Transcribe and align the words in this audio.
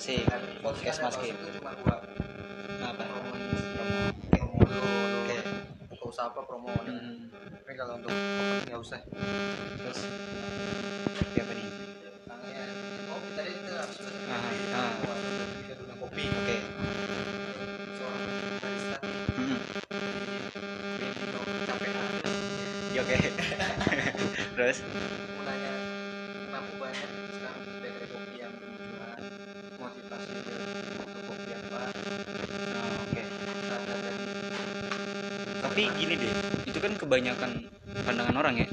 Asik. 0.00 0.24
Podcast 0.64 1.04
Mas 1.04 1.12
Kim. 1.20 1.36
Apa? 1.60 3.04
Oke. 4.32 5.36
buka 5.92 6.04
usaha 6.08 6.32
apa 6.32 6.40
promo 6.40 6.72
Hmm. 6.72 7.28
tapi 7.28 7.76
kalau 7.76 8.00
untuk 8.00 8.08
nggak 8.64 8.80
usah 8.80 8.96
Terus 9.76 10.00
siapa 11.36 11.52
nih? 11.52 11.68
Kopi 13.12 13.28
tadi 13.36 13.52
itu 13.52 13.72
harus 13.76 13.96
Ah, 14.24 14.40
ah. 14.72 14.92
kita 15.68 15.74
dulu 15.76 15.92
kopi 16.00 16.24
Oke. 16.32 16.56
seorang 17.92 18.24
barista 18.56 18.96
kebanyakan 37.10 37.66
pandangan 38.06 38.36
orang 38.38 38.54
ya. 38.62 38.66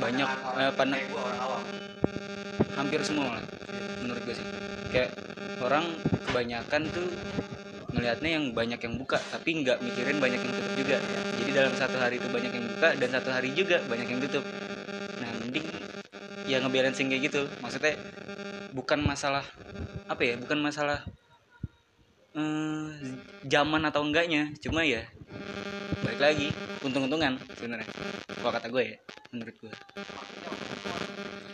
Banyak 0.00 0.28
eh, 0.56 0.72
pandang 0.72 1.04
hampir 2.72 3.00
semua 3.04 3.36
lah 3.36 3.44
menurut 4.00 4.24
gue 4.24 4.32
sih. 4.32 4.48
Kayak 4.88 5.12
orang 5.60 5.84
kebanyakan 6.24 6.88
tuh 6.88 7.08
ngelihatnya 7.92 8.30
yang 8.40 8.44
banyak 8.56 8.80
yang 8.80 8.94
buka 8.96 9.20
tapi 9.32 9.64
nggak 9.64 9.80
mikirin 9.80 10.20
banyak 10.20 10.36
yang 10.36 10.52
tutup 10.52 10.74
juga 10.76 10.96
jadi 11.40 11.50
dalam 11.56 11.72
satu 11.72 11.96
hari 11.96 12.20
itu 12.20 12.28
banyak 12.28 12.52
yang 12.52 12.66
buka 12.76 12.88
dan 12.92 13.08
satu 13.08 13.28
hari 13.32 13.48
juga 13.56 13.80
banyak 13.88 14.04
yang 14.04 14.20
tutup 14.20 14.44
nah 15.16 15.30
mending 15.40 15.64
ya 16.44 16.60
ngebalancing 16.60 17.08
kayak 17.08 17.32
gitu 17.32 17.48
maksudnya 17.64 17.96
bukan 18.76 19.00
masalah 19.00 19.48
apa 20.12 20.22
ya 20.28 20.34
bukan 20.36 20.60
masalah 20.60 21.08
eh, 22.36 22.86
zaman 23.48 23.82
atau 23.88 24.04
enggaknya 24.04 24.52
cuma 24.60 24.84
ya 24.84 25.08
balik 26.02 26.20
lagi. 26.20 26.48
Untung-untungan 26.80 27.32
sebenarnya. 27.50 27.88
Kalau 28.28 28.52
kata 28.52 28.68
gue 28.68 28.82
ya 28.84 28.96
menurut 29.30 29.56
gue. 29.56 29.72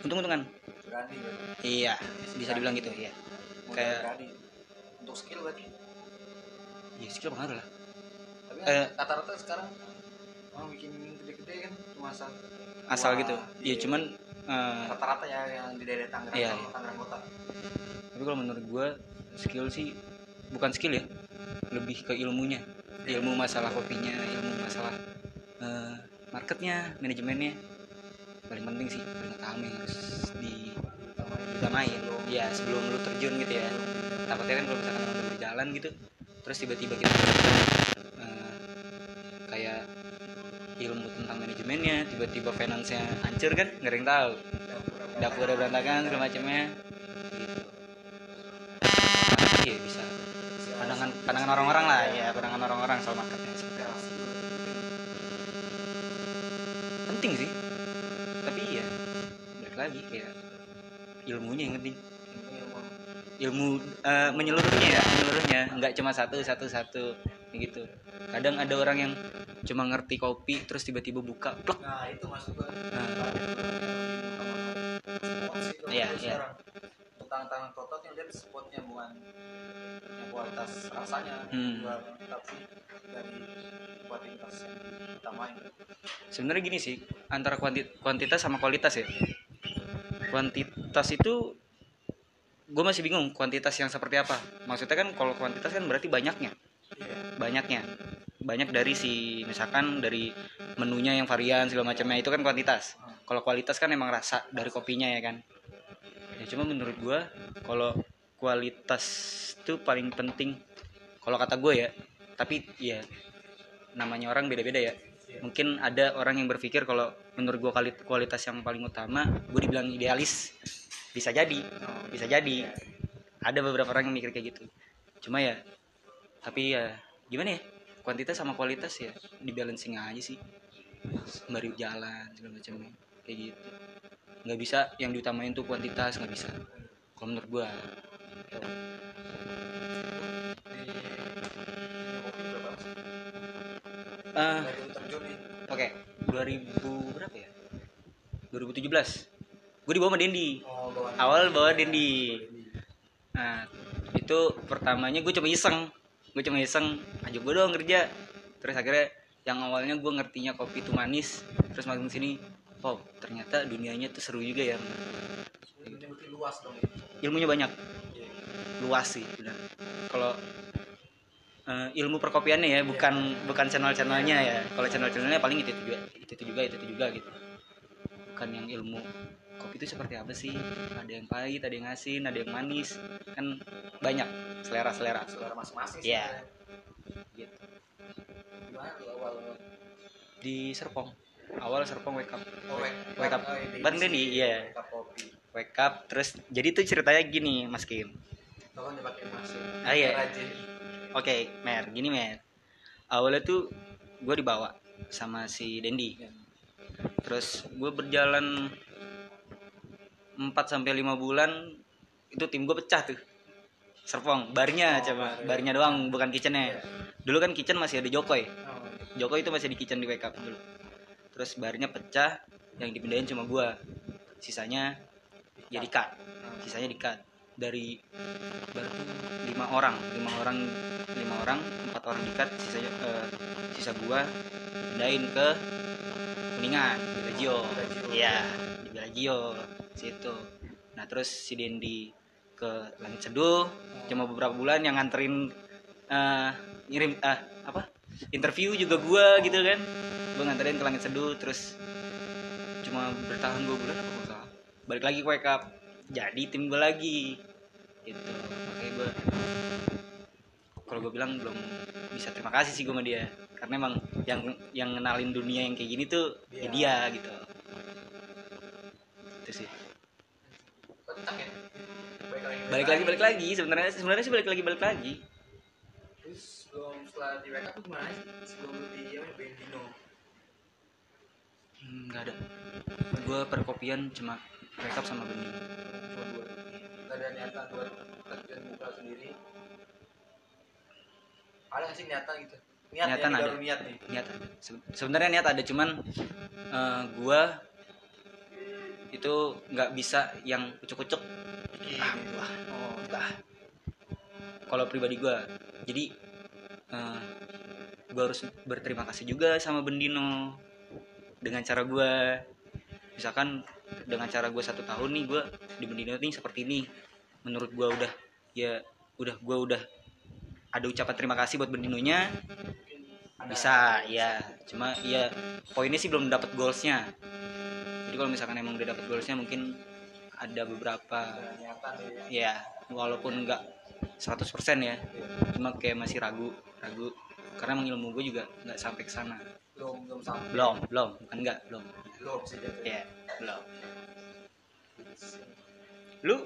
Untung-untungan. 0.03 0.41
Berani 0.83 1.15
ya 1.17 1.31
iya 1.63 1.93
bisa 2.35 2.51
dibilang 2.51 2.75
gitu 2.75 2.91
ya 2.91 3.09
Kayak- 3.71 4.01
berani. 4.03 4.27
Untuk 5.01 5.15
skill 5.15 5.39
berarti. 5.41 5.63
Ya 6.99 7.09
skill 7.09 7.31
pengaruh 7.31 7.55
lah. 7.57 7.67
Tapi 8.45 8.59
Eh. 8.63 8.87
rata-rata 8.93 9.33
sekarang 9.35 9.67
orang 10.53 10.67
bikin 10.71 10.91
gede-gede 11.17 11.55
kan 11.63 11.73
cuma 11.97 12.07
asal 12.11 12.29
asal 12.85 13.11
Wah, 13.15 13.19
gitu. 13.19 13.35
iya. 13.59 13.73
ya 13.73 13.81
cuman 13.81 14.01
eh, 14.43 14.83
rata-rata 14.85 15.25
ya 15.25 15.39
yang 15.49 15.67
di 15.75 15.83
daerah 15.83 16.07
Tangerang 16.09 16.35
Iya, 16.35 16.49
iya. 16.51 16.67
Tangerang 16.69 16.97
Kota. 16.99 17.17
Tapi 18.13 18.21
kalau 18.21 18.37
menurut 18.37 18.63
gue 18.63 18.87
skill 19.35 19.65
sih 19.67 19.95
bukan 20.51 20.69
skill 20.69 20.93
ya. 20.93 21.03
Lebih 21.71 22.05
ke 22.05 22.13
ilmunya 22.13 22.61
ilmu 23.03 23.35
masalah 23.35 23.69
kopinya 23.73 24.15
ilmu 24.15 24.63
masalah 24.63 24.95
eh, 25.59 25.93
marketnya 26.33 26.97
manajemennya. 27.03 27.53
Paling 28.49 28.65
penting 28.67 28.87
sih 28.99 29.01
utama 29.33 29.63
yang 29.63 29.77
harus 29.79 29.97
di 30.37 30.73
utamain 31.61 32.01
ya 32.27 32.49
sebelum 32.49 32.81
lu 32.91 32.99
terjun 33.01 33.33
gitu 33.39 33.53
ya. 33.53 33.69
Takutnya 34.27 34.55
kan 34.61 34.65
kalau 34.67 34.77
misalkan 34.81 35.03
udah 35.05 35.25
berjalan 35.33 35.67
gitu 35.77 35.89
terus 36.43 36.57
tiba-tiba 36.59 36.93
kita 36.99 37.13
eh, 38.19 38.51
kayak 39.47 39.87
ilmu 40.83 41.07
tentang 41.07 41.37
manajemennya 41.39 42.03
tiba-tiba 42.11 42.51
finance-nya 42.51 42.99
hancur 43.23 43.51
kan 43.55 43.67
nggak 43.79 43.93
yang 43.93 44.07
tahu. 44.07 44.31
Dapur 45.21 45.45
udah 45.45 45.55
berantakan 45.55 46.03
segala 46.03 46.21
macamnya. 46.27 46.63
Gitu. 47.31 47.61
Iya 49.63 49.77
bisa. 49.79 50.03
Pandangan 50.81 51.09
pandangan 51.23 51.49
orang-orang 51.55 51.85
lah 51.87 52.01
ya 52.11 52.22
orang-orang 52.83 52.99
soal 52.99 53.15
marketnya 53.15 53.55
seperti 53.55 53.81
apa? 53.87 53.95
Penting 57.15 57.31
sih. 57.39 57.49
Tapi 58.43 58.61
ya 58.75 58.85
balik 59.63 59.75
lagi 59.79 59.99
kayak 60.11 60.31
ilmunya 61.31 61.63
yang 61.71 61.75
penting. 61.79 61.95
Ilmu 63.39 63.67
eh, 64.03 64.29
menyeluruhnya 64.35 64.89
ya 64.99 64.99
menyeluruhnya. 64.99 65.61
Nggak 65.79 65.91
cuma 65.95 66.11
satu 66.11 66.43
satu 66.43 66.67
satu 66.67 67.15
gitu. 67.55 67.87
Kadang 68.35 68.59
ada 68.59 68.75
orang 68.75 68.97
yang 68.99 69.11
cuma 69.63 69.87
ngerti 69.87 70.19
kopi 70.19 70.67
terus 70.67 70.83
tiba-tiba 70.83 71.23
buka 71.23 71.55
plek. 71.63 71.79
Nah 71.79 72.11
itu 72.11 72.27
masuk 72.27 72.51
ke 72.59 72.63
Nah. 72.67 73.07
Iya, 75.87 76.09
kalau 76.11 76.19
iya. 76.19 76.37
Tangan-tangan 77.33 77.73
kotot 77.73 78.01
yang 78.05 78.13
lihat 78.13 78.29
spotnya 78.29 78.77
bukan 78.85 79.09
yang 80.05 80.29
kualitas 80.29 80.71
rasanya 80.93 81.49
Hmm. 81.49 81.81
tapi 82.29 82.55
dari 83.09 83.37
kualitas 84.05 84.53
yang 84.69 85.17
utamain 85.17 85.57
sebenarnya 86.29 86.61
gini 86.61 86.77
sih 86.77 86.95
antara 87.33 87.57
kuanti- 87.57 87.89
kuantitas 88.01 88.41
sama 88.41 88.61
kualitas 88.61 89.01
ya. 89.01 89.05
Kuantitas 90.33 91.07
itu 91.13 91.33
gue 92.69 92.83
masih 92.85 93.05
bingung 93.05 93.29
kuantitas 93.37 93.77
yang 93.77 93.89
seperti 93.89 94.17
apa. 94.17 94.37
Maksudnya 94.65 94.97
kan 94.97 95.13
kalau 95.13 95.37
kuantitas 95.37 95.69
kan 95.69 95.85
berarti 95.85 96.09
banyaknya. 96.09 96.53
Banyaknya. 97.37 97.85
Banyak 98.41 98.73
dari 98.73 98.97
si 98.97 99.45
misalkan 99.45 100.01
dari 100.01 100.33
menunya 100.81 101.13
yang 101.13 101.29
varian 101.29 101.69
segala 101.69 101.93
macamnya 101.93 102.17
itu 102.17 102.33
kan 102.33 102.41
kuantitas. 102.41 102.97
Kalau 103.29 103.45
kualitas 103.45 103.77
kan 103.77 103.93
emang 103.93 104.09
rasa 104.09 104.41
dari 104.49 104.73
kopinya 104.73 105.05
ya 105.05 105.21
kan 105.21 105.37
ya 106.39 106.45
cuma 106.49 106.63
menurut 106.65 106.97
gue 106.97 107.19
kalau 107.65 107.91
kualitas 108.37 109.03
itu 109.63 109.79
paling 109.79 110.11
penting. 110.11 110.59
Kalau 111.23 111.39
kata 111.39 111.55
gue 111.55 111.73
ya 111.87 111.89
tapi 112.35 112.65
ya 112.81 112.99
namanya 113.95 114.33
orang 114.33 114.51
beda-beda 114.51 114.79
ya. 114.81 114.93
Mungkin 115.39 115.81
ada 115.81 116.13
orang 116.19 116.43
yang 116.43 116.47
berpikir 116.51 116.83
kalau 116.83 117.09
menurut 117.39 117.71
gue 117.71 117.71
kualitas 118.03 118.41
yang 118.45 118.61
paling 118.61 118.83
utama 118.83 119.23
gue 119.25 119.61
dibilang 119.63 119.87
idealis. 119.87 120.51
Bisa 121.15 121.31
jadi 121.31 121.63
bisa 122.11 122.27
jadi. 122.27 122.67
Ada 123.43 123.59
beberapa 123.59 123.91
orang 123.91 124.11
yang 124.11 124.15
mikir 124.15 124.31
kayak 124.31 124.55
gitu. 124.55 124.63
Cuma 125.23 125.39
ya 125.39 125.55
tapi 126.43 126.75
ya 126.75 126.99
gimana 127.31 127.55
ya? 127.55 127.61
Kuantitas 128.03 128.35
sama 128.35 128.51
kualitas 128.59 128.91
ya 128.99 129.15
di 129.39 129.51
balancing 129.55 129.95
aja 129.95 130.19
sih. 130.19 130.35
Sembari 131.23 131.71
jalan 131.79 132.27
segala 132.35 132.59
macam 132.59 132.75
kayak 133.23 133.37
gitu 133.51 133.67
nggak 134.43 134.59
bisa 134.59 134.91
yang 134.99 135.15
diutamain 135.15 135.55
tuh 135.55 135.63
kuantitas 135.63 136.19
nggak 136.19 136.31
bisa. 136.31 136.51
Kalau 137.15 137.27
menurut 137.31 137.47
gua 137.47 137.67
nih 145.23 145.37
oke. 145.69 145.87
2000 146.33 147.13
berapa 147.13 147.35
ya? 147.37 147.49
2017 148.51 149.29
gue 149.83 149.93
dibawa 149.93 150.09
sama 150.15 150.19
Dendi. 150.19 150.49
Oh 150.63 150.89
bawa 150.89 151.09
awal 151.19 151.51
bawa 151.51 151.75
Dendi. 151.75 152.39
Nah 153.35 153.67
itu 154.15 154.55
pertamanya 154.65 155.19
gue 155.21 155.33
cuma 155.35 155.47
iseng. 155.51 155.91
Gue 156.33 156.41
cuma 156.41 156.57
iseng 156.57 156.99
aja 157.21 157.37
gue 157.37 157.53
doang 157.53 157.75
kerja. 157.75 158.09
Terus 158.63 158.75
akhirnya 158.79 159.11
yang 159.43 159.59
awalnya 159.59 159.99
gue 159.99 160.11
ngertinya 160.11 160.55
kopi 160.55 160.79
itu 160.79 160.95
manis 160.95 161.43
terus 161.75 161.83
makin 161.83 162.07
sini 162.07 162.39
wow 162.83 162.99
ternyata 163.17 163.63
dunianya 163.63 164.11
tuh 164.11 164.19
seru 164.19 164.43
juga 164.43 164.75
ya. 164.75 164.77
Luas 166.29 166.59
dong. 166.59 166.75
Ya 167.23 167.31
ilmunya 167.31 167.47
banyak. 167.47 167.71
Luas 168.83 169.07
sih 169.15 169.23
benar. 169.39 169.55
Kalau 170.11 170.35
eh, 171.63 171.87
ilmu 172.03 172.19
perkopiannya 172.19 172.67
ya 172.67 172.79
bukan 172.83 173.47
bukan 173.47 173.65
channel-channelnya 173.71 174.37
ya. 174.43 174.57
Kalau 174.75 174.87
channel-channelnya 174.91 175.39
paling 175.39 175.63
itu, 175.63 175.71
itu 175.71 175.81
juga 175.87 175.97
itu, 176.19 176.31
itu 176.35 176.43
juga 176.43 176.61
itu, 176.67 176.75
itu 176.75 176.87
juga 176.91 177.05
gitu. 177.15 177.29
Bukan 178.35 178.49
yang 178.51 178.67
ilmu 178.67 178.99
kopi 179.63 179.79
itu 179.79 179.87
seperti 179.95 180.19
apa 180.19 180.35
sih? 180.35 180.51
Ada 180.99 181.11
yang 181.23 181.27
pahit 181.31 181.63
ada 181.63 181.71
yang 181.71 181.87
asin 181.87 182.27
ada 182.27 182.35
yang 182.35 182.51
manis. 182.51 182.99
Kan 183.31 183.55
banyak 184.03 184.27
selera 184.67 184.91
selera 184.91 185.23
selera 185.31 185.55
masing-masing 185.55 186.03
Iya. 186.03 186.27
sebenarnya. 186.27 186.51
gitu. 187.33 187.63
Gimana 188.67 188.91
tuh 188.99 189.07
awal 189.15 189.33
di 190.43 190.75
Serpong 190.75 191.22
awal 191.59 191.81
Serpong 191.83 192.15
wake 192.15 192.29
up 192.29 192.41
oh, 192.69 192.79
wake, 192.79 192.97
Wake 193.15 193.33
up. 193.33 193.41
oh, 193.43 193.55
ini 193.55 193.81
Bareng 193.81 193.99
sih, 193.99 194.05
Denny, 194.07 194.23
iya. 194.33 194.51
wake 194.65 194.77
up 194.77 194.87
kopi 194.89 195.21
wake 195.53 195.77
up 195.77 195.93
terus 196.07 196.33
jadi 196.49 196.67
tuh 196.71 196.83
ceritanya 196.83 197.21
gini 197.23 197.65
Mas 197.65 197.83
Kim 197.83 198.09
tau 198.73 198.89
kan 198.89 198.97
dia 198.97 199.05
pakai 199.05 199.25
masuk 199.29 199.61
Ah, 199.83 199.93
iya. 199.93 200.09
Oke, 201.13 201.45
Mer, 201.61 201.93
gini 201.93 202.09
Mer. 202.09 202.41
Awalnya 203.05 203.43
tuh 203.43 203.69
gue 204.17 204.33
dibawa 204.33 204.73
sama 205.11 205.45
si 205.45 205.77
Dendi. 205.77 206.17
Terus 207.21 207.69
gue 207.69 207.91
berjalan 207.93 208.71
4 210.33 210.49
sampai 210.65 210.89
5 210.97 211.13
bulan 211.13 211.51
itu 212.33 212.41
tim 212.49 212.65
gue 212.65 212.73
pecah 212.73 213.05
tuh. 213.05 213.19
Serpong, 214.03 214.51
barnya 214.51 214.99
Oh, 214.99 215.05
coba, 215.05 215.37
bar. 215.37 215.45
barnya 215.53 215.71
doang 215.71 216.09
bukan 216.09 216.33
kitchennya. 216.33 216.81
Dulu 217.21 217.37
kan 217.37 217.51
kitchen 217.53 217.77
masih 217.77 218.01
ada 218.01 218.09
Jokoy. 218.09 218.43
oh, 218.43 218.81
Jokoy 219.15 219.45
itu 219.45 219.53
masih 219.53 219.69
di 219.69 219.77
kitchen 219.77 220.01
di 220.01 220.09
wake 220.09 220.25
up 220.25 220.33
dulu. 220.33 220.57
Terus 221.33 221.57
barnya 221.57 221.89
pecah, 221.89 222.39
yang 222.77 222.93
dipindahin 222.93 223.25
cuma 223.25 223.43
gue. 223.45 223.67
Sisanya 224.39 224.97
jadi 225.73 225.87
cut. 225.89 226.09
Sisanya 226.63 226.89
di 226.89 226.97
cut. 226.97 227.19
dari 227.53 228.01
tuh 228.73 228.89
lima 229.45 229.69
orang 229.69 229.93
lima 230.17 230.31
orang 230.41 230.57
lima 231.13 231.35
orang 231.45 231.59
empat 231.85 232.03
orang 232.09 232.21
dikat 232.25 232.49
sisa 232.57 232.81
eh, 232.81 233.25
sisa 233.77 233.93
gua 234.01 234.25
pindahin 234.97 235.29
ke 235.29 235.47
kuningan 236.57 236.97
di 236.97 237.19
Bellagio. 237.21 237.57
iya 238.09 238.41
di 238.81 238.89
Bellagio 238.89 239.53
situ 239.93 240.33
nah 240.97 241.05
terus 241.05 241.29
si 241.29 241.53
Dendi 241.53 242.09
ke 242.57 242.97
Langit 242.97 243.29
Seduh 243.29 243.69
cuma 244.09 244.25
beberapa 244.25 244.57
bulan 244.57 244.81
yang 244.81 244.97
nganterin 244.97 245.53
eh, 246.09 246.49
ngirim 246.89 247.21
ah 247.21 247.37
apa 247.69 247.92
interview 248.29 248.73
juga 248.77 248.97
gua 249.01 249.41
gitu 249.41 249.59
kan. 249.59 249.79
Gua 250.37 250.43
nganterin 250.49 250.77
ke 250.79 250.83
Langit 250.85 251.01
Seduh 251.05 251.37
terus 251.37 251.77
cuma 252.85 253.09
bertahan 253.25 253.65
dua 253.65 253.77
bulan 253.79 253.95
apa 253.97 254.09
salah. 254.29 254.47
Balik 254.85 255.03
lagi 255.03 255.19
ke 255.25 255.29
wake 255.33 255.47
up. 255.49 255.61
Jadi 256.13 256.41
tim 256.51 256.69
gue 256.69 256.77
lagi. 256.77 257.41
Gitu. 258.05 258.19
Makanya 258.21 258.91
gue 258.99 259.09
kalau 260.83 260.99
gue 261.09 261.11
bilang 261.15 261.41
belum 261.41 261.57
bisa 262.13 262.29
terima 262.35 262.53
kasih 262.53 262.69
sih 262.75 262.83
gue 262.85 262.93
sama 262.93 263.01
dia. 263.01 263.25
Karena 263.57 263.73
emang 263.81 263.93
yang 264.29 264.41
yang 264.75 264.89
ngenalin 264.93 265.33
dunia 265.33 265.65
yang 265.65 265.73
kayak 265.73 265.89
gini 265.89 266.03
tuh 266.05 266.37
ya 266.53 266.69
dia 266.69 266.93
gitu. 267.09 267.29
Itu 269.41 269.51
sih. 269.63 269.65
Ya. 269.65 271.47
Balik 272.29 272.45
lagi. 272.45 272.61
balik 272.69 272.87
lagi 272.87 273.03
balik 273.09 273.21
lagi. 273.25 273.49
Sebenarnya 273.57 273.89
sebenarnya 273.89 274.23
sih 274.27 274.33
balik 274.33 274.47
lagi 274.53 274.61
balik 274.61 274.81
lagi 274.83 275.13
Terus 276.33 276.65
sebelum 276.65 277.05
setelah 277.05 277.45
di 277.45 277.49
up 277.53 277.77
tuh 277.77 277.81
gimana 277.85 278.09
sih? 278.09 278.25
Sebelum 278.41 278.73
lu 278.73 278.87
di 278.89 279.03
apa 279.21 279.31
Bendino. 279.37 279.83
Hmm, 281.77 282.01
nggak 282.09 282.21
ada 282.25 282.33
gue 283.21 283.39
perkopian 283.53 284.09
cuma 284.17 284.41
up 284.81 285.05
sama 285.05 285.29
bening 285.29 285.53
Cuma 285.53 286.25
dua. 286.33 286.45
Gak 287.05 287.15
ada 287.21 287.27
niatan 287.37 287.63
buat 287.69 287.91
kerjaan 288.25 288.63
buka 288.65 288.87
sendiri. 288.97 289.29
Ada 291.69 291.83
nggak 291.85 291.97
sih 292.01 292.05
niatan 292.09 292.35
gitu? 292.49 292.57
Niat 292.97 293.07
Niatan 293.13 293.29
ya, 293.29 293.37
ada. 293.37 293.45
baru 293.45 293.57
niat 293.61 293.79
nih. 293.85 293.95
niat 294.09 294.25
ada. 294.25 294.45
Se- 294.57 294.85
sebenarnya 294.97 295.29
niat 295.37 295.45
ada 295.53 295.61
cuman 295.61 295.89
eh, 296.73 297.01
gua 297.21 297.41
itu 299.13 299.33
nggak 299.69 299.89
bisa 299.93 300.33
yang 300.41 300.73
ucuk-ucuk 300.81 301.21
ah, 302.01 302.13
wah, 302.33 302.51
oh, 302.73 302.97
ah. 303.13 303.52
Kalau 304.67 304.85
pribadi 304.87 305.19
gua. 305.19 305.43
Jadi 305.83 306.13
eh, 306.93 307.19
gua 308.13 308.23
harus 308.29 308.45
berterima 308.63 309.03
kasih 309.09 309.27
juga 309.29 309.57
sama 309.59 309.81
Bendino 309.81 310.57
dengan 311.39 311.61
cara 311.65 311.81
gua. 311.83 312.39
Misalkan 313.13 313.61
dengan 314.09 314.27
cara 314.29 314.49
gua 314.49 314.63
satu 314.63 314.81
tahun 314.83 315.09
nih 315.13 315.23
gua 315.27 315.41
di 315.77 315.85
Bendino 315.85 316.15
nih 316.17 316.31
seperti 316.33 316.65
ini. 316.65 316.79
Menurut 317.43 317.71
gua 317.75 317.91
udah 317.93 318.11
ya 318.55 318.79
udah 319.19 319.35
gua 319.43 319.57
udah 319.63 319.81
ada 320.73 320.85
ucapan 320.89 321.15
terima 321.15 321.35
kasih 321.37 321.61
buat 321.61 321.69
Bendinonya. 321.69 322.31
Bisa 323.47 324.07
ya. 324.07 324.39
Cuma 324.65 324.95
ya 325.03 325.29
poinnya 325.75 325.99
sih 325.99 326.07
belum 326.07 326.31
dapat 326.31 326.55
goalsnya. 326.55 327.11
Jadi 328.09 328.15
kalau 328.15 328.29
misalkan 328.29 328.57
emang 328.61 328.77
udah 328.77 328.93
dapat 328.93 329.05
goalsnya 329.09 329.35
mungkin 329.37 329.73
ada 330.43 330.67
beberapa 330.67 331.39
ya 332.27 332.59
walaupun 332.91 333.47
nggak 333.47 333.61
100% 334.23 334.39
ya 334.79 334.95
cuma 335.51 335.75
kayak 335.75 335.99
masih 335.99 336.23
ragu 336.23 336.55
ragu 336.79 337.11
karena 337.59 337.75
emang 337.75 337.87
ilmu 337.91 338.07
gue 338.15 338.31
juga 338.31 338.43
nggak 338.63 338.79
sampai 338.79 339.03
ke 339.03 339.11
sana 339.11 339.35
Belum 339.73 340.05
belum 340.05 340.21
sampai. 340.21 340.47
belum 340.53 340.75
belum 340.87 341.09
bukan 341.19 341.37
nggak 341.43 341.59
belum 341.67 341.83
Belum 342.21 342.39
sih 342.45 342.57
ya 342.85 343.03
belum 343.41 343.61
lu 346.23 346.37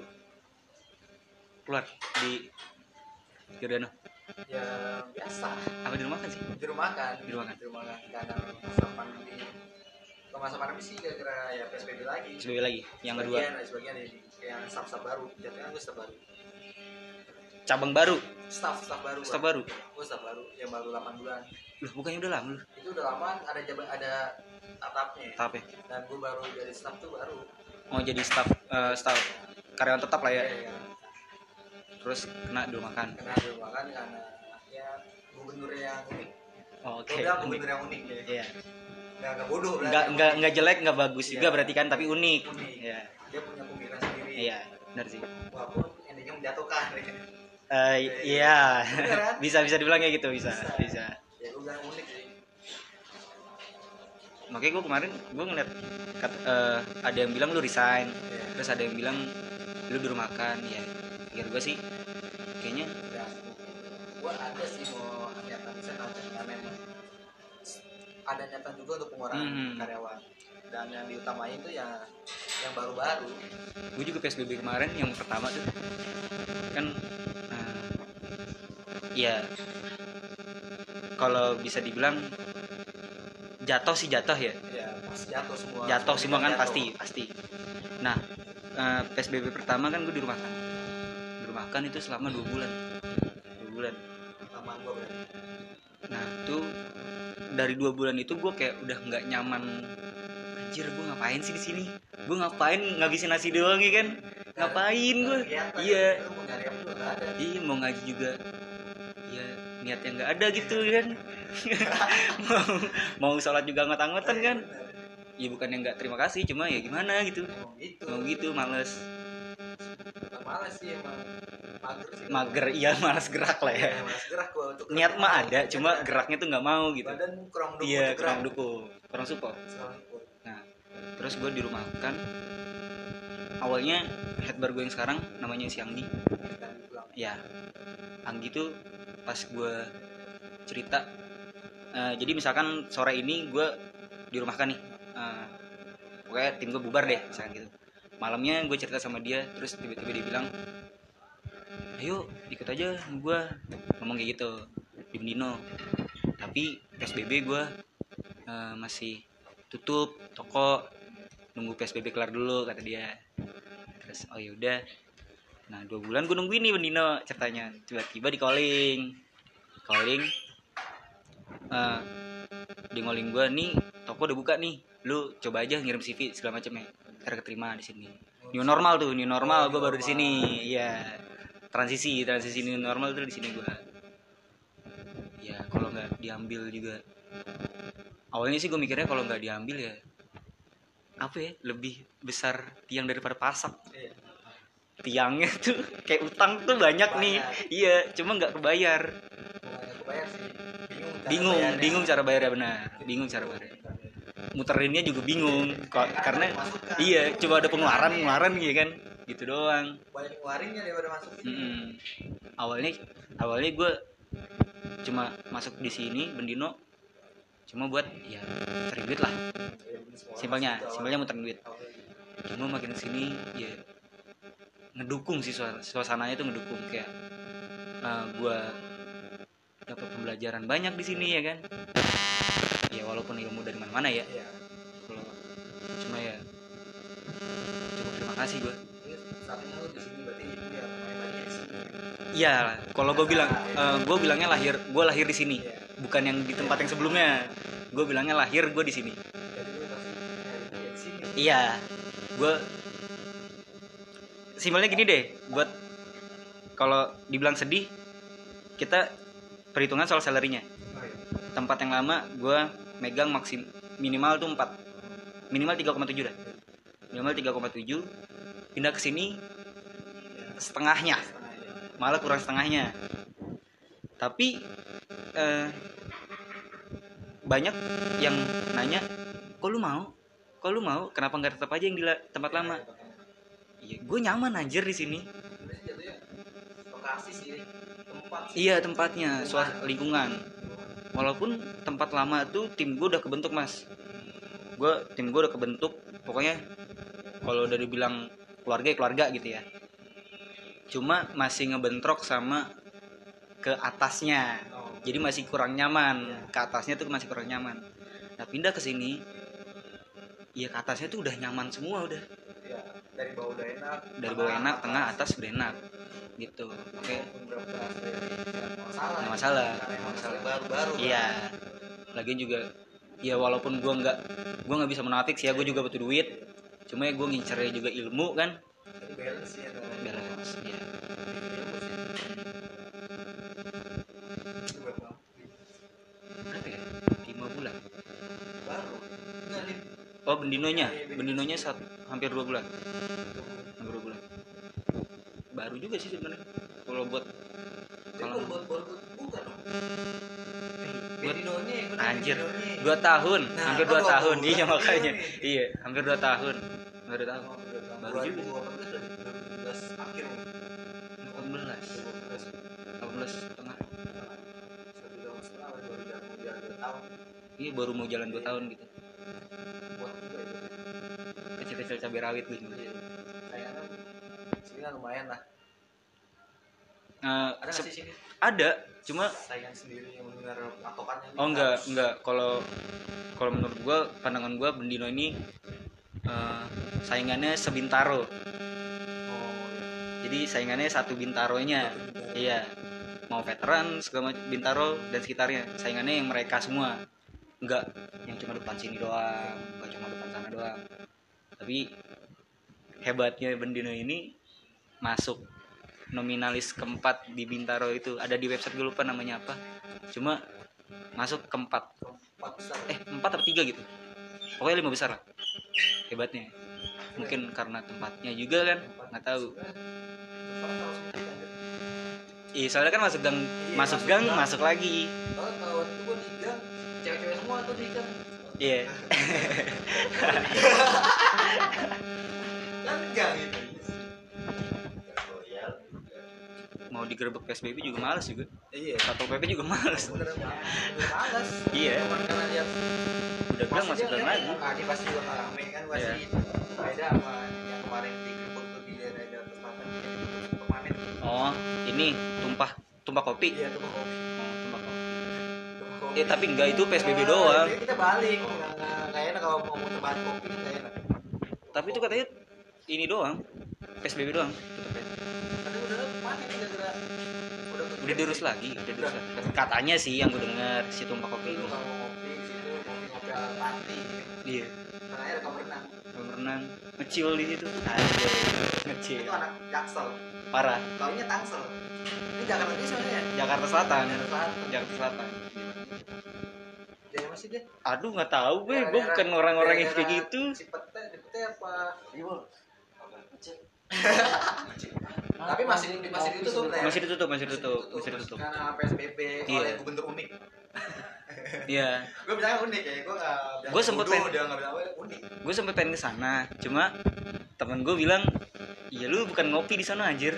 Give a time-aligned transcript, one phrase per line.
[1.62, 1.84] keluar
[2.18, 2.50] di
[3.60, 3.88] Giordano
[4.44, 4.60] Ya
[5.08, 5.48] biasa.
[5.86, 7.16] apa di rumah kan sih Di rumah kan.
[7.16, 7.56] Di rumah kan.
[7.56, 7.98] Di rumah kan.
[8.12, 9.32] Karena masa pandemi.
[10.28, 12.32] Kalau masa pandemi sih gara-gara ya PSBB lagi.
[12.36, 13.96] sebagai lagi yang kedua Sebagian, sebagian
[14.42, 15.24] yang staff-staff baru.
[15.38, 16.12] Jatuhnya gue staff baru.
[17.68, 18.16] Cabang baru
[18.48, 19.20] Staff staff baru.
[19.20, 21.40] staff baru Gue staff baru yang baru 8 bulan.
[21.78, 24.12] loh bukannya udah lama lu Itu udah lama ada jaba, ada
[24.78, 25.28] atapnya.
[25.36, 27.38] tahap ya Dan gue baru jadi staff tuh baru.
[27.86, 29.18] mau jadi staff eh, staff
[29.74, 30.72] karyawan tetap lah ya Iya, iya.
[31.98, 34.20] terus kena dulu makan Karena di rumah kan karena
[34.68, 34.88] ya
[35.30, 36.28] gubernur yang unik.
[36.82, 37.44] oh, oke Gue bilang unik.
[37.44, 38.16] gubernur yang unik ya.
[38.24, 38.44] Iya.
[39.18, 39.72] Nggak, nggak bodoh.
[39.78, 41.32] nggak nggak nggak jelek nggak bagus Iya.
[41.34, 42.72] juga berarti kan tapi unik Unik.
[42.80, 42.98] Iya.
[43.28, 44.30] Dia punya pemikiran sendiri.
[44.32, 45.20] iya benar sih
[45.52, 46.84] Walaupun endingnya menjatuhkan.
[47.68, 49.34] Eh, iya Bener kan?
[49.38, 50.72] bisa bisa dibilang kayak gitu bisa Bisa.
[50.80, 51.04] bisa
[51.38, 52.24] ya bilang unik sih.
[54.48, 55.68] makanya gue kemarin gue ngeliat
[56.16, 58.44] kat- eh, ada yang bilang lu resign Iya.
[58.56, 59.16] terus ada yang bilang
[59.86, 60.80] lu di rumah makan ya
[61.28, 61.76] pikir gue sih
[62.58, 63.24] kayaknya Ya,
[64.16, 66.76] gue ada sih mau niatan nanti karena emang
[68.24, 69.76] ada niatan juga untuk pengurangan Mhm.
[69.76, 70.18] karyawan
[70.68, 71.86] dan yang diutamain tuh ya
[72.58, 73.28] yang baru-baru
[73.92, 75.64] gue juga psbb kemarin yang pertama tuh
[76.72, 76.84] kan
[79.14, 79.42] ya
[81.18, 82.14] kalau bisa dibilang
[83.68, 84.54] jatuh sih jatuh ya.
[84.72, 85.82] Ya pasti jatuh semua.
[85.84, 86.62] Jatuh semua kan Jatuh.
[86.64, 87.24] pasti pasti.
[88.00, 88.16] Nah
[88.78, 90.52] eh, psbb pertama kan gue di rumah kan
[91.42, 92.70] di rumah kan itu selama dua bulan.
[93.60, 93.94] Dua bulan.
[94.48, 95.16] Sama gue berarti.
[96.08, 96.64] Nah tuh
[97.52, 99.62] dari dua bulan itu gue kayak udah nggak nyaman.
[100.56, 101.84] Anjir gue ngapain sih di sini?
[102.24, 104.06] Gue ngapain ngabisin nasi doang ya kan?
[104.56, 105.38] Ngapain gue
[105.82, 106.22] iya.
[107.36, 108.30] Iya mau ngaji juga
[109.88, 111.06] ya niatnya nggak ada gitu kan?
[112.48, 112.64] Mau
[113.16, 114.58] mau sholat juga anggot-anggotan kan?
[115.40, 117.48] Ya bukan yang nggak terima kasih cuma ya gimana gitu.
[117.48, 118.04] Emang gitu.
[118.04, 118.90] Mau gitu males.
[120.28, 121.18] Bukan malas sih emang.
[121.78, 122.26] Mager sih.
[122.28, 123.88] Mager iya males gerak lah ya.
[123.96, 124.66] Ya malas gerak gua.
[124.76, 127.08] Untuk niat mah ada cuma geraknya tuh nggak mau gitu.
[127.08, 129.56] Badan kurang dukung iya kurang dukung kurang support.
[130.44, 130.58] Nah
[131.16, 132.14] terus gue di rumah kan
[133.58, 134.06] awalnya
[134.42, 136.04] headbar gue yang sekarang namanya si Anggi.
[137.14, 137.34] Ya
[138.26, 138.74] Anggi tuh
[139.28, 139.74] pas gue
[140.64, 141.04] cerita
[141.92, 143.66] eh, jadi misalkan sore ini gue
[144.32, 144.80] di rumah kan nih
[145.12, 145.44] eh,
[146.24, 147.68] pokoknya tim gue bubar deh misalkan gitu.
[148.18, 150.46] Malamnya gue cerita sama dia terus tiba-tiba dia bilang
[152.00, 153.38] ayo ikut aja gue
[154.00, 154.50] ngomong kayak gitu
[155.12, 155.60] di Bendino
[156.40, 157.62] tapi PSBB gue
[158.48, 159.20] eh, masih
[159.68, 160.88] tutup toko
[161.52, 163.12] nunggu PSBB kelar dulu kata dia.
[164.00, 164.80] Terus oh yaudah
[165.68, 167.72] nah dua bulan gue nungguin nih Bendino ceritanya.
[167.84, 169.00] Tiba-tiba di calling.
[169.84, 170.22] Calling
[171.68, 172.00] eh
[172.92, 173.70] di calling gue nih
[174.08, 174.80] toko udah buka nih.
[175.04, 176.84] Lu coba aja ngirim CV segala macam ya
[177.24, 178.08] ntar keterima di sini.
[178.56, 179.68] New normal tuh new normal.
[179.68, 180.30] Gue baru di sini.
[180.64, 181.04] Iya.
[181.68, 183.68] Transisi transisi new normal tuh di sini gue
[185.44, 186.96] ya kalau nggak diambil juga.
[188.32, 189.94] Awalnya sih gue mikirnya kalau nggak diambil ya
[191.18, 193.74] apa ya lebih besar tiang daripada pasak.
[193.92, 194.27] Iya.
[195.02, 197.36] Tiangnya tuh kayak utang tuh banyak nih.
[197.38, 197.70] Banyak.
[197.70, 199.02] iya cuma nggak kebayar.
[200.02, 200.48] Kebayar sih.
[201.28, 201.80] Bingung cara bingung bayarnya.
[201.80, 202.78] bingung cara bayarnya benar.
[203.04, 203.74] Bingung cara bayarnya.
[204.56, 206.50] Muterinnya juga bingung kok karena
[206.98, 208.90] iya coba ada pengeluaran pengeluaran gitu kan.
[209.28, 209.86] Gitu doang.
[210.10, 211.44] Banyak ngeluarinnya daripada masukin.
[211.46, 211.82] Mm-mm.
[212.58, 212.90] awalnya
[213.38, 213.90] awalnya gue
[215.06, 216.74] cuma masuk di sini bendino
[217.70, 219.32] cuma buat ya muterin duit lah.
[219.84, 220.00] Ya,
[220.34, 221.58] simpelnya masuk simpelnya muterin duit.
[222.48, 223.70] Cuma makin sini ya
[224.98, 227.06] ngedukung sih suas- suasananya tuh ngedukung kayak
[228.02, 228.58] uh, gue
[229.86, 231.58] dapat pembelajaran banyak di sini ya kan
[232.90, 234.46] ya walaupun ilmu dari mana-mana ya Iya.
[235.06, 235.22] kalau
[236.02, 236.36] cuma ya
[237.94, 238.74] cukup terima kasih gue
[240.28, 240.82] berarti ya
[241.48, 241.78] sini.
[242.36, 242.54] Iya,
[242.92, 243.48] kalau gue bilang,
[244.04, 245.74] gue bilangnya lahir, gue lahir di sini, Iya.
[246.04, 247.48] bukan yang di tempat yang sebelumnya.
[247.90, 249.12] Gue bilangnya lahir gue di sini.
[251.34, 251.80] Iya,
[252.36, 252.52] gue
[254.58, 255.68] simpelnya gini deh, buat
[256.74, 257.86] kalau dibilang sedih,
[258.78, 259.10] kita
[259.74, 260.62] perhitungan soal salary-nya.
[260.62, 261.14] Iya.
[261.54, 262.58] Tempat yang lama gue
[263.02, 263.66] megang maksim
[263.98, 266.34] minimal tuh 4 minimal 3,7 dah.
[267.14, 269.38] Minimal 3,7 pindah ke sini
[270.58, 271.16] setengahnya.
[271.18, 271.72] Setengah ya.
[271.98, 272.94] malah kurang setengahnya
[274.18, 274.58] tapi
[275.38, 275.66] eh,
[277.46, 277.74] banyak
[278.18, 278.36] yang
[278.74, 279.00] nanya
[279.62, 280.10] kok lu mau
[280.58, 282.82] kok lu mau kenapa nggak tetap aja yang di tempat lama
[283.82, 285.18] iya gue nyaman anjir di sini.
[285.22, 286.14] Sebenarnya jatuhnya
[286.90, 287.50] lokasi sih
[288.08, 288.54] tempat sih.
[288.58, 290.38] iya tempatnya suas lingkungan.
[291.16, 293.88] Walaupun tempat lama tuh tim gue udah kebentuk mas.
[294.78, 296.60] Gue tim gue udah kebentuk pokoknya
[297.42, 298.30] kalau udah dibilang
[298.62, 299.62] keluarga ya keluarga gitu ya.
[300.88, 302.70] Cuma masih ngebentrok sama
[303.58, 304.62] ke atasnya.
[304.72, 306.48] Oh, jadi masih kurang nyaman.
[306.54, 307.82] Ke atasnya tuh masih kurang nyaman.
[308.38, 309.18] Nah pindah ke sini
[310.58, 312.18] ya ke atasnya tuh udah nyaman semua udah
[313.18, 313.98] dari bawah udah enak.
[314.22, 315.74] dari bawah enak tengah atas udah enak.
[316.38, 316.66] Gitu.
[316.70, 317.16] Oke.
[317.18, 319.18] Dari nggak masalah.
[319.18, 319.32] Nggak
[320.14, 320.40] masalah.
[320.46, 320.92] Baru-baru.
[321.02, 321.50] iya.
[322.14, 322.58] Lagian juga
[323.18, 324.16] ya walaupun gua nggak
[324.70, 326.46] gua nggak bisa menafik sih ya gue juga butuh duit.
[326.86, 328.62] Cuma ya gue ngincernya juga ilmu kan?
[329.18, 330.97] Balance antara balance ya
[340.28, 342.64] oh bendinonya bendinonya satu hampir dua bulan
[343.74, 344.20] hampir dua bulan
[345.50, 346.44] baru juga sih sebenarnya
[346.84, 347.24] kalau buat
[348.18, 349.42] Kalau- buat buat bukan.
[351.18, 351.38] Buat-
[351.98, 352.38] Anjir.
[352.80, 356.54] dua tahun Nah, hampir kan dua dua tahun iya dua makanya iya hampir dua tahun
[356.98, 358.42] hampir dua tahun Oh, udah tahun Baru juga.
[358.42, 360.40] 2018 dan 2019 akhir nih.
[361.28, 362.42] 18 2018.
[362.98, 367.02] 18 setengah Satu tahun setengah, baru jalan mau jalan dua tahun.
[367.56, 368.84] iya baru mau jalan dua tahun gitu.
[371.68, 372.92] Kecil-kecil cabai rawit Iya.
[373.52, 373.82] Kayaknya
[374.64, 375.40] sini kan lumayan lah.
[377.18, 378.12] Eh, Ada sih sini?
[378.38, 378.70] ada
[379.02, 381.28] cuma saingan sendiri yang benar patokannya?
[381.34, 382.12] oh enggak enggak.
[382.22, 382.62] Kalau
[383.34, 385.34] kalau menurut gua pandangan gua Bendino ini
[386.24, 386.64] eh,
[387.04, 388.22] saingannya sebintaro.
[388.22, 389.84] Oh, iya.
[390.24, 391.90] jadi saingannya satu bintaronya.
[392.32, 392.64] Iya.
[393.28, 395.62] Mau veteran segala macam bintaro dan sekitarnya.
[395.76, 396.96] Saingannya yang mereka semua.
[397.58, 397.90] Enggak
[398.30, 400.78] yang cuma depan sini doang enggak cuma depan sana doang
[401.68, 401.84] tapi
[403.04, 404.32] hebatnya Bendino ini
[405.04, 405.36] masuk
[406.16, 409.52] nominalis keempat di Bintaro itu ada di website gue lupa namanya apa
[410.08, 410.40] cuma
[411.12, 411.92] masuk keempat
[412.88, 413.84] eh empat atau tiga gitu
[414.56, 415.20] pokoknya lima besar lah
[416.08, 416.48] hebatnya
[417.20, 418.78] mungkin karena tempatnya juga kan
[419.12, 419.52] nggak tahu
[422.56, 424.40] Iya, soalnya kan masuk gang, Iya, masuk masuk gang, gang.
[424.40, 425.04] masuk lagi.
[425.36, 426.58] Kalau tahun itu gua di gang,
[427.04, 428.08] cewek-cewek semua tuh di gang.
[428.56, 428.88] Iya.
[433.12, 433.58] gang itu.
[436.88, 438.44] Mau digerebek PSBB juga males juga.
[438.70, 438.96] Iya.
[438.96, 440.08] Satpol PP juga males.
[440.08, 440.28] Bener
[441.06, 441.48] malas.
[441.70, 442.00] Iya.
[442.00, 442.62] Cuman karena dia
[443.48, 444.46] Udah bilang masuk gang lagi.
[444.56, 446.06] Ah, dia pasti bakal rame kan pasti.
[446.08, 446.14] Iya.
[446.78, 447.34] Beda sama
[447.66, 449.86] yang kemarin di Griput tuh di daerah daerah selatan
[450.56, 450.92] permanen.
[451.20, 451.50] Oh,
[451.84, 452.06] ini
[452.40, 452.70] tumpah
[453.04, 453.48] tumpah kopi.
[453.52, 453.68] Iya.
[453.68, 454.04] Oh,
[454.64, 455.04] tumpah kopi.
[456.00, 456.16] Kopi.
[456.16, 457.66] Eh, tapi enggak itu PSBB Ah, doang.
[457.68, 458.38] jadi kita balik.
[458.38, 460.92] Nggak nggak- nggak enak kalau mau balik kopi kan nggak enak.
[461.78, 462.26] Tapi itu katanya
[462.90, 463.38] ini doang.
[464.02, 464.50] PSBB doang.
[464.50, 465.02] tutupnya.
[465.62, 466.90] Tapi udah gara-gara
[467.70, 469.30] udah Udah diurus lagi, udah diurus lagi.
[469.54, 471.62] Katanya sih yang gue dengar si tumpah kopi ini.
[471.62, 472.70] situ
[473.62, 473.98] panti
[474.42, 474.66] Iya.
[475.38, 475.84] kalau berenang.
[476.18, 476.62] Berenang.
[476.98, 477.66] ngecil di situ.
[477.86, 478.32] Anjir
[478.90, 479.18] ngecil.
[479.22, 480.10] itu anak jaksel.
[480.50, 480.82] Parah.
[480.98, 481.62] Kawinnya tangsel.
[481.62, 484.02] Ini Jakarta ini sebenarnya Jakarta Selatan.
[484.10, 484.50] Jakarta Selatan.
[484.66, 485.28] Jakarta Selatan.
[487.14, 490.52] Daerah masih deh aduh nggak tahu gue gue bukan orang-orang yang kayak gitu
[495.38, 496.82] Apa tapi masih masih ditutup Teh.
[496.82, 498.36] masih ditutup masih ditutup masih ditutup.
[498.36, 499.58] karena PSBB Iya.
[499.58, 500.28] oleh gubernur unik.
[501.64, 502.02] Iya.
[502.26, 505.20] Gue bilangnya unik ya gue nggak bilang Gua sempet pengen- dia nggak bilang unik.
[505.40, 506.92] Gue sempet pengen ke sana cuma
[507.54, 508.22] temen gue bilang
[508.90, 510.34] ya lu bukan ngopi di sana anjir.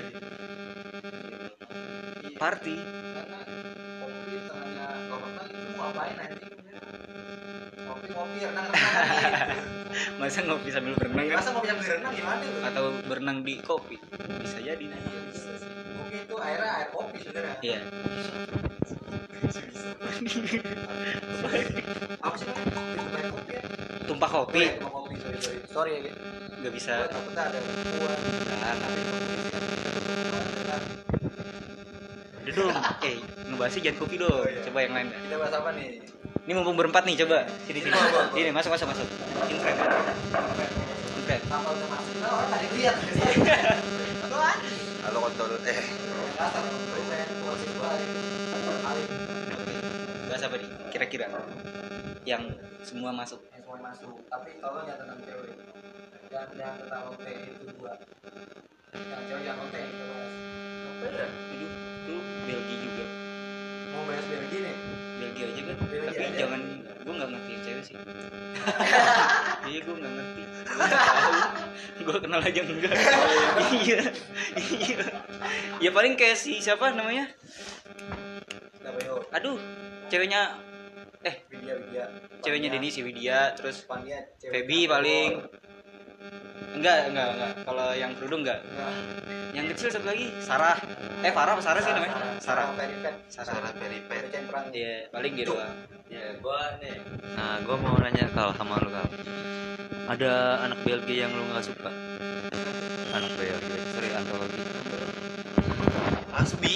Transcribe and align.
Party. 2.37 2.77
Karena 2.77 3.39
kopi 3.99 4.33
tengahnya 4.45 4.87
corona 5.09 5.43
itu 5.43 5.67
mau 5.75 5.89
ngapain 5.89 6.15
nanti 6.15 6.47
ngopi 7.81 8.07
ngopi 8.13 8.39
renang 8.45 8.67
renang 8.69 9.80
masa 10.17 10.41
ngopi 10.43 10.69
sambil 10.69 10.95
berenang 10.95 11.27
kan 11.27 11.37
masa 11.39 11.51
ngopi 11.51 11.69
sambil 11.69 11.87
renang 11.91 12.13
gimana 12.13 12.43
lu 12.43 12.59
atau 12.63 12.85
berenang 13.05 13.39
di 13.41 13.55
kopi 13.61 13.97
bisa 14.41 14.59
jadi 14.59 14.85
nah. 14.87 14.99
Iya, 14.99 15.21
bisa 15.29 15.51
sih. 15.57 15.69
Kopi 15.97 16.17
itu 16.21 16.35
airnya 16.37 16.71
air 16.75 16.89
kopi 16.91 17.17
sebenarnya. 17.19 17.55
iya 17.61 17.81
Apa 22.21 22.37
sih? 22.37 22.47
Kopi 23.31 23.53
ya? 23.53 23.63
tumpah 24.05 24.29
kopi 24.29 24.59
Oh, 24.59 24.61
iya, 24.61 24.75
kopi, 24.83 25.15
sorry, 25.17 25.39
sorry. 25.39 25.59
Sorry 25.71 25.91
ya, 26.03 26.13
nggak 26.61 26.73
bisa 26.75 26.93
takutnya 27.07 27.43
ada 27.47 27.59
Tapi 27.61 29.01
kopi 29.07 29.35
sih. 29.39 29.51
udah 32.41 32.55
dong 32.57 32.73
eh 33.07 33.17
ngebahasnya 33.47 33.81
jangan 33.85 33.99
kopi 33.99 34.15
dong 34.19 34.33
Oh, 34.33 34.45
iya. 34.45 34.61
coba 34.65 34.79
yang 34.83 34.93
lain. 34.93 35.09
Kita 35.15 35.37
bahas 35.39 35.55
apa 35.55 35.71
nih? 35.73 35.89
Ini 36.51 36.59
mumpung 36.59 36.75
berempat 36.75 37.07
nih 37.07 37.15
coba 37.23 37.47
sini 37.63 37.79
sini 37.79 37.95
sini 38.35 38.51
masuk 38.51 38.75
masuk 38.75 38.91
masuk 38.91 39.07
infrared 39.47 39.79
infrared. 41.15 41.43
Halo 45.07 45.19
kontol 45.31 45.55
eh 45.63 45.79
Kasar, 46.35 46.67
lu 46.67 47.03
pengen 47.07 47.29
keluar 47.39 47.55
sini 47.55 47.75
balik. 47.79 48.09
Kali. 48.83 49.03
Oke. 49.55 49.75
bahas 50.27 50.43
apa 50.43 50.59
nih 50.59 50.69
kira-kira 50.91 51.31
yang 52.27 52.43
semua 52.83 53.15
masuk 53.15 53.39
Yang 53.55 53.71
semua 53.71 53.79
masuk. 53.87 54.19
Tapi 54.27 54.51
kalau 54.59 54.83
yang 54.91 54.99
tentang 54.99 55.23
cewek. 55.23 55.55
Yang 56.35 56.47
yang 56.59 56.75
tentang 56.83 57.15
OT 57.15 57.27
itu 57.31 57.65
dua. 57.79 57.95
Yang 58.99 59.23
cewek 59.31 59.45
yang 59.47 59.59
OT 59.63 59.75
kita 59.79 60.03
bahas. 60.03 60.35
Apa 60.83 61.05
ya? 61.15 61.27
itu 61.31 61.67
itu 61.71 62.15
Belgia 62.43 62.77
juga 62.83 63.05
Mau 63.95 64.03
bahas 64.03 64.27
Belgia 64.27 64.50
Belgia 65.41 65.57
aja 65.57 65.63
kan 65.65 65.77
tapi 65.81 65.97
aja. 66.05 66.37
jangan 66.37 66.61
gue 67.01 67.13
nggak 67.17 67.31
ngerti 67.33 67.53
cewek 67.65 67.83
sih. 67.85 67.95
Iya 69.71 69.79
gue 69.87 69.95
nggak 69.97 70.13
ngerti. 70.13 70.43
Gue 72.01 72.17
kenal 72.21 72.41
aja 72.45 72.61
enggak. 72.61 72.95
Iya 73.81 74.01
iya. 74.61 75.05
Ya 75.81 75.91
paling 75.97 76.15
kayak 76.21 76.37
si 76.37 76.61
siapa 76.61 76.93
namanya? 76.93 77.33
Aduh 79.33 79.57
ceweknya 80.13 80.61
eh 81.25 81.37
Widya 81.49 81.73
Widya. 81.77 82.05
ceweknya. 82.45 82.69
Denny 82.73 82.89
si 82.93 83.01
Widya 83.01 83.57
terus 83.57 83.85
Pania, 83.89 84.21
yang 84.45 84.89
paling. 84.89 85.41
Enggak 86.77 87.13
enggak 87.13 87.29
enggak. 87.33 87.53
Kalau 87.65 87.89
yang 87.97 88.13
kerudung 88.17 88.45
enggak 88.45 88.61
yang 89.51 89.67
kecil 89.75 89.89
satu 89.91 90.07
lagi? 90.07 90.27
Sarah. 90.43 90.77
Eh 91.23 91.33
Farah 91.35 91.53
apa 91.59 91.63
Sarah 91.63 91.81
sih 91.83 91.93
namanya? 91.93 92.39
Sarah. 92.39 92.71
Peripet. 92.75 93.15
Sarah 93.27 93.55
Sarah 93.59 93.73
Peripet. 93.75 94.23
Iya 94.71 95.11
paling 95.11 95.33
doang 95.43 95.75
Ya, 96.11 96.35
gua 96.43 96.75
nih. 96.83 96.99
Nah, 97.39 97.63
gua 97.63 97.77
mau 97.79 97.95
nanya 98.03 98.27
kal 98.35 98.51
sama 98.59 98.83
lu 98.83 98.91
kal. 98.91 99.07
Ada 100.11 100.67
anak 100.67 100.83
Belgia 100.83 101.27
yang 101.27 101.33
lu 101.39 101.47
nggak 101.55 101.63
suka? 101.63 101.91
Anak 103.15 103.31
Belgia, 103.39 103.59
sorry 103.95 104.11
antologi. 104.15 104.63
Asmi 106.31 106.75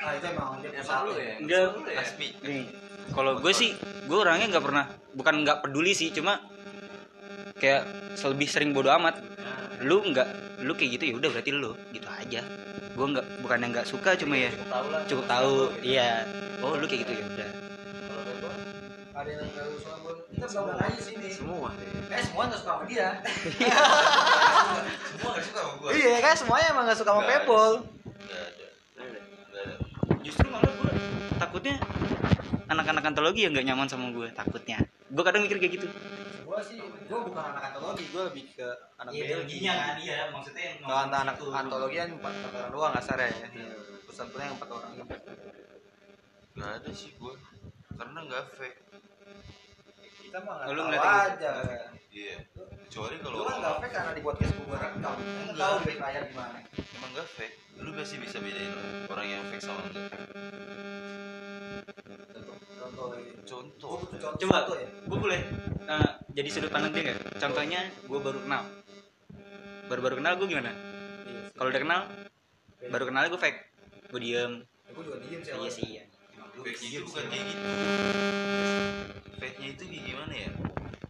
Ah 0.00 0.16
itu 0.16 0.26
emang 0.32 0.64
dia 0.64 0.70
pusat 0.80 1.02
ya. 1.12 1.34
enggak 1.44 1.66
Asmi 1.98 2.28
Nih, 2.40 2.64
kalau 3.12 3.36
gue 3.36 3.52
sih 3.52 3.76
gue 4.08 4.18
orangnya 4.18 4.48
nggak 4.56 4.64
pernah 4.64 4.84
bukan 5.12 5.34
nggak 5.44 5.60
peduli 5.66 5.92
sih 5.92 6.08
cuma 6.14 6.40
kayak 7.60 7.84
lebih 8.24 8.48
sering 8.48 8.72
bodo 8.72 8.88
amat 8.96 9.20
lu 9.80 9.96
nggak 10.12 10.28
lu 10.60 10.72
kayak 10.76 11.00
gitu 11.00 11.04
ya 11.08 11.14
udah 11.16 11.28
berarti 11.32 11.50
lu 11.56 11.72
gitu 11.96 12.08
aja 12.08 12.40
gue 12.92 13.06
nggak 13.16 13.26
bukan 13.40 13.58
yang 13.64 13.70
nggak 13.72 13.88
suka 13.88 14.12
cuma 14.16 14.36
ya 14.36 14.50
Cukup 14.52 14.68
tahu 14.68 14.86
lah. 14.92 15.02
cukup 15.08 15.26
tahu 15.26 15.54
iya 15.80 16.10
oh 16.60 16.76
lu 16.76 16.84
kayak 16.84 17.00
gitu 17.08 17.12
ya 17.16 17.24
udah 17.24 17.50
Kalau 18.10 18.22
kayak 18.24 18.38
gua, 18.44 18.52
ada 19.16 19.30
yang 19.30 19.48
nggak 19.48 19.66
suka. 19.80 19.92
Kita 20.30 20.46
gabung 20.56 20.80
aja 20.80 21.00
sini. 21.04 21.28
Semua 21.28 21.68
Eh 22.08 22.22
semua 22.24 22.42
nggak 22.48 22.60
suka 22.64 22.72
sama 22.72 22.84
dia. 22.88 23.08
Semua 25.10 25.30
gak 25.36 25.44
suka 25.44 25.60
sama 25.60 25.72
gue 25.76 25.90
Iya 26.00 26.16
kan 26.24 26.34
semuanya 26.36 26.66
emang 26.72 26.84
nggak 26.88 26.98
suka 26.98 27.10
sama 27.12 27.22
Nggak 27.24 27.40
ada 27.44 28.68
justru 30.20 30.46
malah 30.52 30.68
gue 30.68 30.92
takutnya 31.40 31.76
anak-anak 32.70 33.02
antologi 33.04 33.44
yang 33.44 33.52
nggak 33.52 33.66
nyaman 33.66 33.88
sama 33.90 34.14
gue 34.14 34.28
takutnya 34.32 34.78
gue 35.10 35.22
kadang 35.26 35.42
mikir 35.44 35.58
kayak 35.58 35.72
gitu 35.82 35.88
Gua 36.50 36.58
sih, 36.66 36.82
gua 36.82 37.22
bukan 37.22 37.46
anak 37.46 37.62
antologi, 37.70 38.10
gua 38.10 38.26
lebih 38.26 38.42
ke 38.58 38.66
anak 38.98 39.14
Iya, 39.14 39.38
Belgia. 39.38 39.74
iya 40.02 40.18
maksudnya 40.34 40.62
yang 40.66 40.78
Kalau 40.82 40.98
anak 41.06 41.18
anak 41.22 41.36
antologi 41.38 41.96
kan 42.02 42.10
empat 42.18 42.34
orang 42.50 42.70
doang 42.74 42.92
kasar 42.98 43.18
ya. 43.22 43.30
Pesan-pesannya 44.10 44.46
yang 44.50 44.56
empat 44.58 44.70
orang. 44.74 44.90
Gak 46.58 46.70
ada 46.82 46.90
sih 46.90 47.14
gue 47.14 47.34
Karena 47.94 48.18
gak 48.26 48.44
fake 48.58 48.78
Kita 50.26 50.38
mah 50.42 50.54
Oh, 50.66 50.74
nggak 50.74 50.74
tahu 50.74 50.86
ngeliatnya 50.90 51.22
aja. 51.38 51.52
Iya 52.10 52.36
Kecuali 52.90 53.14
kalau 53.22 53.36
Lu 53.38 53.44
kan 53.46 53.56
nggak 53.62 53.76
fake 53.78 53.94
karena 53.94 54.10
di 54.10 54.22
podcast 54.26 54.52
gua 54.58 54.78
rekam. 54.82 55.14
Lu 55.14 55.30
Enggak. 55.46 55.54
tahu 55.62 55.76
baik 55.86 55.98
layar 56.02 56.22
gimana. 56.34 56.58
Emang 56.98 57.10
gak 57.14 57.28
fake 57.30 57.56
Lu 57.78 57.90
pasti 57.94 58.16
bisa 58.18 58.36
bedain 58.42 58.74
Orang 59.06 59.26
yang 59.30 59.42
fake 59.54 59.62
sama 59.62 59.86
enggak 59.86 60.10
Contoh, 63.00 63.16
contoh. 63.16 63.96
Contoh 63.96 63.96
Contoh, 64.12 64.30
Coba. 64.38 64.56
contoh 64.62 64.76
ya. 64.76 64.88
gue 65.00 65.18
boleh 65.18 65.40
eh, 65.82 66.10
jadi 66.30 66.48
sudut 66.48 66.70
pandang 66.70 66.92
dia 66.92 67.02
nggak 67.08 67.18
contohnya 67.40 67.80
gue 67.98 68.18
baru 68.20 68.38
kenal 68.38 68.62
baru-baru 69.86 70.14
kenal 70.20 70.32
gue 70.36 70.46
gimana 70.46 70.70
Iya 71.24 71.40
kalau 71.56 71.68
udah 71.68 71.80
kenal 71.80 72.00
baru 72.86 73.04
kenal 73.06 73.22
gue 73.26 73.40
fake 73.40 73.60
gue 74.08 74.20
diem 74.20 74.52
Gua 74.90 75.02
juga 75.02 75.18
diem 75.22 75.40
sih. 75.40 75.52
iya 75.54 75.70
sih 75.70 75.86
iya 75.88 76.04
Fake 76.60 76.82
nya 76.84 77.00
bukan 77.00 77.24
kayak 77.26 77.44
gitu 77.46 77.64
Fake 79.34 79.56
nya 79.56 79.68
itu 79.72 79.82
gimana 79.88 80.34
ya 80.36 80.50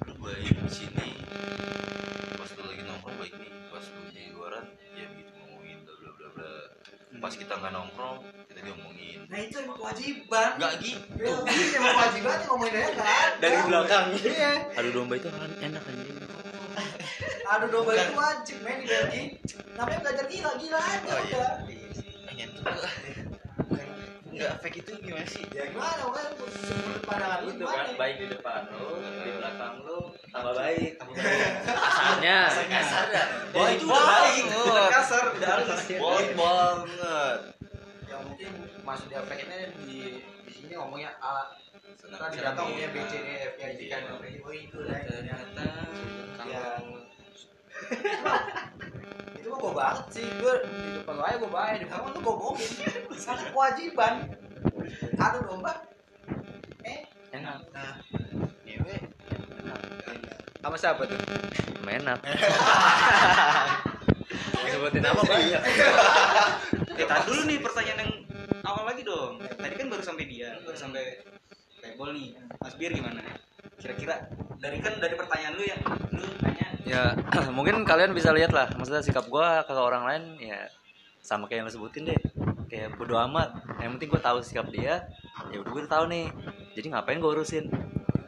Lu 0.07 0.15
baik 0.17 0.47
di 0.55 0.71
sini 0.71 1.09
Pas 7.21 7.35
kita 7.37 7.53
nggak 7.61 7.73
nongkrong 7.77 8.19
Kita 8.49 8.61
diomongin 8.65 9.19
Nah 9.31 9.39
itu 9.39 9.63
emang 9.63 9.79
kewajiban. 9.79 10.51
Nggak 10.59 10.73
gitu 10.83 11.31
Belgia 11.47 11.77
emang 11.79 11.95
kewajiban 11.95 12.39
ngomongin 12.51 12.75
aja 12.75 12.91
ada. 12.91 13.15
Dari 13.43 13.59
belakang. 13.63 14.07
Iya. 14.19 14.53
Adu 14.75 14.91
domba 14.91 15.15
itu 15.15 15.29
kan 15.31 15.51
enak 15.63 15.83
anjing. 15.87 16.19
Aduh 17.51 17.69
domba 17.71 17.93
itu 17.95 18.15
wajib 18.19 18.57
main 18.67 18.79
di 18.83 18.87
Belgia. 18.91 19.23
Namanya 19.79 19.99
belajar 20.03 20.25
gila 20.27 20.51
gila 20.59 20.81
aja 20.83 21.11
Oh, 21.15 21.19
iya. 21.23 21.23
udah. 21.31 21.51
Pengen 22.27 22.49
tuh 22.59 22.63
Nggak 24.31 24.53
fake 24.63 24.79
itu 24.87 24.93
gimana 25.03 25.27
sih 25.27 25.45
Ya 25.51 25.65
gimana 25.71 26.07
kan 26.11 26.27
sudut 26.39 27.03
pandangan 27.03 27.39
lu 27.43 27.51
Itu 27.59 27.67
kan 27.67 27.87
baik 27.99 28.17
di 28.23 28.27
depan 28.31 28.63
lu, 28.71 29.03
di 29.03 29.31
belakang 29.35 29.75
lu 29.83 29.99
tambah 30.31 30.55
baik. 30.55 30.91
tambah 31.03 31.15
baik 31.19 31.51
Asalnya. 31.67 32.39
Kasar 32.71 33.05
ya 33.11 33.25
oh 33.59 33.67
itu 33.67 33.85
udah 33.91 34.05
baik 34.07 34.45
kasar 34.95 35.25
udah 35.35 35.51
halus 35.59 35.83
Baik 35.91 36.31
banget 36.39 37.41
Ya 38.07 38.17
mungkin 38.23 38.49
maksud 38.87 39.07
dia 39.11 39.23
pengennya 39.27 39.71
di 39.87 40.23
di 40.47 40.53
sini 40.55 40.75
ngomongnya 40.75 41.15
A. 41.23 41.55
Kan 42.11 42.31
di 42.35 42.39
belakang 42.43 42.67
ngomongnya 42.71 42.91
B 42.91 42.97
C 43.07 43.13
D 43.23 43.27
E 43.27 43.35
F 43.51 43.55
G 43.55 43.63
H 43.63 43.71
I 43.71 43.87
K 43.87 43.93
L 43.95 44.03
M 44.03 44.03
N 44.03 44.11
O 44.11 44.17
P. 44.19 44.25
Oh 44.43 44.55
itu 44.55 44.79
lah. 44.83 44.99
ternyata 45.07 45.67
Ya. 46.47 46.65
Mah 49.51 49.59
gue 49.59 49.73
banget 49.75 50.07
sih. 50.15 50.27
Gue 50.39 50.55
di 50.63 51.03
depan 51.03 51.15
lu 51.19 51.23
aja 51.27 51.37
gue 51.37 51.51
baik. 51.51 51.77
Di 51.83 51.87
belakang 51.91 52.07
lu 52.07 52.13
gue 52.15 52.25
bohongin. 52.25 52.71
Sangat 53.19 53.47
kewajiban. 53.51 54.15
Aduh 55.19 55.41
domba. 55.45 55.73
Eh. 56.87 57.05
Enak. 57.35 57.59
Nah 57.75 57.99
Ngewe 58.65 58.97
Sama 60.63 60.77
siapa 60.79 61.03
tuh? 61.05 61.19
Menak. 61.83 62.23
Sebutin 64.71 65.03
nama 65.03 65.21
banyak. 65.21 65.63
eh 67.01 67.07
tar 67.09 67.25
dulu 67.25 67.49
nih 67.49 67.59
pertanyaan 67.65 67.99
yang 68.05 68.13
awal 68.61 68.85
lagi 68.85 69.01
dong 69.01 69.41
tadi 69.41 69.75
kan 69.75 69.89
baru 69.89 70.05
sampai 70.05 70.25
dia 70.29 70.61
baru 70.61 70.77
sampai 70.77 71.25
Pebble 71.81 72.13
nih 72.13 72.37
Mas 72.61 72.77
Bir 72.77 72.93
gimana 72.93 73.25
kira-kira 73.81 74.29
dari 74.61 74.79
kan 74.85 74.95
dari 75.01 75.17
pertanyaan 75.17 75.55
lu 75.57 75.65
yang 75.65 75.81
lu 76.13 76.29
tanya 76.45 76.67
ya 76.85 77.03
mungkin 77.57 77.83
kalian 77.89 78.13
bisa 78.13 78.31
lihat 78.31 78.53
lah 78.53 78.69
maksudnya 78.77 79.01
sikap 79.01 79.25
gua 79.33 79.65
ke 79.65 79.73
orang 79.73 80.05
lain 80.05 80.23
ya 80.39 80.69
sama 81.21 81.47
kayak 81.47 81.63
yang 81.63 81.67
lo 81.69 81.73
sebutin 81.73 82.03
deh. 82.09 82.21
Kayak 82.71 82.97
bodo 82.97 83.19
amat 83.19 83.51
yang 83.83 83.99
penting 83.99 84.11
gue 84.15 84.23
tahu 84.23 84.39
sikap 84.47 84.71
dia 84.71 85.07
ya 85.51 85.57
udah 85.61 85.71
gue 85.71 85.83
tahu 85.87 86.05
nih. 86.11 86.27
Jadi 86.75 86.87
ngapain 86.91 87.19
gue 87.19 87.31
urusin? 87.31 87.65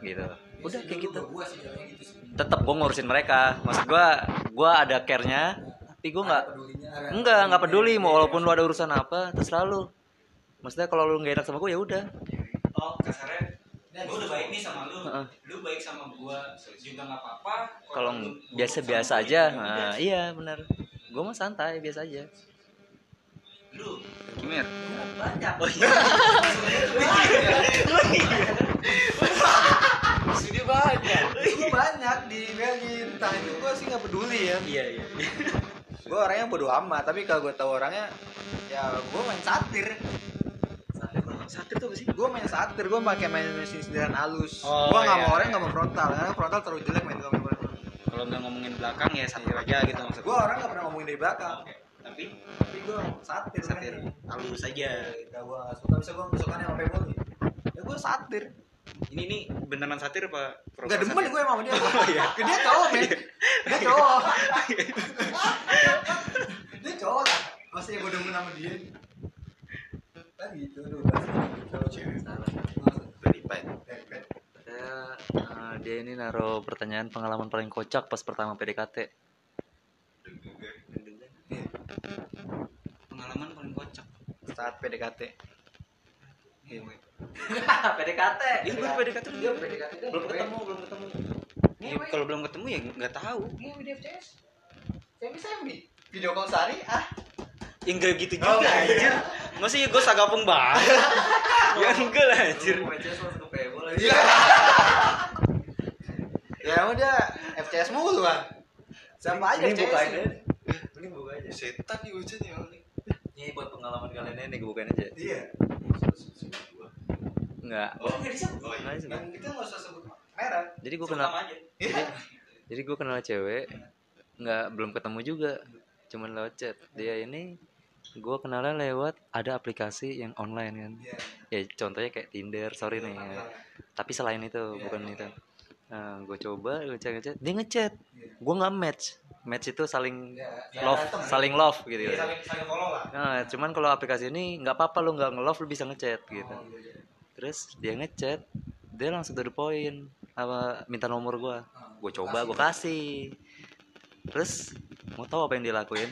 Gitu. 0.03 0.25
Udah 0.63 0.81
kayak 0.87 0.99
gitu. 1.09 1.21
Gitu 1.27 2.11
tetap 2.33 2.59
gue 2.63 2.75
ngurusin 2.75 3.07
mereka. 3.07 3.59
Maksud 3.65 3.85
gue 3.87 4.07
gue 4.53 4.69
ada 4.69 4.97
care 5.03 5.25
nya 5.25 5.43
tapi 6.03 6.11
gue 6.11 6.19
nggak 6.19 6.45
Pedulinya, 6.51 6.91
enggak 7.15 7.39
nggak 7.47 7.61
peduli. 7.63 7.95
mau 7.95 8.11
walaupun 8.11 8.43
lu 8.43 8.51
ada 8.51 8.63
urusan 8.67 8.91
apa 8.91 9.31
terserah 9.31 9.63
lu. 9.63 9.87
Maksudnya 10.59 10.87
kalau 10.91 11.07
lu 11.07 11.23
nggak 11.23 11.39
enak 11.39 11.45
sama 11.47 11.59
gue 11.63 11.71
ya 11.71 11.79
udah 11.79 12.03
gue 13.93 14.15
udah 14.17 14.29
baik 14.29 14.47
nih 14.49 14.57
sama 14.57 14.89
lu 14.89 14.97
Heeh. 15.05 15.25
lu 15.45 15.55
baik 15.61 15.77
sama 15.77 16.09
gue 16.09 16.37
juga 16.81 17.01
nggak 17.05 17.19
apa-apa 17.21 17.55
kalau 17.93 18.11
biasa-biasa 18.57 19.21
aja 19.21 19.53
nah, 19.53 19.93
iya 20.01 20.33
benar 20.33 20.65
gue 21.13 21.21
mah 21.21 21.37
santai 21.37 21.77
biasa 21.77 22.01
aja 22.01 22.25
lu 23.73 24.01
Kimir 24.33 24.65
banyak. 25.13 25.53
oh 25.61 25.69
iya 25.69 25.89
Sini 30.33 30.61
banyak. 30.65 31.23
Gue 31.37 31.69
banyak 31.69 32.17
di 32.27 32.41
Belgia. 32.57 33.05
Entah 33.07 33.31
itu 33.37 33.51
gue 33.55 33.71
sih 33.77 33.85
nggak 33.87 34.01
peduli 34.01 34.39
ya. 34.49 34.57
iya 34.65 34.83
iya 34.97 35.05
Gue 36.03 36.17
orangnya 36.17 36.49
bodo 36.49 36.67
amat. 36.69 37.05
Tapi 37.05 37.23
kalau 37.23 37.45
gue 37.45 37.53
tahu 37.53 37.77
orangnya, 37.77 38.09
ya 38.67 38.97
gue 38.97 39.21
main 39.23 39.41
satir. 39.45 39.87
Satir 41.53 41.75
tuh 41.77 41.87
apa 41.93 41.95
sih 41.95 42.05
Gue 42.09 42.27
main 42.33 42.47
satir. 42.49 42.85
Gue 42.89 42.97
pakai 43.05 43.27
main 43.29 43.45
mesin 43.53 43.85
sindiran 43.85 44.13
halus. 44.17 44.65
Oh, 44.65 44.89
gue 44.89 44.99
nggak 45.05 45.17
iya. 45.21 45.25
mau 45.29 45.31
orang 45.37 45.47
nggak 45.53 45.61
mau 45.61 45.71
frontal. 45.71 46.07
Karena 46.17 46.33
frontal 46.33 46.59
terlalu 46.65 46.81
jelek 46.89 47.03
main 47.05 47.19
gue 47.21 47.31
kalau 48.13 48.29
nggak 48.29 48.45
ngomongin 48.45 48.73
belakang 48.77 49.11
ya 49.17 49.25
satir 49.25 49.57
aja 49.57 49.77
gitu 49.89 49.97
maksud 50.05 50.21
Gue 50.21 50.35
orang 50.37 50.61
nggak 50.61 50.69
pernah 50.69 50.83
ngomongin 50.85 51.07
dari 51.09 51.19
belakang. 51.19 51.57
Oke. 51.65 51.75
tapi 52.03 52.23
Tapi 52.61 52.77
gue 52.85 52.97
satir. 53.25 53.61
satir 53.65 53.93
mainnya. 53.97 54.13
halus 54.29 54.61
aja 54.63 54.89
Kita 55.17 55.39
gue 55.41 55.57
nggak 55.57 55.77
suka. 55.81 55.95
Bisa 55.97 56.11
gue 56.13 56.25
sama 56.37 56.75
Pebble 56.77 57.03
nih. 57.09 57.17
Ya 57.73 57.81
gue 57.81 57.97
satir. 57.97 58.43
ini 59.09 59.23
nih 59.25 59.41
beneran 59.65 59.97
satir 59.97 60.29
apa 60.29 60.61
Gak 60.85 60.99
demen 61.01 61.25
gue 61.25 61.41
emang 61.41 61.59
dia. 61.65 61.73
Oh, 61.79 62.05
iya. 62.13 62.25
Dia 62.37 62.57
cowok 62.61 62.87
men. 62.93 63.03
Dia 63.71 63.77
cowok. 63.81 64.21
dia 66.83 66.93
cowok 66.99 67.23
lah. 67.25 67.39
Masih 67.73 67.93
gue 67.97 68.09
demen 68.13 68.29
sama 68.29 68.51
dia. 68.53 68.73
Kan 70.43 70.59
gitu 70.59 70.83
lu 70.83 70.99
Kalau 71.71 71.87
cewek. 71.87 72.19
salah. 72.19 72.43
Saya 74.59 75.15
eh, 75.39 75.73
dia 75.79 76.03
ini 76.03 76.19
naruh 76.19 76.59
pertanyaan 76.59 77.07
pengalaman 77.07 77.47
paling 77.47 77.71
kocak 77.71 78.11
pas 78.11 78.19
pertama 78.19 78.59
PDKT 78.59 79.07
pengalaman 83.07 83.55
paling 83.55 83.71
kocak 83.71 84.03
Saat 84.51 84.83
PDKT. 84.83 85.31
PDKT 87.95 88.41
Iya, 88.67 88.71
baru 88.75 88.93
PDKT 88.99 89.25
Dia 89.39 89.51
PDKT 89.55 89.91
dia 89.95 90.09
belum. 90.11 90.27
Ketemu 90.27 90.57
belum 90.59 90.79
ketemu. 90.83 91.05
Ya, 91.79 91.95
kalau 92.11 92.25
belum 92.27 92.41
ketemu 92.43 92.65
ya 92.67 92.79
nggak 92.83 93.13
tahu. 93.15 93.41
Ini 93.55 93.67
video 93.79 93.95
FCS. 93.95 94.27
Semi 95.17 95.39
semi. 95.39 95.77
Video 96.11 96.35
call 96.35 96.51
sehari 96.51 96.77
ah. 96.85 97.07
ya 97.83 97.91
enggak 97.91 98.15
gitu 98.15 98.39
Oh, 98.39 98.59
juga 98.59 98.63
iya. 98.63 98.79
anjir 98.83 99.13
masa 99.57 99.75
ya 99.75 99.87
gue 99.87 99.99
sagapung 99.99 100.43
banget 100.43 100.81
ya 101.81 101.89
enggak 101.91 102.25
lah 102.25 102.39
anjir 102.43 102.77
Iya. 103.93 104.17
ya 106.63 106.89
udah 106.89 107.15
FCS 107.61 107.91
mulu 107.91 108.21
kan. 108.21 108.57
Sama 109.15 109.53
aja 109.53 109.63
ini 109.63 109.77
bukain 109.77 110.09
aja 110.09 110.21
ini 110.97 111.07
buka 111.07 111.31
aja 111.35 111.49
Setan 111.51 111.97
nih 112.01 112.11
hujan 112.11 112.39
ya. 112.39 112.57
ini 113.33 113.51
buat 113.51 113.69
pengalaman 113.69 114.09
kalian 114.09 114.49
ini 114.49 114.55
gue 114.57 114.65
bukain 114.65 114.89
aja 114.89 115.07
Iya. 115.13 115.39
enggak 117.61 117.89
Oh, 117.99 118.11
Nggak 118.13 118.31
disebut. 118.31 118.59
oh 118.61 118.71
iya. 118.71 118.81
Nggak 118.81 118.95
disebut. 118.97 119.13
Yang 119.13 119.25
itu 119.31 119.45
nggak 119.45 119.63
usah 119.63 119.79
sebut 119.79 120.03
merek. 120.33 120.65
jadi 120.81 120.95
gue 120.95 121.07
kenal 121.07 121.29
Iya. 121.77 122.03
jadi 122.69 122.81
gue 122.81 122.95
kenal 122.97 123.17
cewek 123.19 123.65
nggak 124.35 124.63
belum 124.73 124.89
ketemu 124.91 125.19
juga 125.23 125.51
cuman 126.09 126.29
lewat 126.31 126.53
chat 126.55 126.75
dia 126.91 127.15
ini 127.19 127.55
gue 128.13 128.35
kenalnya 128.37 128.77
lewat 128.77 129.17
ada 129.33 129.57
aplikasi 129.57 130.21
yang 130.21 130.33
online 130.37 130.75
kan. 130.77 130.93
Iya. 131.01 131.15
ya 131.49 131.59
contohnya 131.73 132.09
kayak 132.13 132.29
Tinder 132.29 132.69
sorry 132.77 133.01
nih 133.01 133.13
ya. 133.17 133.41
tapi 133.97 134.11
selain 134.13 134.41
itu 134.41 134.77
bukan 134.77 135.01
itu. 135.09 135.27
Nah, 135.89 136.21
gue 136.25 136.37
coba 136.41 136.81
gue 136.81 136.97
chat 136.97 137.13
ngechat 137.13 137.35
dia 137.37 137.53
ngechat. 137.53 137.93
Gue 138.41 138.53
nggak 138.57 138.73
match. 138.73 139.05
Match 139.43 139.69
itu 139.69 139.83
saling 139.85 140.37
Iya. 140.39 140.81
love 140.81 141.03
ya. 141.03 141.19
saling 141.27 141.53
love 141.53 141.79
gitu 141.85 142.01
Iya, 142.05 142.13
ya 142.13 142.19
saling 142.21 142.39
saling 142.45 142.67
lah. 142.69 143.03
Nah 143.13 143.33
cuman 143.49 143.69
kalau 143.73 143.89
aplikasi 143.91 144.29
ini 144.29 144.61
nggak 144.61 144.75
apa-apa 144.77 144.97
lu 145.01 145.13
nggak 145.17 145.31
nge-love 145.35 145.59
lu 145.61 145.67
bisa 145.67 145.83
ngechat 145.85 146.21
gitu. 146.29 146.53
Oh, 146.53 146.63
iya, 146.73 146.93
iya. 146.93 147.01
terus 147.33 147.73
dia 147.81 147.93
ngechat 147.97 148.45
dia 148.93 149.09
langsung 149.09 149.33
to 149.33 149.41
the 149.41 149.49
point 149.49 150.05
apa 150.33 150.85
minta 150.85 151.09
nomor 151.09 151.37
gue 151.37 151.57
Ah, 151.61 151.93
gue 151.97 152.11
coba 152.13 152.45
gue 152.45 152.57
kasih. 152.57 153.33
Terus 154.29 154.71
mau 155.17 155.27
tahu 155.27 155.45
apa 155.45 155.57
yang 155.57 155.63
dia 155.67 155.75
lakuin? 155.75 156.09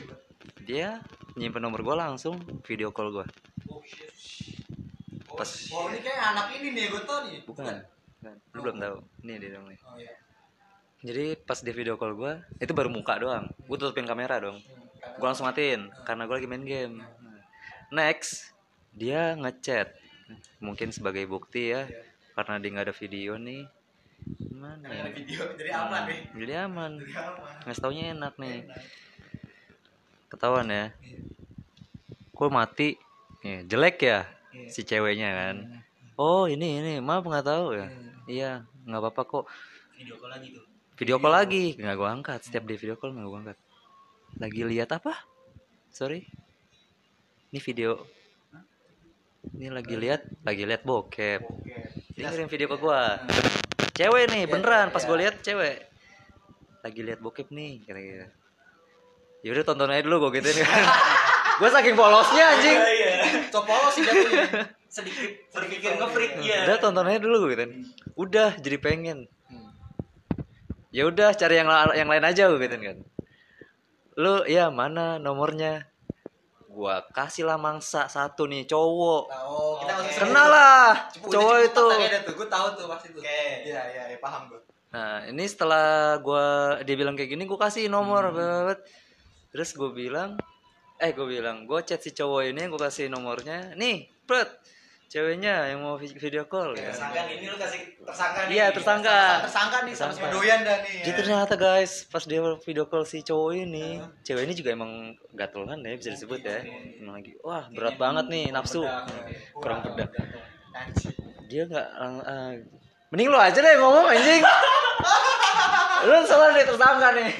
Dia 0.62 1.00
nyimpen 1.34 1.60
nomor 1.60 1.80
gue 1.80 1.94
langsung 1.94 2.36
video 2.62 2.90
call 2.90 3.10
gue 3.12 3.26
Oh. 3.64 3.80
Pas- 5.34 5.72
Oh 5.72 5.88
ini 5.88 5.98
kayak 5.98 6.20
anak 6.28 6.46
ini 6.52 6.68
nih, 6.72 6.84
gue 6.86 7.02
tau 7.02 7.24
nih. 7.24 7.40
bukan 7.42 7.64
Bukan. 8.20 8.34
lu 8.52 8.58
belum 8.60 8.76
tahu 8.78 8.96
ini 9.22 9.32
dia 9.36 9.50
dong 9.52 9.64
nih 9.64 9.78
Oh 9.80 9.96
iya. 9.96 10.12
jadi 11.02 11.24
pas 11.36 11.56
dia 11.56 11.72
video 11.72 11.96
call 11.96 12.12
gue 12.12 12.32
itu 12.58 12.70
baru 12.70 12.86
muka 12.86 13.16
doang 13.16 13.48
gue 13.48 13.76
tutupin 13.76 14.04
kamera 14.04 14.38
dong 14.38 14.60
gue 15.02 15.24
langsung 15.24 15.44
matiin 15.44 15.88
karena 16.02 16.22
gue 16.22 16.36
lagi 16.36 16.46
main 16.46 16.62
game 16.62 17.00
next 17.88 18.52
dia 18.92 19.32
ngechat 19.34 19.88
mungkin 20.58 20.88
sebagai 20.88 21.24
bukti 21.24 21.72
ya 21.72 21.88
karena 22.32 22.56
dia 22.56 22.68
nggak 22.70 22.86
ada 22.86 22.94
video 22.94 23.34
nih 23.34 23.64
gimana 24.38 24.84
ya? 24.86 25.02
ada 25.02 25.10
video, 25.12 25.40
jadi 25.56 25.70
aman 25.74 26.02
nih. 26.06 26.20
jadi 26.36 26.52
aman 26.62 26.92
Jadi 26.94 27.12
aman. 27.16 27.56
ngasih 27.64 27.82
taunya 27.82 28.04
enak 28.12 28.34
nih 28.36 28.58
ketahuan 30.32 30.72
ya. 30.72 30.96
Kok 32.32 32.48
mati. 32.48 32.96
Ya, 33.44 33.60
jelek 33.68 34.00
ya 34.00 34.24
si 34.72 34.80
ceweknya 34.86 35.28
kan. 35.36 35.56
Oh 36.16 36.48
ini 36.48 36.80
ini. 36.80 36.92
Maaf 37.04 37.28
nggak 37.28 37.44
tahu 37.44 37.76
ya. 37.76 37.86
Iya 38.24 38.50
nggak 38.88 39.00
apa-apa 39.04 39.22
kok. 39.28 39.44
Video 40.00 40.16
call 40.16 40.32
lagi 40.32 40.48
tuh. 40.56 40.64
Video 40.96 41.16
call 41.20 41.34
lagi. 41.36 41.64
Nggak 41.76 41.96
gua 42.00 42.08
angkat. 42.16 42.40
Setiap 42.48 42.64
dia 42.64 42.78
video 42.80 42.96
call 42.96 43.12
nggak 43.12 43.28
gua 43.28 43.38
angkat. 43.44 43.58
Lagi 44.40 44.60
lihat 44.64 44.88
apa? 44.96 45.12
Sorry. 45.92 46.24
Ini 47.52 47.60
video. 47.60 48.08
Ini 49.52 49.68
lagi 49.68 49.94
lihat 49.98 50.22
lagi 50.46 50.62
lihat 50.64 50.82
bokep. 50.86 51.40
Dia 52.16 52.30
ngirim 52.32 52.48
video 52.48 52.66
ke 52.72 52.76
gua. 52.80 53.20
Cewek 53.92 54.32
nih 54.32 54.48
beneran. 54.48 54.88
Pas 54.94 55.04
gua 55.04 55.18
lihat 55.18 55.44
cewek. 55.44 55.84
Lagi 56.80 57.00
lihat 57.02 57.20
bokep 57.20 57.50
nih 57.52 57.82
kira-kira 57.84 58.41
yaudah 59.42 59.64
tonton 59.66 59.90
aja 59.90 60.02
dulu 60.06 60.26
gua 60.26 60.30
gituin 60.38 60.62
kan 60.62 60.84
gua 61.58 61.68
saking 61.70 61.94
polosnya 61.98 62.44
anjing. 62.56 62.78
Copolo 63.50 63.90
sih 63.90 64.02
jatuhnya. 64.06 64.70
sedikit 64.92 65.30
sedikit 65.50 65.92
nge-freak 65.98 66.32
ya 66.44 66.68
udah 66.68 66.76
tonton 66.78 67.06
aja 67.10 67.18
dulu 67.18 67.34
gua 67.46 67.50
gituin 67.58 67.72
udah 68.22 68.50
jadi 68.62 68.78
pengen. 68.78 69.18
Ya 70.92 71.08
udah 71.08 71.32
cari 71.32 71.56
yang 71.58 71.68
yang 71.98 72.08
lain 72.08 72.24
aja 72.24 72.46
gua 72.46 72.58
gituin 72.62 72.82
kan. 72.86 72.98
Lu 74.14 74.46
ya 74.46 74.70
mana 74.70 75.18
nomornya? 75.18 75.90
Gua 76.72 77.04
kasih 77.12 77.44
lah 77.44 77.58
mangsa 77.58 78.06
satu 78.08 78.48
nih 78.48 78.64
cowok. 78.64 79.28
Nah, 79.28 79.42
oh, 79.44 79.76
kita 79.82 79.92
kenal 80.24 80.46
lah 80.48 81.10
cowok 81.12 81.52
udah 81.52 81.68
itu. 81.68 81.86
gue 82.32 82.48
tahu 82.48 82.66
tuh 82.78 82.86
pasti 82.88 83.12
tuh. 83.12 83.20
Oke. 83.20 83.68
Iya, 83.68 83.82
iya, 83.92 84.02
iya, 84.08 84.16
paham 84.16 84.48
gue. 84.48 84.60
Nah, 84.92 85.24
ini 85.28 85.44
setelah 85.48 86.16
gua 86.20 86.76
dia 86.84 86.96
bilang 86.96 87.16
kayak 87.16 87.32
gini, 87.32 87.44
gua 87.48 87.68
kasih 87.68 87.92
nomor, 87.92 88.32
bet. 88.32 88.80
Terus 89.52 89.70
gue 89.72 89.90
bilang, 89.92 90.40
eh 90.96 91.12
gue 91.12 91.24
bilang, 91.24 91.64
gue 91.64 91.78
chat 91.82 92.00
si 92.00 92.10
cowok 92.10 92.48
ini, 92.48 92.66
gue 92.66 92.80
kasih 92.80 93.06
nomornya, 93.06 93.76
nih, 93.76 94.08
bet, 94.24 94.48
ceweknya 95.06 95.68
yang 95.68 95.84
mau 95.84 95.94
vi- 95.94 96.16
video 96.16 96.48
call. 96.48 96.72
Ya. 96.72 96.88
tersangka 96.88 97.20
nih 97.28 97.34
ini 97.36 97.46
lu 97.46 97.56
kasih 97.60 97.80
tersangka 98.00 98.40
nih 98.48 98.54
Iya, 98.56 98.66
tersangka. 98.72 99.18
Tersangka 99.44 99.78
nih 99.84 99.92
sama 99.92 100.08
Tersangka. 100.08 100.24
sama 100.24 100.32
doyan 100.32 100.60
dah 100.64 100.78
nih. 100.80 100.96
Jadi 101.04 101.10
ya. 101.12 101.18
ternyata 101.20 101.54
guys, 101.54 101.92
pas 102.08 102.24
dia 102.24 102.40
video 102.40 102.84
call 102.88 103.04
si 103.04 103.20
cowok 103.20 103.50
ini, 103.52 103.86
cewek 104.24 104.48
ini 104.48 104.54
juga 104.56 104.72
emang 104.72 105.12
gatelan 105.30 105.84
ya 105.84 105.92
bisa 105.94 106.10
disebut 106.10 106.40
ya. 106.40 106.64
Emang 106.96 107.20
lagi, 107.20 107.36
wah 107.44 107.68
berat 107.68 108.00
banget 108.00 108.24
nih 108.26 108.44
nafsu, 108.48 108.88
kurang. 109.52 109.84
Anjing. 110.72 111.12
Dia 111.44 111.68
nggak, 111.68 111.86
ah, 111.92 112.56
mending 113.12 113.28
lu 113.28 113.36
aja 113.36 113.60
deh 113.60 113.74
ngomong 113.76 114.08
anjing. 114.08 114.40
lu 116.08 116.16
salah 116.24 116.56
nih 116.56 116.64
tersangka 116.64 117.08
nih. 117.12 117.30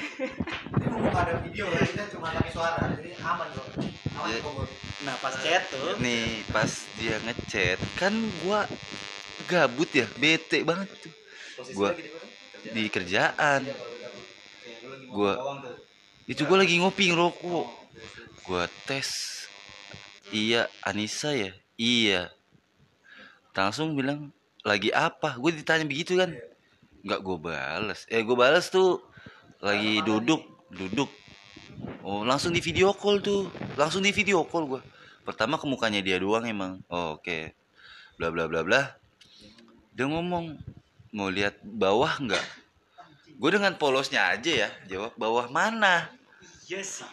Ada 1.13 1.45
video 1.45 1.69
kita 1.69 2.09
cuma 2.09 2.33
pakai 2.33 2.49
suara, 2.49 2.89
jadi 2.97 3.13
aman 3.21 3.47
kok. 3.53 3.65
Aman 4.17 4.27
Iya. 4.33 4.37
kok 4.41 4.51
gue. 4.57 4.67
nah 5.05 5.15
pas 5.21 5.33
chat 5.45 5.63
tuh. 5.69 5.93
Nih 6.01 6.41
pas 6.49 6.71
dia 6.97 7.15
ngechat 7.21 7.77
kan 8.01 8.13
gua 8.41 8.65
gabut 9.45 9.85
ya, 9.93 10.09
bete 10.17 10.65
banget 10.65 10.89
tuh. 10.89 11.13
Gua 11.77 11.93
di 12.73 12.89
kerjaan. 12.89 13.61
gua 15.13 15.37
itu 16.25 16.41
gua 16.49 16.65
lagi 16.65 16.81
ngopi 16.81 17.13
ngerokok. 17.13 17.67
Gua 18.49 18.65
tes. 18.89 19.09
Iya 20.33 20.65
Anissa 20.81 21.29
ya? 21.29 21.53
Iya. 21.77 22.33
Langsung 23.53 23.93
bilang 23.93 24.33
lagi 24.65 24.89
apa? 24.89 25.37
Gue 25.37 25.53
ditanya 25.53 25.85
begitu 25.85 26.17
kan. 26.17 26.33
Nggak 27.05 27.19
gue 27.21 27.37
bales. 27.37 28.01
Eh 28.09 28.25
gue 28.25 28.33
bales 28.33 28.65
tuh 28.73 28.97
lagi 29.61 30.01
duduk 30.01 30.52
duduk. 30.75 31.09
Oh 32.03 32.25
langsung 32.27 32.51
di 32.51 32.59
video 32.59 32.91
call 32.91 33.21
tuh. 33.23 33.49
Langsung 33.79 34.03
di 34.03 34.11
video 34.11 34.43
call 34.45 34.67
gue 34.67 34.81
pertama 35.23 35.55
ke 35.55 35.65
mukanya 35.65 36.03
dia 36.03 36.19
doang 36.19 36.43
emang. 36.43 36.83
Oh, 36.91 37.17
oke. 37.17 37.55
Bla 38.19 38.29
bla 38.29 38.45
bla 38.51 38.61
bla. 38.61 38.81
Dia 39.95 40.05
ngomong 40.05 40.59
mau 41.15 41.31
lihat 41.31 41.61
bawah 41.63 42.19
nggak? 42.19 42.45
Gue 43.39 43.49
dengan 43.49 43.73
polosnya 43.79 44.29
aja 44.29 44.67
ya 44.67 44.69
jawab 44.85 45.15
bawah 45.17 45.47
mana? 45.49 46.11
Iya 46.67 46.81
sih. 46.83 47.07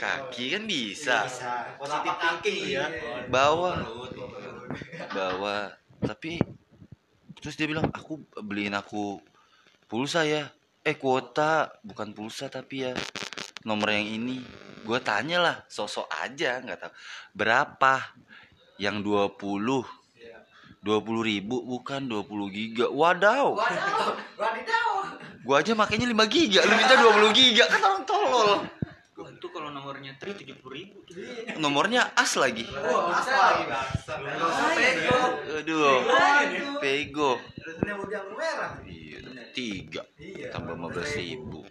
kaki 0.00 0.56
kan 0.56 0.64
bisa. 0.64 1.28
Positif 1.76 2.14
thinking 2.16 2.80
ya. 2.80 2.88
bawah. 3.28 3.84
Bawah. 5.12 5.76
Tapi 6.00 6.40
terus 7.40 7.56
dia 7.56 7.68
bilang 7.68 7.88
aku 7.92 8.20
beliin 8.40 8.72
aku 8.72 9.20
pulsa 9.88 10.24
ya 10.24 10.48
eh 10.84 10.96
kuota. 10.96 11.70
Bukan 11.84 12.12
pulsa 12.16 12.48
tapi 12.48 12.88
ya 12.88 12.92
nomor 13.64 13.92
yang 13.92 14.06
ini. 14.06 14.40
Gue 14.80 14.98
tanya 15.04 15.38
lah 15.40 15.56
sosok 15.68 16.08
aja 16.20 16.60
nggak 16.60 16.78
tahu. 16.80 16.92
Berapa? 17.36 18.16
Yang 18.80 18.96
20 19.36 20.00
20 20.80 21.28
ribu 21.28 21.60
bukan 21.60 22.08
20 22.08 22.56
giga. 22.56 22.86
Wadaw. 22.88 23.52
Wadaw, 23.52 24.16
wadidaw. 24.40 24.88
gue 25.40 25.56
aja 25.56 25.72
makanya 25.72 26.04
5 26.08 26.24
giga 26.32 26.60
lu 26.64 26.72
minta 26.76 26.96
20 26.96 27.36
giga. 27.36 27.64
Kan 27.68 27.80
orang 27.84 28.04
tolol 28.08 28.64
itu 29.40 29.48
kalau 29.48 29.72
nomornya 29.72 30.12
tri 30.20 30.36
tujuh 30.36 30.52
puluh 30.60 30.84
ribu 30.84 31.00
tuh. 31.08 31.16
nomornya 31.56 32.12
as 32.12 32.36
lagi. 32.36 32.68
Wah, 32.68 33.08
masa 33.08 33.32
lagi 33.32 33.64
bangsa. 33.72 34.12
Pego. 34.76 35.20
aduh. 35.56 35.96
Pego 36.76 37.32
Terusnya 37.56 37.94
udah 37.96 38.20
merah. 38.36 38.72
iya 38.84 39.18
tiga. 39.56 40.04
Iya. 40.20 40.52
tambah 40.52 40.76
15 40.76 41.24
ribu. 41.24 41.64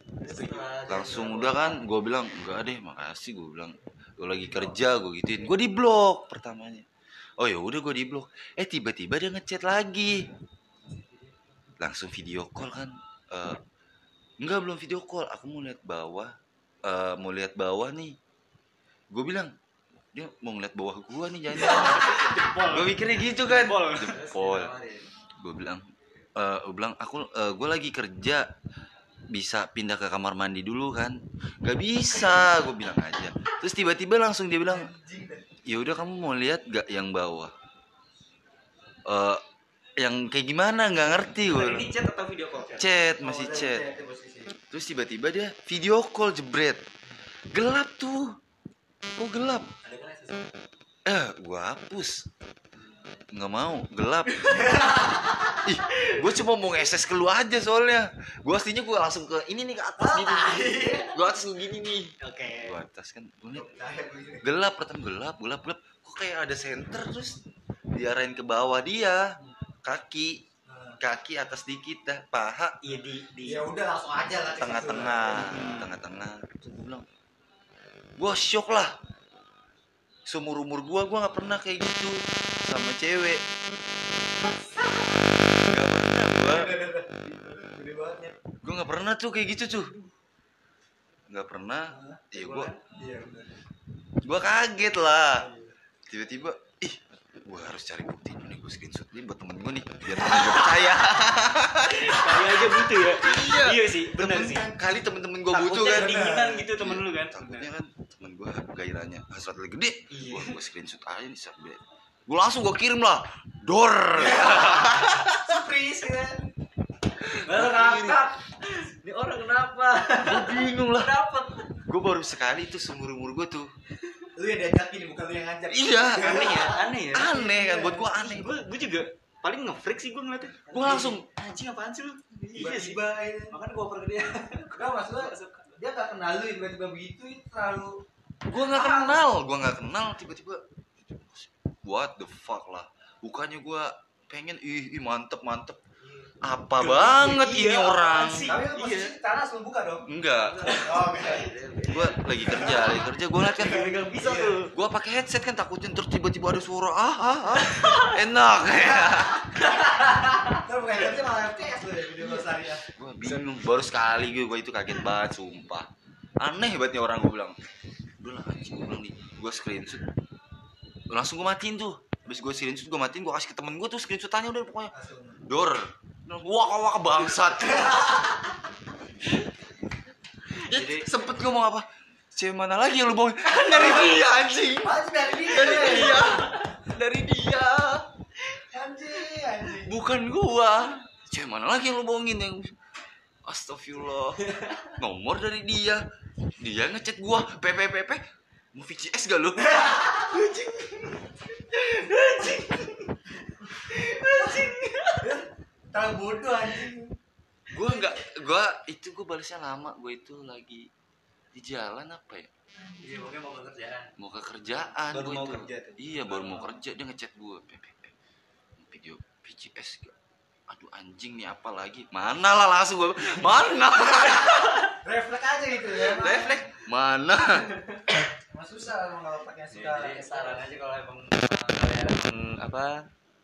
Langsung 0.89 1.37
udah 1.37 1.51
kan 1.53 1.71
gue 1.85 1.99
bilang 2.01 2.25
enggak 2.25 2.65
deh 2.65 2.77
makasih 2.81 3.37
gue 3.37 3.47
bilang. 3.53 3.71
Gue 4.17 4.25
lagi 4.25 4.47
kerja 4.49 4.97
gue 4.99 5.21
gituin. 5.21 5.45
Gue 5.45 5.57
di 5.61 5.69
blok 5.69 6.25
pertamanya. 6.25 6.81
Oh 7.37 7.45
ya 7.45 7.61
udah 7.61 7.79
gue 7.85 7.93
di 7.95 8.05
blok 8.09 8.33
eh 8.57 8.65
tiba-tiba 8.65 9.21
dia 9.21 9.29
ngechat 9.29 9.61
lagi. 9.61 10.27
Langsung 11.77 12.09
video 12.09 12.49
call 12.49 12.73
kan. 12.73 12.89
Eh, 13.29 13.55
enggak 14.41 14.59
belum 14.65 14.77
video 14.81 15.05
call. 15.05 15.29
Aku 15.31 15.47
mau 15.47 15.61
lihat 15.63 15.79
bawah 15.85 16.48
Eh, 16.79 17.13
mau 17.19 17.35
lihat 17.35 17.59
bawah 17.59 17.91
nih. 17.91 18.15
Gue 19.11 19.23
bilang 19.27 19.51
dia 20.09 20.25
mau 20.41 20.57
ngeliat 20.57 20.73
bawah 20.73 21.05
gua 21.05 21.29
nih 21.29 21.53
jangan 21.53 21.69
gue 22.75 22.83
mikirnya 22.87 23.15
gitu 23.19 23.45
kan. 23.45 23.67
Jempol. 23.67 23.93
jempol. 23.99 24.61
Gue 25.43 25.53
bilang 25.53 25.79
eh 26.33 26.57
gue 26.65 26.73
bilang 26.73 26.93
aku 26.95 27.27
gue 27.29 27.67
lagi 27.67 27.89
kerja. 27.91 28.47
Bisa 29.29 29.69
pindah 29.69 29.93
ke 29.93 30.09
kamar 30.09 30.33
mandi 30.33 30.65
dulu 30.65 30.89
kan? 30.95 31.21
Gak 31.61 31.77
bisa 31.77 32.63
gue 32.65 32.73
bilang 32.73 32.97
aja. 32.97 33.29
Terus 33.61 33.73
tiba-tiba 33.75 34.17
langsung 34.17 34.49
dia 34.49 34.57
bilang 34.57 34.79
ya 35.67 35.77
udah 35.77 35.93
kamu 35.93 36.13
mau 36.17 36.33
lihat 36.33 36.65
gak 36.65 36.87
yang 36.89 37.11
bawah? 37.13 37.51
Eh 39.05 39.37
yang 39.99 40.31
kayak 40.31 40.47
gimana? 40.47 40.89
Nggak 40.89 41.09
ngerti 41.11 41.43
gue 41.51 41.65
chat 41.91 42.07
atau 42.07 42.25
video 42.25 42.47
call? 42.47 42.63
chat 42.79 43.19
masih 43.19 43.51
chat 43.51 43.99
terus 44.69 44.85
tiba-tiba 44.85 45.27
dia 45.29 45.47
video 45.65 46.01
call 46.03 46.33
jebret. 46.33 46.77
Gelap 47.55 47.87
tuh. 47.95 48.35
Kok 48.99 49.29
gelap? 49.31 49.63
Eh 51.07 51.25
gua 51.41 51.73
hapus. 51.73 52.27
Nggak 53.29 53.51
mau 53.51 53.85
gelap. 53.93 54.25
Ih 55.69 55.79
gue 56.19 56.31
cuma 56.41 56.57
mau 56.57 56.73
ngeses 56.73 57.05
ke 57.05 57.13
lu 57.13 57.29
aja 57.29 57.57
soalnya. 57.61 58.09
Gue 58.41 58.57
aslinya 58.57 58.81
gue 58.81 58.95
langsung 58.97 59.29
ke 59.29 59.37
ini 59.53 59.69
nih 59.69 59.75
ke 59.77 59.83
atas 59.85 60.09
gini 60.17 60.35
gue 61.13 61.25
atas 61.25 61.43
gini 61.45 61.77
nih. 61.83 62.01
Oke. 62.25 62.49
gue 62.73 62.79
atas 62.79 63.07
kan 63.13 63.23
gue 63.29 63.49
liat. 63.53 63.67
Gelap 64.41 64.73
pertama 64.81 64.99
gelap 65.05 65.35
gelap 65.37 65.61
gelap. 65.61 65.79
Kok 66.01 66.15
kayak 66.17 66.37
ada 66.49 66.55
center 66.57 67.01
terus 67.13 67.45
diarahin 67.93 68.33
ke 68.33 68.41
bawah 68.41 68.81
dia? 68.81 69.37
Kaki 69.85 70.48
kaki 70.99 71.39
atas 71.39 71.63
dikit 71.63 72.03
dah 72.03 72.19
paha. 72.27 72.77
Iya 72.83 72.99
di 72.99 73.23
di. 73.33 73.45
Ya 73.55 73.63
udah 73.63 73.95
langsung 73.95 74.11
aja 74.11 74.37
lah. 74.43 74.51
ke 74.53 74.59
situ. 74.59 74.63
tengah-tengah. 74.67 75.31
Tengah-tengah 75.79 76.31
gue 76.43 76.83
bilang 76.83 77.03
gue 78.19 78.31
shock 78.35 78.67
lah. 78.69 78.99
Seumur 80.27 80.59
umur 80.61 80.83
gue 80.83 81.01
gue 81.07 81.17
nggak 81.17 81.35
pernah 81.35 81.57
kayak 81.57 81.79
gitu 81.79 82.11
sama 82.67 82.91
cewek. 82.99 83.39
Nggak 85.71 85.87
pernah 85.87 86.25
gue 86.27 86.57
gue 88.59 88.73
nggak 88.75 88.89
pernah 88.91 89.13
tuh 89.15 89.31
kayak 89.31 89.47
gitu 89.55 89.81
tuh. 89.81 89.85
Nggak 91.31 91.47
pernah. 91.47 91.83
Ya 92.35 92.43
gue 92.45 92.67
Iya 92.99 93.17
gue 94.19 94.39
kaget 94.43 94.95
lah. 94.99 95.55
Tiba-tiba 96.09 96.53
ih 96.83 97.08
gue 97.31 97.59
harus 97.59 97.81
cari 97.83 98.03
bukti 98.03 98.29
ini 98.31 98.55
gue 98.55 98.67
screenshot 98.67 99.05
ini 99.09 99.21
buat 99.23 99.37
temen 99.37 99.57
gue 99.57 99.71
nih 99.71 99.83
biar 99.83 100.17
temen 100.17 100.37
gue 100.39 100.53
percaya 100.55 100.93
Kali 101.99 102.45
aja 102.47 102.67
butuh 102.67 102.99
ya. 102.99 103.13
Iya. 103.19 103.63
Iya 103.71 103.85
sih, 103.85 104.03
benar 104.11 104.37
Temen- 104.37 104.47
sih. 104.47 104.57
kali 104.75 104.99
temen-temen 104.99 105.39
gue 105.39 105.53
butuh 105.55 105.83
kan 105.83 106.01
kedinginan 106.03 106.49
gitu 106.55 106.71
temen 106.75 106.95
lu 106.99 107.09
kan. 107.09 107.27
takutnya 107.27 107.69
kan 107.71 107.83
temen 108.07 108.31
gue 108.33 108.49
gairahnya 108.73 109.19
hasrat 109.29 109.55
lagi 109.55 109.71
gede 109.71 109.91
Iya. 110.09 110.39
gue 110.47 110.61
screenshot 110.61 111.01
aja 111.03 111.21
nih 111.21 111.35
sampai 111.35 111.73
gue 112.21 112.37
langsung 112.37 112.61
gue 112.61 112.75
kirim 112.75 112.99
lah 112.99 113.25
dor 113.63 113.93
Surprise 115.49 116.01
kan. 116.03 116.37
Ini 118.99 119.11
orang 119.11 119.37
kenapa? 119.41 119.87
gue 120.21 120.39
bingung 120.55 120.91
lah 120.91 121.03
gue 121.83 121.97
baru 121.99 122.21
sekali 122.21 122.63
itu 122.63 122.77
seumur 122.77 123.09
umur 123.09 123.33
gue 123.35 123.47
tuh 123.49 123.65
Lu 124.39 124.45
yang 124.47 124.59
diajakin 124.63 124.99
bukan 125.11 125.23
lu 125.27 125.33
yang 125.35 125.47
ngajak. 125.51 125.69
iya 125.75 126.03
Aneh 126.15 126.47
ya, 126.47 126.65
aneh 126.87 127.03
ya. 127.11 127.13
aneh 127.35 127.61
kan 127.67 127.77
buat 127.83 127.95
gue 127.99 128.09
aneh 128.23 128.37
Gue 128.39 128.57
gue 128.71 128.79
juga 128.79 129.01
paling 129.43 129.67
nge-freak 129.67 129.99
sih 129.99 130.15
gue 130.15 130.23
ngeliatnya. 130.23 130.51
gue 130.51 130.83
langsung 130.83 131.27
Anjing 131.35 131.67
apaan 131.71 131.91
sih 131.91 132.03
lu? 132.07 132.15
Iya 132.39 132.79
sih. 132.79 132.91
Tiba-tiba 132.95 133.07
ya. 133.19 133.43
Makanya 133.51 133.73
gua 133.75 133.83
oper 133.91 133.97
ke 134.03 134.07
dia. 134.15 134.23
Enggak 134.75 134.89
maksud 134.95 135.13
lu 135.15 135.23
dia 135.79 135.95
gak 135.95 136.09
kenal 136.11 136.31
lu 136.35 136.45
tiba-tiba 136.51 136.87
begitu 136.91 137.23
itu 137.23 137.43
terlalu 137.47 138.03
gue 138.39 138.63
nggak 138.71 138.83
kenal 138.83 139.29
gue 139.43 139.57
nggak 139.59 139.77
kenal 139.83 140.07
tiba-tiba 140.15 140.55
what 141.83 142.15
the 142.19 142.27
fuck 142.27 142.67
lah 142.67 142.83
bukannya 143.23 143.59
gue 143.59 143.83
pengen 144.31 144.55
ih, 144.63 144.95
ih 144.95 145.01
mantep 145.03 145.43
mantep 145.43 145.79
apa 146.39 146.77
banget 146.87 147.49
ini 147.51 147.67
Iya, 147.67 147.83
orang? 147.83 148.23
apaan 148.25 148.31
sih? 148.31 148.47
tapi 148.47 148.63
lu 148.71 148.87
Iya. 148.87 148.99
tanah 149.19 149.43
langsung 149.43 149.59
buka 149.59 149.79
dong? 149.83 150.01
Enggak. 150.07 150.47
Oh 150.87 151.11
enggak 151.11 151.35
gue 151.93 152.05
lagi 152.23 152.45
kerja 152.47 152.75
lagi 152.87 153.01
kerja. 153.11 153.23
Gue 153.27 153.41
liat 153.43 153.55
kan 153.59 153.67
bisa 154.07 154.29
tuh. 154.31 154.71
gue 154.71 154.87
pakai 154.87 155.11
headset 155.19 155.43
kan 155.43 155.51
takutnya 155.51 155.91
terus 155.91 156.07
tiba-tiba 156.07 156.55
ada 156.55 156.61
suara 156.63 156.95
ah 156.95 157.15
ah, 157.19 157.39
ah. 157.51 157.59
enak. 158.23 158.59
Ntar 160.63 160.77
bukan 160.79 160.95
kerja 160.95 161.21
malah 161.21 161.51
FTS 161.51 161.81
ya 161.83 162.03
video 162.07 162.25
besar 162.31 162.57
ya. 162.61 162.75
Gue 162.95 163.11
bingung. 163.19 163.57
Baru 163.59 163.83
sekali 163.83 164.31
gue 164.31 164.57
itu 164.57 164.71
kaget 164.71 164.99
banget 165.01 165.35
sumpah. 165.35 165.91
Aneh 166.39 166.71
banget 166.79 166.95
nih 166.95 167.01
orang 167.03 167.19
gue 167.19 167.31
bilang. 167.35 167.51
Udah 168.23 168.39
lah 168.39 168.43
anjing 168.47 168.79
gue 168.79 168.87
bilang 168.87 169.01
nih. 169.03 169.11
Gue 169.11 169.51
screenshot. 169.51 169.99
Langsung 171.11 171.35
gue 171.35 171.47
matiin 171.47 171.75
tuh. 171.75 171.99
Habis 172.23 172.39
gue 172.39 172.53
screenshot 172.53 172.87
gue 172.87 172.99
matiin 172.99 173.27
gue 173.27 173.33
kasih 173.33 173.51
ke 173.51 173.55
temen 173.57 173.75
gue 173.75 173.87
tuh 173.89 173.99
screenshotannya 173.99 174.55
udah 174.55 174.63
pokoknya. 174.63 174.91
Dor 175.43 175.75
waka 176.37 176.75
waka 176.77 176.99
bangsat 177.01 177.53
dia 180.69 181.01
sempet 181.05 181.35
ngomong 181.41 181.65
apa? 181.65 181.81
Cewek 182.37 182.55
mana 182.55 182.77
lagi 182.79 183.01
yang 183.01 183.11
lu 183.11 183.17
bohongin 183.17 183.35
kan 183.35 183.65
dari 183.73 183.89
dia 183.89 184.27
anjing. 184.39 184.77
Anjing. 184.79 185.19
Dari 185.19 185.35
dia. 185.43 185.57
Dari 185.59 185.87
dia. 185.91 186.21
Dari 186.95 187.19
dia. 187.25 187.67
Anjing 188.77 189.41
anjing. 189.43 189.85
Bukan 189.91 190.29
gua. 190.31 191.01
Cewek 191.33 191.49
mana 191.49 191.65
lagi 191.67 191.91
yang 191.91 191.99
lu 191.99 192.05
bohongin 192.07 192.39
yang 192.39 192.55
astagfirullah. 193.43 194.37
Nomor 195.03 195.41
dari 195.41 195.65
dia. 195.65 196.07
Dia 196.63 196.87
ngechat 196.93 197.19
gua. 197.19 197.43
PPPP 197.59 198.39
mau 198.69 198.85
VCS 198.85 199.25
gak 199.25 199.41
lu 199.41 199.49
Terlalu 205.89 206.13
bodoh 206.17 206.53
anjing. 206.53 206.93
Gua 207.73 207.89
nggak 207.93 208.13
gua 208.43 208.63
itu 208.85 209.07
gua 209.13 209.25
balasnya 209.27 209.59
lama 209.61 209.93
gua 209.97 210.11
itu 210.11 210.41
lagi 210.41 210.89
di 211.49 211.59
jalan 211.61 212.09
apa 212.09 212.33
ya? 212.37 212.49
Iya, 213.01 213.17
pokoknya 213.17 213.41
mau 213.41 213.53
pekerjaan. 213.57 214.03
mau 214.21 214.29
ke 214.29 214.41
kerjaan 214.45 215.11
Baru 215.17 215.25
gua 215.25 215.33
mau 215.33 215.45
itu. 215.45 215.53
kerja 215.57 215.75
tuh. 215.81 215.93
iya 215.97 216.21
baru 216.21 216.43
mau 216.45 216.59
kerja 216.61 216.89
dia 216.93 217.05
ngechat 217.05 217.31
gua. 217.35 217.57
PPP 217.65 218.03
video 218.89 219.15
VCS 219.41 220.01
gak 220.01 220.17
aduh 220.69 220.85
anjing 220.93 221.33
nih 221.33 221.49
apa 221.49 221.73
lagi? 221.73 222.05
Mana 222.13 222.53
lah 222.53 222.69
langsung 222.69 223.01
gue 223.01 223.09
mana? 223.41 223.89
Refleks 225.01 225.41
aja 225.41 225.65
gitu 225.65 225.89
ya. 225.89 226.13
Emang. 226.13 226.21
refleks. 226.21 226.63
Mana? 226.85 227.37
Emang 228.53 228.67
susah 228.69 229.09
emang 229.09 229.25
kalau 229.25 229.41
pakai 229.49 229.65
suka 229.65 229.89
Jadi 229.97 230.21
saran 230.21 230.61
aja 230.61 230.75
kalau 230.77 230.93
emang 230.93 231.17
kalian 231.73 232.05
emang 232.05 232.37
apa? 232.61 232.85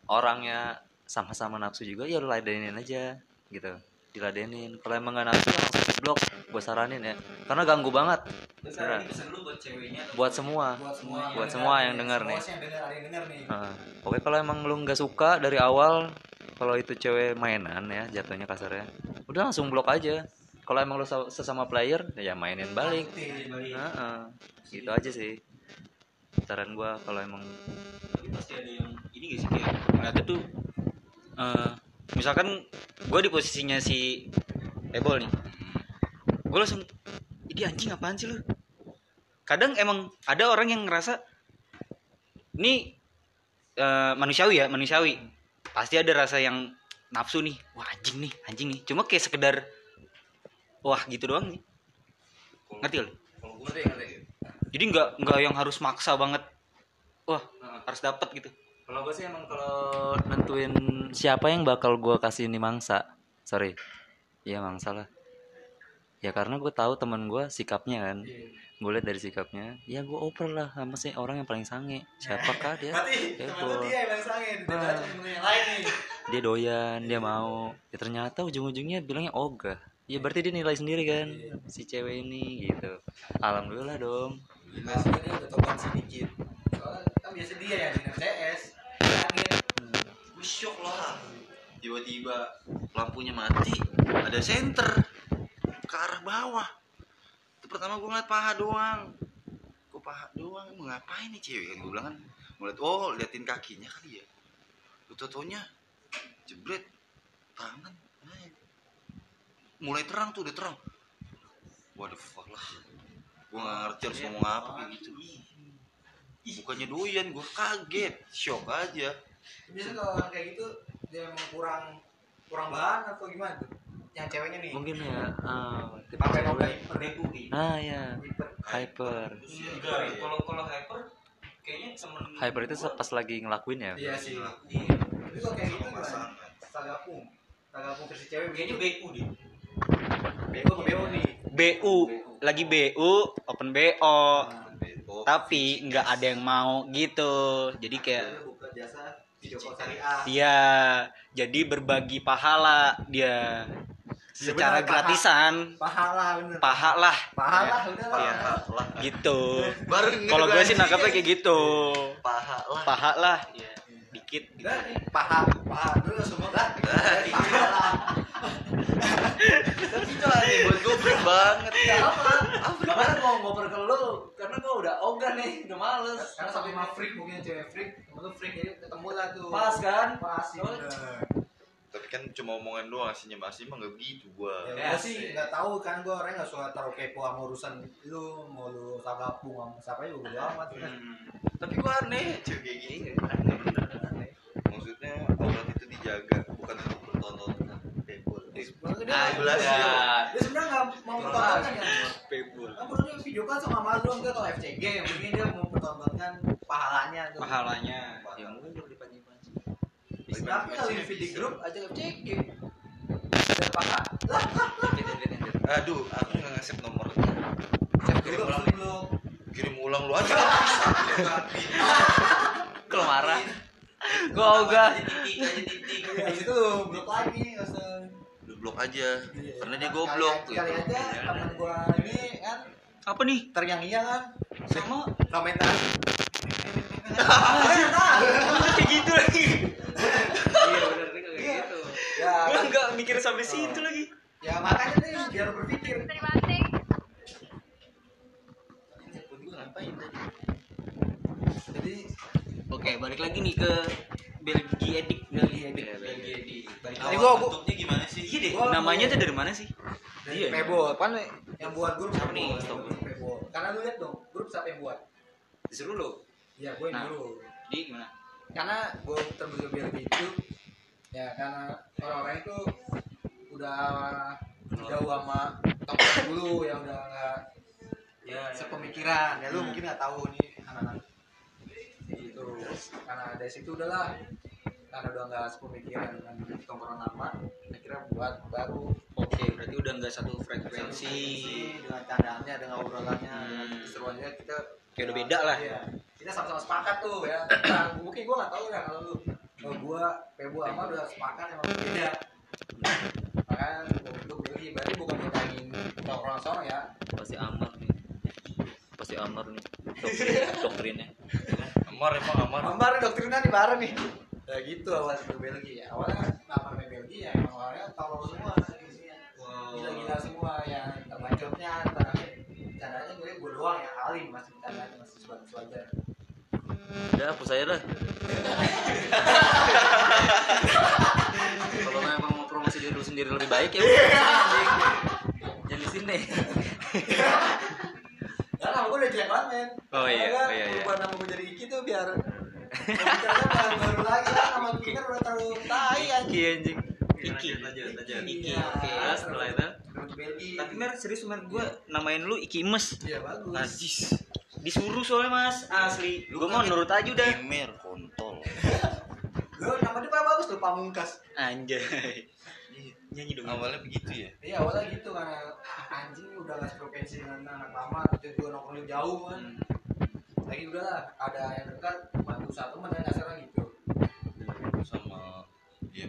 Orangnya 0.06 0.78
sama-sama 1.06 1.56
nafsu 1.56 1.86
juga 1.86 2.04
ya 2.04 2.18
lu 2.18 2.26
ladenin 2.26 2.74
aja 2.74 3.14
gitu. 3.48 3.72
Diladenin. 4.10 4.80
Kalau 4.80 4.94
emang 4.96 5.14
gak 5.14 5.28
nafsu 5.30 5.48
langsung 5.54 5.84
di 5.86 5.94
blok 6.02 6.18
gue 6.50 6.62
saranin 6.62 7.02
ya. 7.04 7.14
Karena 7.46 7.62
ganggu 7.62 7.90
banget. 7.94 8.20
Beneran. 8.60 9.06
buat 9.06 9.58
ceweknya. 9.62 10.02
Buat 10.18 10.32
semua. 10.34 10.74
Buat 10.76 10.96
semua 10.98 11.20
buat 11.32 11.48
semua 11.48 11.74
yang 11.86 11.94
nih. 11.96 12.02
yang 12.02 12.60
dengar 12.60 12.88
yang 12.90 13.04
dengar 13.08 13.22
nih. 13.30 13.40
Nah, 13.46 13.72
Oke 14.02 14.18
kalau 14.22 14.36
emang 14.38 14.58
lu 14.66 14.74
nggak 14.82 14.98
suka 14.98 15.38
dari 15.38 15.56
awal 15.56 16.10
kalau 16.56 16.74
itu 16.74 16.96
cewek 16.96 17.36
mainan 17.36 17.84
ya 17.92 18.08
jatuhnya 18.08 18.48
kasarnya 18.48 18.88
udah 19.30 19.50
langsung 19.50 19.70
blok 19.70 19.86
aja. 19.92 20.26
Kalau 20.66 20.82
emang 20.82 20.98
lu 20.98 21.06
sa- 21.06 21.30
sesama 21.30 21.70
player 21.70 22.02
ya 22.18 22.34
mainin 22.34 22.74
balik. 22.74 23.06
Heeh. 23.14 24.18
gitu 24.74 24.90
aja 24.90 25.10
sih. 25.12 25.38
Saran 26.46 26.74
gua 26.74 26.98
kalau 27.06 27.22
emang 27.22 27.42
tapi 28.12 28.28
pasti 28.32 28.52
ada 28.58 28.70
yang 28.70 28.90
ini 29.14 29.24
gak 29.34 29.38
sih 29.44 29.48
kayak 29.50 29.72
ngeliatnya 29.94 30.24
tuh 30.26 30.40
eh, 31.36 31.70
misalkan 32.16 32.64
gue 33.06 33.20
di 33.20 33.30
posisinya 33.30 33.78
si 33.80 34.28
Ebol 34.92 35.24
nih. 35.24 35.30
Gue 36.46 36.58
langsung 36.58 36.82
ini 37.52 37.62
anjing 37.64 37.92
apaan 37.92 38.16
sih 38.16 38.28
lu? 38.28 38.40
Kadang 39.46 39.78
emang 39.78 40.10
ada 40.26 40.50
orang 40.50 40.72
yang 40.72 40.82
ngerasa 40.88 41.22
ini 42.58 42.96
eh, 43.76 44.12
manusiawi 44.16 44.64
ya 44.64 44.66
manusiawi. 44.66 45.20
Pasti 45.70 46.00
ada 46.00 46.12
rasa 46.16 46.40
yang 46.40 46.72
nafsu 47.12 47.44
nih 47.44 47.54
wah 47.76 47.86
anjing 47.86 48.24
nih 48.24 48.32
anjing 48.48 48.68
nih. 48.72 48.80
Cuma 48.88 49.04
kayak 49.04 49.28
sekedar 49.28 49.54
wah 50.80 51.00
gitu 51.06 51.28
doang 51.28 51.52
nih. 51.52 51.60
Ngerti 52.82 52.96
lo 53.04 53.12
gue 53.56 53.68
ngerti 53.72 53.82
ngerti. 53.88 54.06
Jadi 54.74 54.84
nggak 54.92 55.08
nggak 55.22 55.38
yang 55.40 55.54
harus 55.56 55.80
maksa 55.80 56.18
banget 56.18 56.42
wah 57.26 57.42
harus 57.86 58.00
dapat 58.02 58.28
gitu 58.38 58.50
kalau 58.86 59.02
gue 59.02 59.12
sih 59.12 59.26
emang 59.26 59.44
kalau 59.44 59.74
nentuin 60.24 60.72
siapa 61.10 61.50
yang 61.50 61.62
bakal 61.62 61.96
gua 61.96 62.16
kasih 62.16 62.46
ini 62.46 62.56
mangsa 62.56 63.02
sorry. 63.42 63.74
Iya 64.40 64.62
mangsa 64.62 64.94
lah. 64.94 65.06
Ya 66.18 66.30
karena 66.30 66.56
gue 66.56 66.70
tahu 66.70 66.94
teman 66.94 67.26
gua 67.26 67.46
sikapnya 67.48 67.98
kan. 68.04 68.18
Gue 68.76 68.90
lihat 68.92 69.04
dari 69.04 69.16
sikapnya 69.16 69.74
ya 69.84 70.00
gue 70.00 70.14
oper 70.14 70.46
lah 70.48 70.70
sama 70.70 70.94
sih 70.94 71.10
orang 71.14 71.40
yang 71.40 71.48
paling 71.48 71.64
sange. 71.64 72.06
Siapakah 72.16 72.78
dia? 72.78 72.92
Berarti 72.92 73.18
Ya, 73.34 73.46
teman 73.48 73.58
gua- 73.58 73.82
dia 73.82 73.96
yang 73.96 74.08
paling 74.08 74.24
sange 74.24 74.48
Ah. 74.68 74.94
yang 75.24 75.44
lain 75.44 75.62
nih. 75.66 75.84
Dia 76.26 76.40
doyan 76.40 76.98
dia 77.02 77.18
mau. 77.18 77.74
Ya 77.88 77.96
ternyata 77.96 78.38
ujung-ujungnya 78.42 79.00
bilangnya 79.00 79.32
ogah 79.32 79.78
ya 80.06 80.22
berarti 80.22 80.38
dia 80.40 80.54
nilai 80.54 80.70
sendiri 80.72 81.02
kan 81.02 81.26
si 81.66 81.82
cewek 81.82 82.22
ini 82.22 82.70
gitu. 82.70 83.02
Alhamdulillah 83.40 83.98
dong 83.98 84.38
Maksudnya 84.76 85.18
dia 85.18 85.32
udah 85.34 85.50
tobat 85.50 85.74
sedikit. 85.76 86.30
Soalnya 86.70 87.10
kan 87.16 87.30
biasa 87.32 87.52
dia 87.56 87.76
yang 87.80 87.92
dengar 87.92 88.14
CS 88.14 88.62
gue 90.36 90.46
shock 90.46 90.76
lah 90.84 91.18
tiba-tiba 91.80 92.50
lampunya 92.96 93.32
mati 93.36 93.72
ada 94.08 94.40
senter 94.42 95.04
ke 95.86 95.96
arah 95.96 96.20
bawah. 96.26 96.68
Itu 97.60 97.70
pertama 97.70 98.00
gue 98.00 98.08
ngeliat 98.10 98.28
paha 98.28 98.52
doang. 98.58 99.14
Kok 99.94 100.02
paha 100.02 100.26
doang? 100.34 100.66
Mau 100.74 100.90
ngapain 100.90 101.30
nih 101.30 101.40
cewek? 101.40 101.66
Kan 101.72 101.76
gue 101.80 101.90
bilang 101.94 102.06
kan 102.10 102.16
ngeliat 102.58 102.78
oh 102.82 103.14
liatin 103.14 103.46
kakinya 103.46 103.86
kali 103.86 104.18
ya. 104.18 104.26
Lu 105.06 105.14
totonya 105.14 105.62
jebret 106.50 106.82
tangan 107.54 107.94
mulai 109.80 110.02
terang 110.08 110.32
tuh 110.32 110.42
udah 110.42 110.54
terang. 110.56 110.76
Waduh 111.96 112.18
fuck 112.18 112.48
lah. 112.50 112.66
Gue 113.52 113.60
gak 113.62 113.76
ngerti 113.86 114.02
harus 114.10 114.20
ngomong 114.26 114.44
apa 114.44 114.70
kayak 114.82 114.90
gitu 114.98 115.10
bukannya 116.62 116.86
doyan 116.86 117.26
gue 117.34 117.46
kaget. 117.54 118.14
Shock 118.30 118.70
aja. 118.70 119.10
Biasanya 119.70 119.94
kalau 119.98 120.12
orang 120.18 120.30
kayak 120.30 120.46
gitu 120.54 120.66
dia 121.10 121.22
emang 121.30 121.46
kurang 121.50 121.84
kurang 122.46 122.68
bahan 122.70 123.00
atau 123.14 123.26
gimana 123.26 123.54
tuh? 123.58 123.70
Yang 124.14 124.26
ceweknya 124.32 124.58
nih. 124.62 124.72
Mungkin 124.72 124.96
ya 125.02 125.22
ah, 125.42 125.90
tipe 126.06 126.22
pakai 126.22 126.42
cewek. 126.42 126.54
pakai 126.54 126.72
perdeku 126.86 127.24
ah 127.50 127.76
ya 127.78 128.02
Hyper. 128.16 128.48
hyper. 128.66 129.30
Enggak. 129.42 129.98
Kalau 130.18 130.38
kalau 130.46 130.64
hyper 130.66 131.00
kayaknya 131.66 131.88
temen 131.98 132.22
hyper 132.38 132.60
itu 132.66 132.74
pas 132.94 133.08
lagi 133.10 133.36
ngelakuin 133.42 133.80
ya? 133.82 133.94
Iya 133.98 134.14
sih. 134.18 134.38
Iya. 134.70 134.94
Tapi 134.98 135.38
kalau 135.42 135.54
kayak 135.58 135.68
gitu 135.74 135.82
gimana? 135.82 136.20
Tagapung 136.70 137.24
tagapung 137.74 138.06
versi 138.08 138.26
cewek 138.30 138.50
kayaknya 138.54 138.76
BU 138.78 139.06
deh. 139.14 139.26
BO 140.48 140.72
apa 140.72 140.82
BO 140.82 141.04
nih. 141.12 141.26
BU 141.52 141.96
lagi 142.40 142.64
BU 142.64 143.12
open 143.48 143.68
BO 143.72 143.96
Oh, 144.00 144.40
tapi 145.24 145.86
nggak 145.86 146.06
ada 146.06 146.26
yang 146.34 146.42
mau 146.42 146.84
gitu. 146.90 147.70
Jadi 147.78 147.96
kayak 148.02 148.26
dia 150.26 150.54
jadi 151.30 151.60
berbagi 151.68 152.18
pahala 152.20 152.98
dia 153.06 153.62
secara 154.36 154.84
bener, 154.84 154.88
gratisan. 154.90 155.54
pahala 155.80 156.36
bener 156.42 156.58
pahala 156.60 157.12
pahala 157.32 157.76
udah 157.88 158.06
lah 158.12 158.20
Iya. 158.20 158.34
gitu. 159.08 159.40
Kalau 160.28 160.46
gue 160.50 160.62
sih 160.66 160.76
nangkapnya 160.76 161.08
kayak 161.08 161.26
gitu. 161.40 161.60
Paha 162.20 162.58
lah. 162.68 162.82
Pahala 162.84 163.34
ya 163.56 163.70
dikit 164.12 164.44
gitu. 164.56 164.68
Nih, 164.68 164.98
paha 165.08 165.48
paha. 165.64 165.90
Dulu 166.04 166.20
semua 166.20 166.50
pahala 167.36 167.86
tapi 168.96 170.10
itu 170.12 170.24
lah 170.26 170.40
nih 170.44 170.58
buat 170.66 170.78
gue 170.80 170.96
freak 171.00 171.20
banget. 171.22 171.72
Gak 171.76 172.00
apa 172.02 172.32
Makanya 172.86 173.16
mau 173.20 173.34
ngoper 173.42 173.66
ke 173.68 173.78
lu 173.82 174.04
Karena 174.38 174.56
gue 174.62 174.74
udah 174.84 174.94
ogah 175.04 175.32
nih 175.36 175.52
Udah 175.68 175.78
males. 175.78 176.22
Karena 176.34 176.50
sampai 176.50 176.70
sama 176.72 176.86
freak 176.96 177.12
mungkin 177.18 177.38
cewek 177.44 177.66
freak 177.72 177.90
Kamu 178.08 178.18
tuh 178.24 178.32
freak 178.34 178.52
jadi 178.56 178.70
ketemu 178.80 179.08
lah 179.12 179.26
tuh. 179.34 179.48
Pas 179.52 179.76
kan? 179.78 180.08
Pas 180.20 180.44
sih 180.48 180.60
bener 180.60 181.36
tapi 181.96 182.12
kan 182.12 182.22
cuma 182.36 182.60
omongan 182.60 182.92
doang 182.92 183.08
aslinya 183.08 183.40
aslinya 183.40 183.72
mah 183.72 183.78
gak 183.80 183.94
begitu 183.96 184.28
gue 184.36 184.56
Ya, 184.76 184.92
gue 184.92 185.00
sih. 185.00 185.32
nggak 185.32 185.48
tahu 185.48 185.80
kan 185.80 186.04
gue 186.04 186.12
orangnya 186.12 186.44
nggak 186.44 186.50
suka 186.52 186.68
taruh 186.76 186.92
kepo 186.92 187.24
sama 187.24 187.40
urusan 187.48 187.72
lu 188.04 188.44
mau 188.52 188.68
lu 188.68 189.00
sagapung 189.00 189.56
sama 189.56 189.80
siapa 189.80 190.04
juga 190.04 190.28
bodo 190.28 190.38
amat. 190.44 190.68
Kan. 190.76 190.92
tapi 191.56 191.72
gue 191.80 191.92
aneh. 192.04 192.26
Cewek 192.44 192.60
kayak 192.60 192.78
gini. 192.84 192.96
Aneh 193.16 193.56
bener 193.64 193.88
maksudnya 194.68 195.12
aurat 195.40 195.66
itu 195.72 195.84
dijaga 195.88 196.36
bukan 196.52 196.76
untuk 196.84 196.98
bertonton 197.00 197.50
pebol 198.56 198.90
Dia, 198.96 199.12
Ah, 199.12 199.24
dia, 199.28 199.36
jelas 199.36 199.58
dia, 199.60 199.68
ya. 199.68 199.92
dia 200.32 200.40
sebenarnya 200.40 200.68
nggak 200.72 200.84
mau 201.04 201.18
pertontonkan 201.20 201.72
ya. 201.76 201.84
Pebul. 202.26 202.68
Kan 202.72 202.84
perlu 202.88 203.04
dia 203.06 203.16
video 203.20 203.42
kan 203.44 203.58
sama 203.60 203.78
malu 203.84 204.08
enggak 204.16 204.32
kalau 204.32 204.48
FCG 204.56 204.82
mungkin 205.04 205.30
dia 205.30 205.46
mau 205.52 205.66
pertontonkan 205.68 206.32
pahalanya 206.66 207.22
tuh. 207.30 207.40
pahalanya 207.40 208.00
ya 208.36 208.46
mungkin 208.52 208.70
belum 208.74 208.88
dipanci-panci 208.90 209.50
Tapi 210.36 210.70
kalau 210.74 210.90
di 210.90 211.04
video 211.04 211.28
grup 211.36 211.54
aja 211.62 211.78
FCG. 211.86 212.28
Ada 213.36 213.68
pahala. 213.72 213.98
Lah, 214.26 214.42
aduh 215.76 216.02
aku 216.06 216.32
nggak 216.36 216.52
ngasih 216.54 216.74
nomornya 216.78 217.26
cek 218.06 218.16
kirim 218.22 218.38
ulang 218.46 218.64
belum. 218.70 219.04
kirim 219.50 219.74
ulang 219.82 220.02
lu 220.06 220.14
aja 220.14 220.36
kalau 222.86 223.02
marah 223.02 223.40
gue 224.30 224.46
ogah 224.62 224.90
Ya 226.16 226.30
itu 226.32 226.48
lu 226.48 226.86
blok 226.88 227.06
lagi. 227.10 227.55
Lu 228.66 228.74
blok 228.74 228.82
aja 228.82 229.22
karena 229.62 229.78
dia 229.78 229.94
goblok 229.94 230.42
Kali, 230.42 230.58
kali 230.58 230.74
gitu. 230.74 230.90
aja 230.90 231.22
temen 231.22 231.54
gua 231.54 231.86
ini 232.02 232.42
kan. 232.42 232.66
Apa 233.06 233.22
nih? 233.22 233.54
Teriang 233.54 233.78
iya 233.86 234.02
kan. 234.02 234.34
Sama. 234.66 235.06
Komentar. 235.30 235.70
kayak 238.74 238.90
gitu 238.90 239.10
lagi. 239.14 239.70
Iya 240.50 240.78
bener 240.82 241.08
nih 241.14 241.22
kayak 241.22 241.38
gitu. 241.38 241.78
Ya, 242.18 242.50
gue 242.50 242.58
kan? 242.58 242.66
nggak 242.66 242.86
mikir 242.98 243.22
sampai 243.22 243.46
situ 243.46 243.78
lagi. 243.78 244.10
Ya 244.42 244.58
makanya 244.58 244.98
nih 244.98 245.14
biar 245.30 245.54
berpikir. 245.54 246.02
Telepon 249.06 249.38
gua 249.46 249.62
ngapain 249.62 249.94
tadi? 249.94 250.18
Jadi 251.70 251.94
oke 252.66 252.90
balik 252.98 253.22
lagi 253.22 253.38
nih 253.46 253.54
ke 253.62 253.72
Belgia 254.46 255.02
edik 255.02 255.20
Belgia 255.26 255.66
edik 255.68 255.86
Belgia 255.98 256.34
edik 256.38 256.64
lagi 256.86 257.16
gua- 257.18 257.36
bentuknya 257.36 257.74
gimana 257.76 258.04
sih 258.06 258.22
iya 258.24 258.38
deh 258.40 258.52
namanya 258.70 259.04
tuh 259.10 259.18
dari 259.18 259.34
mana 259.34 259.50
sih 259.50 259.66
dari 260.22 260.36
Iya. 260.38 260.48
Pebble 260.50 260.94
kan 260.94 261.10
yang 261.56 261.70
buat 261.70 261.94
grup 261.96 262.10
Siapa 262.12 262.30
nih? 262.30 262.58
Karena 263.48 263.68
lu 263.70 263.80
lihat 263.80 263.96
dong, 263.96 264.26
grup 264.28 264.46
siapa 264.46 264.66
yang 264.68 264.80
buat? 264.80 264.98
disuruh 265.66 265.94
lo 265.94 266.10
Iya, 266.56 266.74
gue 266.74 266.86
yang 266.86 266.94
Nah. 266.96 267.04
dulu. 267.08 267.38
di 267.66 267.78
gimana 267.84 268.06
Karena 268.48 268.76
gue 268.96 269.18
terbentuk 269.34 269.70
biar 269.70 269.86
gitu. 269.92 270.26
Ya, 271.10 271.26
karena 271.32 271.74
orang-orang 271.98 272.36
itu 272.40 272.56
udah 273.50 273.78
jauh 274.82 275.08
sama 275.08 275.40
tongkrongan 275.80 276.24
dulu 276.28 276.50
yang 276.62 276.78
udah 276.80 277.00
nggak 277.02 277.36
ya 278.24 278.40
sepemikiran. 278.50 279.38
Ya 279.40 279.48
lu 279.50 279.62
mungkin 279.62 279.82
nggak 279.82 280.00
tahu 280.00 280.26
nih 280.28 280.46
anak-anak 280.64 280.96
gitu. 282.36 282.68
Karena 283.08 283.32
dari 283.40 283.50
situ 283.50 283.72
udahlah 283.72 284.12
karena 284.92 285.08
udah 285.12 285.24
nggak 285.28 285.46
sepemikiran 285.52 286.08
dengan 286.16 286.34
tongkrongan 286.64 286.98
lama 287.04 287.28
akhirnya 287.72 288.00
buat 288.12 288.34
baru. 288.52 288.84
Oke 289.16 289.44
berarti 289.56 289.74
udah 289.76 289.92
nggak 290.00 290.12
satu 290.12 290.32
frekuensi. 290.44 291.16
Dengan 291.84 292.02
candaannya 292.04 292.54
dengan 292.60 292.76
obrolannya 292.80 293.34
Hmm. 293.36 293.80
keseruannya 293.84 294.28
kita 294.40 294.56
Kayak 294.96 295.12
udah 295.12 295.16
beda 295.20 295.38
lah. 295.44 295.56
Iya. 295.60 295.80
kita 296.16 296.30
sama-sama 296.32 296.60
sepakat 296.60 296.96
tuh 297.04 297.28
ya. 297.28 297.44
Nah, 297.68 297.84
mungkin 298.04 298.22
gua 298.24 298.36
nggak 298.40 298.52
tahu 298.56 298.64
ya 298.72 298.80
kalau 298.88 299.00
lu. 299.04 299.14
Kalau 299.56 299.76
gua 299.84 300.02
Pebo 300.36 300.58
sama 300.64 300.82
udah 300.88 301.04
sepakat 301.08 301.46
emang 301.52 301.68
beda. 301.76 302.08
Makanya 303.46 303.78
untuk 304.24 304.38
beli 304.48 304.66
berarti 304.72 304.92
bukan 304.96 305.16
ngomongin 305.20 305.64
tongkrongan 306.00 306.40
sono 306.40 306.62
ya. 306.64 306.80
Pasti 307.12 307.36
amar 307.36 307.70
nih. 307.76 307.92
Pasti 308.96 309.14
amar 309.20 309.44
nih. 309.52 309.64
Doktrin, 309.96 310.44
doktrinnya 310.60 311.08
Amar 311.96 312.12
emang 312.20 312.38
amar. 312.44 312.62
Ambar 312.76 312.92
doktrinnya 313.00 313.40
di 313.40 313.48
bareng 313.48 313.80
nih. 313.80 313.92
Ya 314.44 314.56
gitu 314.68 314.92
awal 314.92 315.16
ke 315.16 315.32
Belgia 315.40 315.74
ya. 315.80 315.86
Awalnya 315.96 316.38
nama 316.44 316.70
Belgia 316.76 317.32
ya 317.32 317.48
awalnya 317.48 317.88
tolol 317.96 318.20
semua 318.28 318.52
isinya. 318.60 319.16
Gila-gila 319.72 320.16
semua 320.20 320.52
yang 320.68 320.92
terbacotnya 321.08 321.72
caranya 322.76 323.12
gue 323.16 323.30
gue 323.40 323.50
doang 323.56 323.80
ya 323.80 323.90
kali 323.96 324.28
masih 324.28 324.52
bercandanya 324.60 324.96
masih 325.00 325.16
sebatas 325.24 325.50
wajar. 325.56 325.86
udah 326.86 327.26
hapus 327.32 327.48
saya 327.48 327.62
dah 327.66 327.80
kalau 331.82 332.00
memang 332.04 332.30
mau 332.36 332.46
promosi 332.46 332.78
diri 332.78 333.00
sendiri 333.00 333.32
lebih 333.32 333.48
baik 333.48 333.72
ya 333.74 333.80
udah, 333.80 333.96
anjing. 334.12 334.68
jangan 335.66 335.80
di 335.80 335.88
sini 335.88 336.18
Ya 338.56 338.66
nama 338.72 338.88
gue 338.88 338.98
udah 339.00 339.10
jelek 339.12 339.28
banget 339.28 339.46
men. 339.52 339.68
Oh 339.96 340.04
iya, 340.04 340.28
oh 340.28 340.50
iya, 340.52 340.64
iya. 340.68 340.82
Buat 340.84 340.98
nama 341.00 341.12
gue 341.14 341.26
jadi 341.26 341.44
Iki 341.48 341.64
tuh 341.66 341.80
biar 341.82 342.08
Caranya 342.68 343.48
baru, 343.48 343.76
baru 343.80 344.02
lagi 344.04 344.30
lah 344.30 344.46
nama 344.52 344.68
gue 344.74 344.90
kan 344.90 345.02
udah 345.02 345.20
terlalu 345.22 345.48
tai 345.64 346.04
anjing. 346.12 346.28
Iki 346.28 346.42
anjing 346.52 346.78
Iki. 347.16 347.48
lanjut 347.58 347.84
lanjut 347.90 348.14
Iki, 348.20 348.34
Iya. 348.44 348.60
oke. 348.62 348.90
Setelah 349.16 349.46
itu 349.48 349.66
tapi 350.54 350.72
mer 350.74 350.90
serius 350.94 351.24
mer 351.24 351.40
gue 351.42 351.64
namain 351.88 352.20
lu 352.20 352.36
Iki 352.36 352.62
Emes 352.62 353.00
Iya 353.00 353.18
bagus. 353.18 353.50
Najis 353.50 353.96
disuruh 354.58 355.00
soalnya 355.00 355.30
mas 355.30 355.64
asli 355.66 356.26
gue 356.26 356.46
mau 356.46 356.60
nurut 356.60 356.86
aja 356.86 357.06
udah 357.06 357.28
Gamer 357.34 357.70
kontol. 357.78 358.42
Lu 359.56 359.72
nama 359.78 359.98
dia 359.98 360.10
paling 360.10 360.26
bagus 360.26 360.46
tuh 360.46 360.58
Pamungkas. 360.58 361.10
anjay 361.34 361.80
nyanyi 363.08 363.32
dong 363.32 363.48
Awalnya 363.48 363.80
begitu 363.80 364.10
ya. 364.12 364.30
Iya 364.38 364.56
awalnya 364.60 364.92
gitu 364.92 365.08
karena 365.08 365.40
ah, 365.56 366.04
anjing 366.04 366.28
udah 366.34 366.54
gak 366.54 366.68
seprovinsi 366.68 367.24
dengan 367.24 367.48
anak 367.48 367.72
lama 367.72 368.04
terus 368.14 368.36
juga 368.36 368.52
nongkrong 368.52 368.84
jauh 368.84 369.18
kan. 369.24 369.42
Lagi 370.46 370.64
udah 370.70 370.82
lah 370.82 371.00
ada 371.18 371.42
yang 371.58 371.66
dekat 371.74 371.96
bantu 372.22 372.48
satu 372.54 372.78
mana 372.78 373.02
dasarnya 373.02 373.50
gitu. 373.50 373.62
Sama 374.86 375.42
ya. 375.90 376.06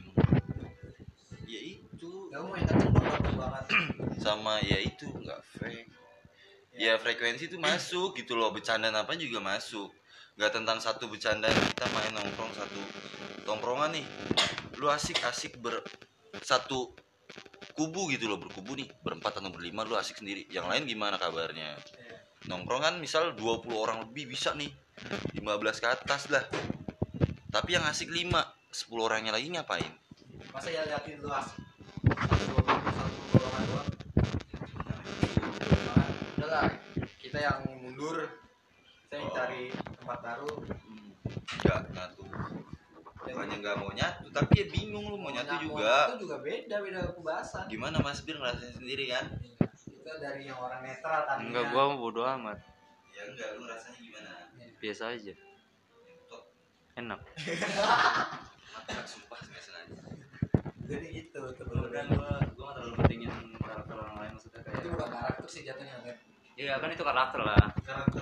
Ya 1.50 1.62
itu 1.66 2.12
Ya 2.30 2.38
mau 2.46 2.54
yang 2.54 2.70
kenceng 2.70 2.94
banget 3.34 3.64
sama 4.26 4.62
ya 4.62 4.78
itu 4.78 5.10
nggak 5.10 5.42
fake. 5.58 5.90
Ya 6.78 7.02
frekuensi 7.02 7.50
itu 7.50 7.58
masuk 7.58 8.14
gitu 8.22 8.38
loh 8.38 8.54
bercanda 8.54 8.94
apa 8.94 9.18
juga 9.18 9.42
masuk. 9.42 9.90
Nggak 10.38 10.54
tentang 10.54 10.78
satu 10.78 11.10
bercanda 11.10 11.50
kita 11.50 11.90
main 11.98 12.14
nongkrong 12.14 12.54
satu 12.54 12.82
tongkrongan 13.42 13.98
nih. 13.98 14.06
Lu 14.78 14.86
asik-asik 14.86 15.58
ber 15.58 15.82
satu 16.46 16.94
kubu 17.74 18.14
gitu 18.14 18.30
loh 18.30 18.38
berkubu 18.38 18.78
nih 18.78 18.86
berempat 19.02 19.42
atau 19.42 19.50
berlima 19.50 19.82
lu 19.86 19.98
asik 19.98 20.22
sendiri 20.22 20.46
yang 20.50 20.66
lain 20.70 20.86
gimana 20.86 21.18
kabarnya 21.18 21.78
nongkrong 22.46 22.80
kan 22.80 22.96
misal 22.98 23.34
20 23.34 23.42
orang 23.74 23.98
lebih 24.04 24.30
bisa 24.30 24.54
nih 24.54 24.70
15 25.34 25.42
ke 25.78 25.88
atas 25.88 26.30
lah 26.30 26.46
tapi 27.48 27.74
yang 27.74 27.84
asik 27.84 28.08
5 28.08 28.30
10 28.30 28.38
orangnya 29.00 29.32
lagi 29.32 29.50
ngapain 29.50 29.90
Masa 30.48 30.70
ya 30.70 30.82
liatin 30.84 31.18
lu 31.20 31.30
asik. 31.30 31.54
Satu 32.08 32.56
satu 32.58 33.22
golongan 33.30 33.64
doang. 33.68 33.88
Nah, 34.80 34.98
Udah 36.34 36.48
lah 36.48 36.66
kita 37.18 37.38
yang 37.38 37.62
mundur 37.78 38.26
saya 39.08 39.22
Oh. 39.22 39.32
cari 39.32 39.70
tempat 39.72 40.20
baru. 40.20 40.54
nggak 41.58 41.82
nyatu 41.92 42.24
bukannya 43.20 43.56
nggak 43.60 43.76
mau 43.76 43.92
nyatu 43.92 44.26
tapi 44.32 44.54
ya 44.56 44.66
bingung 44.68 45.06
lu 45.06 45.18
mau 45.18 45.30
nyatu 45.30 45.60
juga 45.60 46.10
Itu 46.10 46.26
juga 46.26 46.38
beda 46.40 46.76
beda 46.80 47.00
kebahasan. 47.12 47.66
gimana 47.68 48.00
mas 48.00 48.22
Bir 48.22 48.36
ngerasain 48.36 48.74
sendiri 48.74 49.10
kan 49.10 49.26
Kita 50.08 50.24
dari 50.24 50.48
yang 50.48 50.56
orang 50.56 50.88
netral 50.88 51.20
tadinya. 51.28 51.44
enggak 51.52 51.66
gua 51.76 51.84
mau 51.92 52.00
bodo 52.00 52.24
amat 52.24 52.64
ya 53.12 53.28
enggak 53.28 53.50
lu 53.60 53.68
rasanya 53.68 54.00
gimana 54.00 54.32
biasa 54.80 55.04
aja 55.12 55.34
enak 56.96 57.20
mata 58.72 58.94
sumpah 59.04 59.40
nggak 59.44 59.60
sengaja 59.68 59.94
Jadi 60.88 61.08
gitu 61.12 61.42
sebenarnya. 61.60 62.08
gua 62.08 62.40
gua 62.56 62.68
nggak 62.72 62.76
terlalu 62.80 62.94
pentingin 63.04 63.34
karakter 63.60 63.96
orang 64.00 64.16
lain 64.16 64.32
maksudnya 64.40 64.60
Itu 64.64 64.70
kayak 64.72 64.92
bukan 64.96 65.10
karakter 65.12 65.46
sih 65.52 65.62
jatuhnya 65.68 65.96
kan. 66.00 66.16
iya 66.56 66.74
kan 66.80 66.90
itu 66.96 67.04
karakter 67.04 67.42
lah 67.44 67.64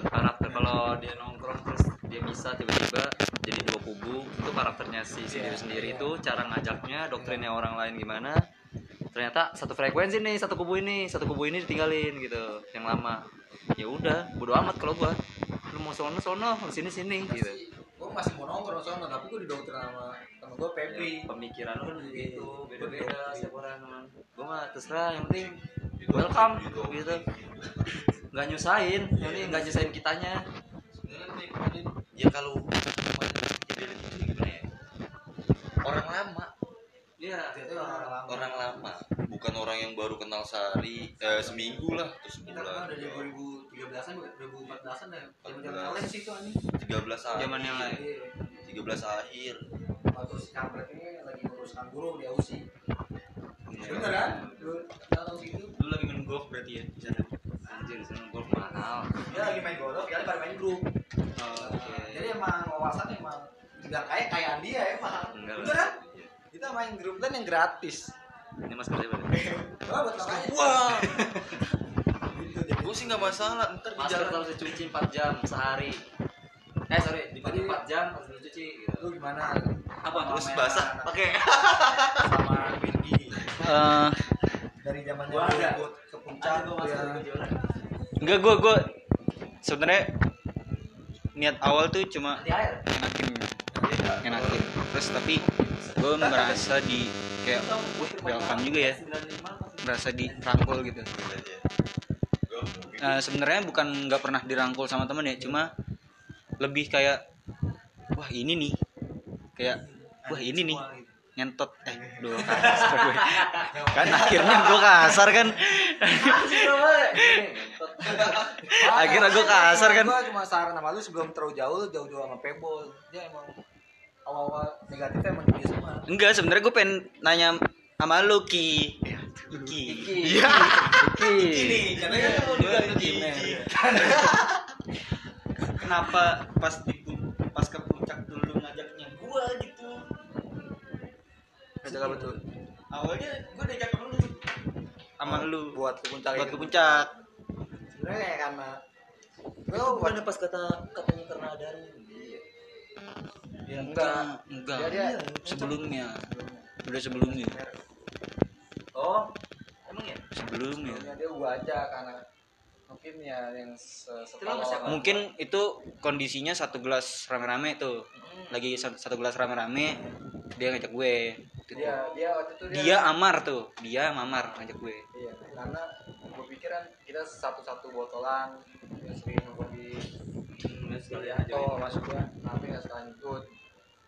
karakter 0.09 0.49
kalau 0.49 0.79
dia 0.97 1.13
nongkrong 1.21 1.59
terus 1.69 1.83
dia 2.09 2.21
bisa 2.25 2.49
tiba-tiba 2.57 3.03
jadi 3.45 3.61
dua 3.61 3.79
kubu 3.85 4.25
itu 4.25 4.49
karakternya 4.49 5.05
si 5.05 5.21
sendiri 5.29 5.53
sendiri 5.53 5.87
iya. 5.93 5.97
itu 6.01 6.09
cara 6.17 6.49
ngajaknya 6.49 7.13
doktrinnya 7.13 7.53
orang 7.53 7.77
lain 7.77 8.01
gimana 8.01 8.33
ternyata 9.15 9.55
satu 9.55 9.71
frekuensi 9.71 10.19
nih 10.19 10.35
satu 10.35 10.59
kubu 10.59 10.75
ini 10.83 11.07
satu 11.07 11.23
kubu 11.23 11.47
ini 11.47 11.63
ditinggalin 11.63 12.19
gitu 12.19 12.59
yang 12.75 12.83
lama. 12.83 13.23
Ya 13.79 13.87
udah 13.87 14.35
bodo 14.35 14.51
amat 14.51 14.75
kalau 14.75 14.91
gua. 14.91 15.15
Lu 15.71 15.79
mau 15.79 15.95
sono 15.95 16.19
sono 16.19 16.59
sini 16.67 16.91
sini 16.91 17.23
gitu. 17.31 17.47
Gue 17.95 18.11
masih 18.11 18.35
mau 18.35 18.43
nongkrong 18.51 18.83
soalnya 18.83 19.07
tapi 19.07 19.31
gue 19.31 19.39
didoktrin 19.47 19.71
sama 19.71 20.11
sama 20.43 20.53
gue 20.59 20.69
Febri. 20.75 21.11
pemikiran 21.23 21.79
lu 21.79 21.83
kan 21.87 21.97
begitu 22.03 22.43
Iya. 22.43 22.67
beda-beda 22.67 23.19
setiap 23.31 23.53
orang 23.55 23.79
gua 24.35 24.45
mah 24.45 24.63
terserah 24.75 25.15
yang 25.15 25.25
penting 25.31 25.47
welcome 26.11 26.53
gitu. 26.91 27.15
nggak 28.35 28.45
nyusahin 28.51 29.01
yang 29.15 29.31
penting 29.31 29.47
nggak 29.47 29.63
nyusahin 29.63 29.91
kitanya. 29.95 30.43
Ya 32.19 32.27
kalau 32.31 32.59
ya? 33.79 34.59
Orang 35.87 36.07
lama 36.11 36.54
iya 37.25 37.41
Itu 37.51 37.73
orang 37.73 38.05
lama. 38.05 38.19
orang 38.29 38.53
lama 38.53 38.91
bukan 39.27 39.53
orang 39.55 39.77
yang 39.79 39.93
baru 39.93 40.15
kenal 40.15 40.41
sehari 40.43 41.17
eh, 41.17 41.41
seminggu 41.41 41.89
lah 41.91 42.05
atau 42.07 42.29
Kita 42.29 42.53
kenal 42.53 42.85
sebulan 42.85 42.85
dari 42.85 43.05
2013an, 43.73 44.13
2014an 44.37 45.07
ya. 45.09 45.23
Zaman 45.41 45.59
14. 45.65 45.89
kalian 45.89 46.05
sih 46.05 46.19
itu 46.21 46.29
anjing. 46.29 46.55
13 46.55 46.85
akhir 47.25 47.41
Zaman 47.41 47.61
yang 47.61 47.77
lain. 47.77 47.97
Iya. 47.97 48.25
13 48.75 49.15
akhir 49.17 49.55
Waktu 50.07 50.35
si 50.37 50.49
kampret 50.51 50.87
ini 50.89 51.19
lagi 51.21 51.41
nguruskan 51.43 51.85
burung 51.89 52.15
di 52.15 52.25
Aussie. 52.25 52.63
Bener. 53.65 53.89
Bener 53.89 54.11
kan? 54.11 54.29
Lu 54.55 54.73
tahu 55.09 55.33
gitu. 55.41 55.65
lu 55.75 55.87
lagi 55.89 56.05
main 56.05 56.23
golf 56.23 56.47
berarti 56.47 56.71
ya 56.73 56.83
di 56.85 56.99
sana 56.99 57.21
anjir 57.67 57.97
di 57.99 58.05
sana 58.05 58.23
golf 58.29 58.47
mahal 58.49 59.03
Dia 59.29 59.41
lagi 59.43 59.59
main 59.59 59.77
golf, 59.77 60.05
dia 60.05 60.23
pada 60.23 60.39
main 60.39 60.55
grup. 60.55 60.79
oh, 60.79 61.63
oke 61.67 61.95
Jadi 62.09 62.27
emang 62.31 62.63
wawasan 62.69 63.07
emang 63.11 63.39
nggak 63.83 64.03
kayak 64.05 64.27
kayaan 64.29 64.59
dia 64.61 64.81
emang. 64.95 65.25
Enggak 65.35 65.55
Bener 65.59 65.67
lah. 65.67 65.77
kan? 65.77 65.91
Kita 66.47 66.64
main 66.75 66.93
grup 66.95 67.17
dan 67.17 67.31
yang 67.31 67.45
gratis. 67.45 68.11
ini 68.57 68.71
masker 68.71 68.95
siapa 68.97 69.15
nih? 69.25 69.51
Wah, 69.83 69.99
buat 70.01 70.15
makanya. 70.15 70.47
wah 70.53 70.95
gue 72.85 72.93
sih 72.93 73.05
nggak 73.05 73.19
masalah 73.19 73.67
ntar 73.75 73.91
di 73.91 74.03
jalan 74.05 74.27
harus 74.29 74.49
dicuci 74.53 74.87
4 74.87 75.09
jam 75.09 75.33
sehari 75.43 75.91
eh 76.85 76.99
sorry 77.01 77.31
dibagi 77.31 77.59
4 77.61 77.83
jam 77.85 78.13
harus 78.13 78.27
dicuci 78.31 78.65
gitu. 78.79 78.95
Lu 79.01 79.09
gimana? 79.11 79.59
apa 79.97 80.19
terus 80.29 80.47
basah 80.53 81.01
pakai 81.01 81.33
sama 82.21 82.77
Windy 82.77 83.27
Eh, 83.57 84.09
dari 84.79 85.01
zamannya 85.01 85.33
Gua 85.33 85.43
ada. 85.43 85.69
ke 86.05 86.17
puncak 86.17 86.55
gua 86.63 86.75
masker 86.77 87.07
ya. 87.19 87.35
enggak 88.15 88.37
gue 88.39 88.53
gue 88.55 88.75
sebenarnya 89.59 90.03
niat 91.33 91.57
awal 91.59 91.89
tuh 91.89 92.05
cuma 92.07 92.39
enakin 92.45 93.33
enakin 94.21 94.61
terus 94.93 95.07
tapi 95.09 95.41
gue 96.05 96.21
merasa 96.21 96.77
di 96.85 97.09
kayak 97.41 97.65
wah 97.65 97.81
welcome 98.21 98.61
juga 98.61 98.79
ya. 98.93 98.95
Merasa 99.81 100.13
dirangkul 100.13 100.77
gitu. 100.85 101.01
Eh, 103.01 103.19
sebenarnya 103.25 103.65
bukan 103.65 104.05
nggak 104.05 104.21
pernah 104.21 104.41
dirangkul 104.45 104.85
sama 104.85 105.09
temen 105.09 105.25
ya 105.25 105.35
cuma 105.41 105.73
lebih 106.61 106.93
kayak 106.93 107.25
wah 108.13 108.29
ini 108.29 108.53
nih. 108.53 108.73
Kayak 109.57 109.89
wah 110.29 110.37
ini 110.37 110.61
nih. 110.61 110.77
Ngentot. 111.35 111.73
Eh 111.89 111.97
dua 112.21 112.37
kasar 112.37 112.95
gue. 113.01 113.13
Kan 113.97 114.07
akhirnya 114.13 114.57
gue 114.61 114.79
kasar 114.79 115.27
kan. 115.33 115.47
Akhirnya 118.93 119.29
gue 119.33 119.45
kasar 119.49 119.89
kan. 119.89 120.05
Gua 120.05 120.21
cuma 120.21 120.43
saran 120.45 120.77
sama 120.77 120.93
lu 120.93 121.01
sebelum 121.01 121.33
terlalu 121.33 121.57
jauh 121.57 121.89
jauh-jauh 121.89 122.29
sama 122.29 122.37
Pebble. 122.45 122.93
Dia 123.09 123.25
emang 123.25 123.49
awal-awal 124.25 124.67
negatifnya 124.89 125.29
emang 125.31 125.45
dia 125.53 125.65
semua. 125.69 125.91
enggak 126.09 126.33
sebenarnya 126.33 126.63
gue 126.65 126.73
pengen 126.73 126.93
nanya 127.21 127.49
sama 127.95 128.25
lu 128.25 128.43
ki. 128.43 128.99
Ki. 129.63 129.81
Iya. 130.35 130.51
Ki. 131.15 131.47
Ini 131.47 131.79
katanya 131.95 132.27
kan 132.35 132.43
mau 132.43 132.55
Gua 132.59 132.79
diganti. 132.83 133.07
Ki. 133.23 133.51
kenapa 135.85 136.49
pas 136.59 136.75
di 136.83 136.95
pas 137.55 137.67
ke 137.71 137.79
puncak 137.87 138.27
dulu 138.27 138.59
ngajaknya 138.59 139.07
gua 139.21 139.45
gitu? 139.63 139.89
Ngajak 141.85 142.01
apa 142.03 142.15
tuh? 142.19 142.35
Awalnya 142.91 143.31
gue 143.47 143.65
diajak 143.69 143.89
temen 143.95 144.07
lu. 144.11 144.27
Sama 145.15 145.37
lu. 145.47 145.71
buat 145.71 145.95
ke 146.03 146.07
puncak 146.11 146.35
buat 146.35 146.49
ke 146.51 146.57
puncak. 146.59 147.05
Sebenarnya 147.95 148.19
kayak 148.19 148.39
karena 148.43 148.69
Lu 149.75 149.99
pas 149.99 150.37
kata 150.37 150.61
katanya 150.95 151.23
karena 151.27 151.47
ada 151.53 151.69
ya 153.65 153.79
enggak 153.81 154.13
enggak. 154.47 154.77
Dia- 154.89 155.17
dia- 155.17 155.19
sebelumnya. 155.43 156.05
Udah 156.85 157.01
sebelumnya. 157.01 157.47
Oh 158.93 159.27
Emang 159.89 160.05
ya? 160.05 160.17
sebelumnya. 160.31 160.93
Sebelumnya 160.95 161.13
dia 161.17 161.29
gua 161.31 161.49
aja 161.57 161.77
karena 161.91 162.13
mungkin 162.85 163.13
ya 163.19 163.39
yang 163.51 163.71
se- 163.75 164.07
mungkin 164.87 165.17
itu 165.35 165.61
kondisinya 165.99 166.53
satu 166.53 166.79
gelas 166.79 167.25
rame-rame 167.27 167.75
tuh. 167.75 168.05
Lagi 168.53 168.77
satu, 168.77 169.15
gelas 169.17 169.35
rame-rame 169.35 169.97
dia 170.55 170.67
ngajak 170.71 170.91
gue. 170.93 171.15
Dia 171.65 172.05
dia 172.13 172.29
waktu 172.37 172.51
itu 172.55 172.63
dia, 172.69 172.81
dia 172.85 172.97
amar 173.09 173.41
tuh. 173.41 173.73
Dia 173.81 174.13
mamar 174.13 174.53
ngajak 174.55 174.77
gue. 174.77 174.95
Iya 175.17 175.31
karena 175.57 175.81
gue 176.29 176.45
pikir 176.53 176.69
kan 176.69 176.85
kita 177.03 177.25
satu-satu 177.25 177.89
botolan 177.89 178.61
yang 179.01 179.15
sering 179.17 179.41
nongkrong 179.43 179.73
di 181.05 181.13
sekali 181.13 181.29
atau 181.29 181.77
maksudnya 181.77 182.25
tapi 182.41 182.65
nggak 182.65 182.81
sekalian 182.81 183.07
ikut. 183.13 183.43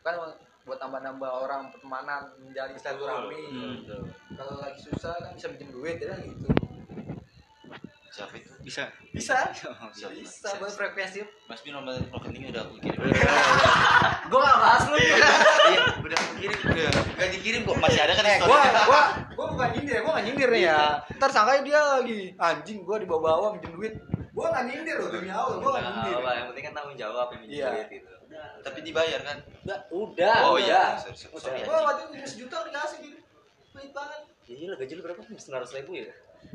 Kan 0.02 0.14
buat 0.66 0.80
nambah-nambah 0.82 1.32
orang 1.38 1.62
pertemanan 1.70 2.22
menjalin 2.41 2.76
silaturahmi 2.76 3.39
Hmm. 3.48 3.78
kalau 4.34 4.60
lagi 4.60 4.80
susah 4.82 5.14
kan 5.16 5.32
bisa 5.32 5.48
pinjam 5.48 5.70
duit 5.72 5.95
ya 5.95 6.12
kan 6.12 6.20
gitu. 6.26 6.48
Siapa 8.10 8.34
itu? 8.34 8.50
Bisa. 8.66 8.84
Bisa? 9.14 9.38
Oh, 9.78 9.93
Siapa? 9.93 10.12
bisa. 10.12 10.50
buat 10.58 10.74
frekuensi. 10.74 11.22
Mas 11.45 11.62
Bin 11.62 11.72
nomor 11.72 11.93
rekeningnya 11.93 12.50
udah 12.52 12.62
aku 12.66 12.74
kirim. 12.82 13.00
Gue 14.28 14.39
gak 14.41 14.58
bahas 14.58 14.84
lu. 14.89 14.98
Iya 14.98 15.16
udah 16.02 16.18
aku 16.18 16.34
kirim 16.36 16.60
udah 16.66 16.89
nggak 17.14 17.30
dikirim 17.32 17.62
kok. 17.64 17.78
Masih 17.78 18.02
ada 18.02 18.14
kan 18.14 18.26
eh 18.26 18.38
story 18.38 18.50
gua 18.50 18.84
gua 18.84 19.02
gua 19.38 19.45
bukan 19.54 19.68
nyindir 19.72 19.98
gua 20.02 20.12
gak 20.18 20.26
nyindir 20.26 20.50
nih 20.50 20.64
ya 20.66 20.80
ntar 21.14 21.30
sangkanya 21.30 21.62
dia 21.62 21.80
lagi 21.80 22.22
anjing 22.36 22.78
gua 22.82 22.98
dibawa-bawa 22.98 23.54
minjem 23.54 23.72
duit 23.72 23.93
gua 24.38 24.47
gak 24.53 24.65
nyindir 24.69 24.95
loh 25.01 25.09
demi 25.09 25.29
Allah 25.33 25.57
gua 25.57 25.71
gak 25.73 25.83
nyindir. 25.89 26.15
Apa 26.21 26.31
yang 26.38 26.45
penting 26.53 26.65
kan 26.69 26.73
tanggung 26.77 26.97
jawab 27.01 27.27
yang 27.33 27.41
minjem 27.41 27.73
gitu. 27.89 28.13
tapi 28.61 28.79
dibayar 28.85 29.19
kan? 29.25 29.38
Udah, 29.65 29.79
udah. 29.89 30.38
oh 30.45 30.53
udah. 30.61 30.61
iya. 30.61 30.83
Sorry 31.17 31.65
gua 31.65 31.77
waktu 31.89 32.13
itu 32.13 32.27
sejuta 32.38 32.61
dikasih 32.69 32.97
gitu 33.01 33.19
baik 33.77 33.91
banget. 33.93 34.21
Ya 34.49 34.55
iya 34.57 34.67
lah 34.73 34.77
gaji 34.77 34.93
lu 34.97 35.01
berapa? 35.05 35.21
Sembilan 35.21 35.61
ribu 35.65 35.93
ya? 35.97 36.09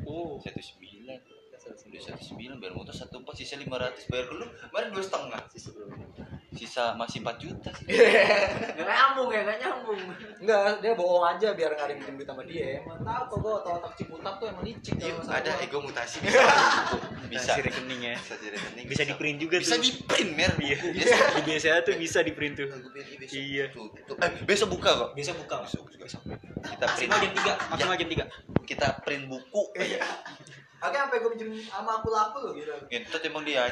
oh 0.07 0.39
satu 0.39 0.59
sembilan. 0.59 1.19
Udah 1.63 2.01
satu 2.03 2.23
sembilan 2.23 2.55
bayar 2.59 2.73
motor 2.75 2.95
satu 2.95 3.23
empat 3.23 3.35
sisa 3.39 3.55
lima 3.55 3.79
ratus 3.79 4.07
bayar 4.11 4.27
dulu. 4.27 4.45
Kemarin 4.71 4.87
dua 4.91 5.03
setengah. 5.03 5.41
Sisa 5.51 5.69
berapa? 5.71 5.95
Sisa 6.53 6.93
masih 6.93 7.25
empat 7.25 7.37
juta 7.41 7.69
sih. 7.75 7.87
Gak 8.77 8.85
nyambung 8.87 9.29
ya, 9.29 9.41
gak 9.43 9.57
nyambung. 9.61 9.99
enggak 10.43 10.81
dia 10.83 10.93
bohong 10.93 11.25
aja 11.25 11.47
biar 11.55 11.71
gak 11.73 11.85
ada 11.87 11.93
yang 11.97 12.15
duit 12.17 12.27
sama 12.27 12.43
dia. 12.45 12.81
Emang 12.83 13.01
tahu 13.01 13.23
kok 13.29 13.37
gua 13.41 13.53
otak 13.61 13.73
otak 13.81 13.93
ciputat 13.97 14.33
tuh 14.37 14.47
emang 14.51 14.63
licik 14.63 14.93
Iya, 14.99 15.13
ada 15.23 15.51
gua. 15.51 15.63
ego 15.65 15.77
mutasi. 15.81 16.17
Bisa. 16.27 16.43
Bisa. 17.29 17.51
Si 17.57 17.61
rekening 17.65 18.01
ya. 18.03 18.15
Bisa 18.19 18.35
di 18.37 18.47
rekening 18.53 18.85
bisa 18.85 19.03
di 19.03 19.13
print 19.17 19.37
juga 19.41 19.55
bisa 19.57 19.75
tuh. 19.75 19.83
di 19.83 19.91
print 20.05 20.31
mer. 20.37 20.51
Iya. 20.61 20.77
Biasa. 20.93 21.15
di 21.33 21.41
BCA 21.47 21.77
tuh 21.81 21.93
bisa 21.97 22.19
di 22.21 22.31
print 22.35 22.53
tuh 22.61 22.67
Iya. 23.33 23.65
Eh, 24.21 24.31
besok 24.45 24.77
buka 24.77 24.89
kok. 24.93 25.09
Bisa 25.17 25.31
buka. 25.33 25.65
Besok 25.65 25.89
besok 25.97 26.21
kita 26.23 26.85
print. 26.93 27.09
maksimal 27.09 27.17
jam 27.19 27.31
tiga 27.33 27.53
maksimal 27.71 27.95
jam 27.97 28.09
tiga. 28.09 28.25
Kita 28.63 28.87
print 29.01 29.23
buku 29.27 29.61
Oke, 30.83 30.99
sampai 30.99 31.17
gue 31.23 31.31
minjem 31.31 31.49
sama 31.63 32.03
aku 32.03 32.11
laku 32.11 32.37
loh 32.43 32.51
gitu. 32.51 32.75
Gentot 32.91 33.23
emang 33.23 33.47
dia 33.47 33.71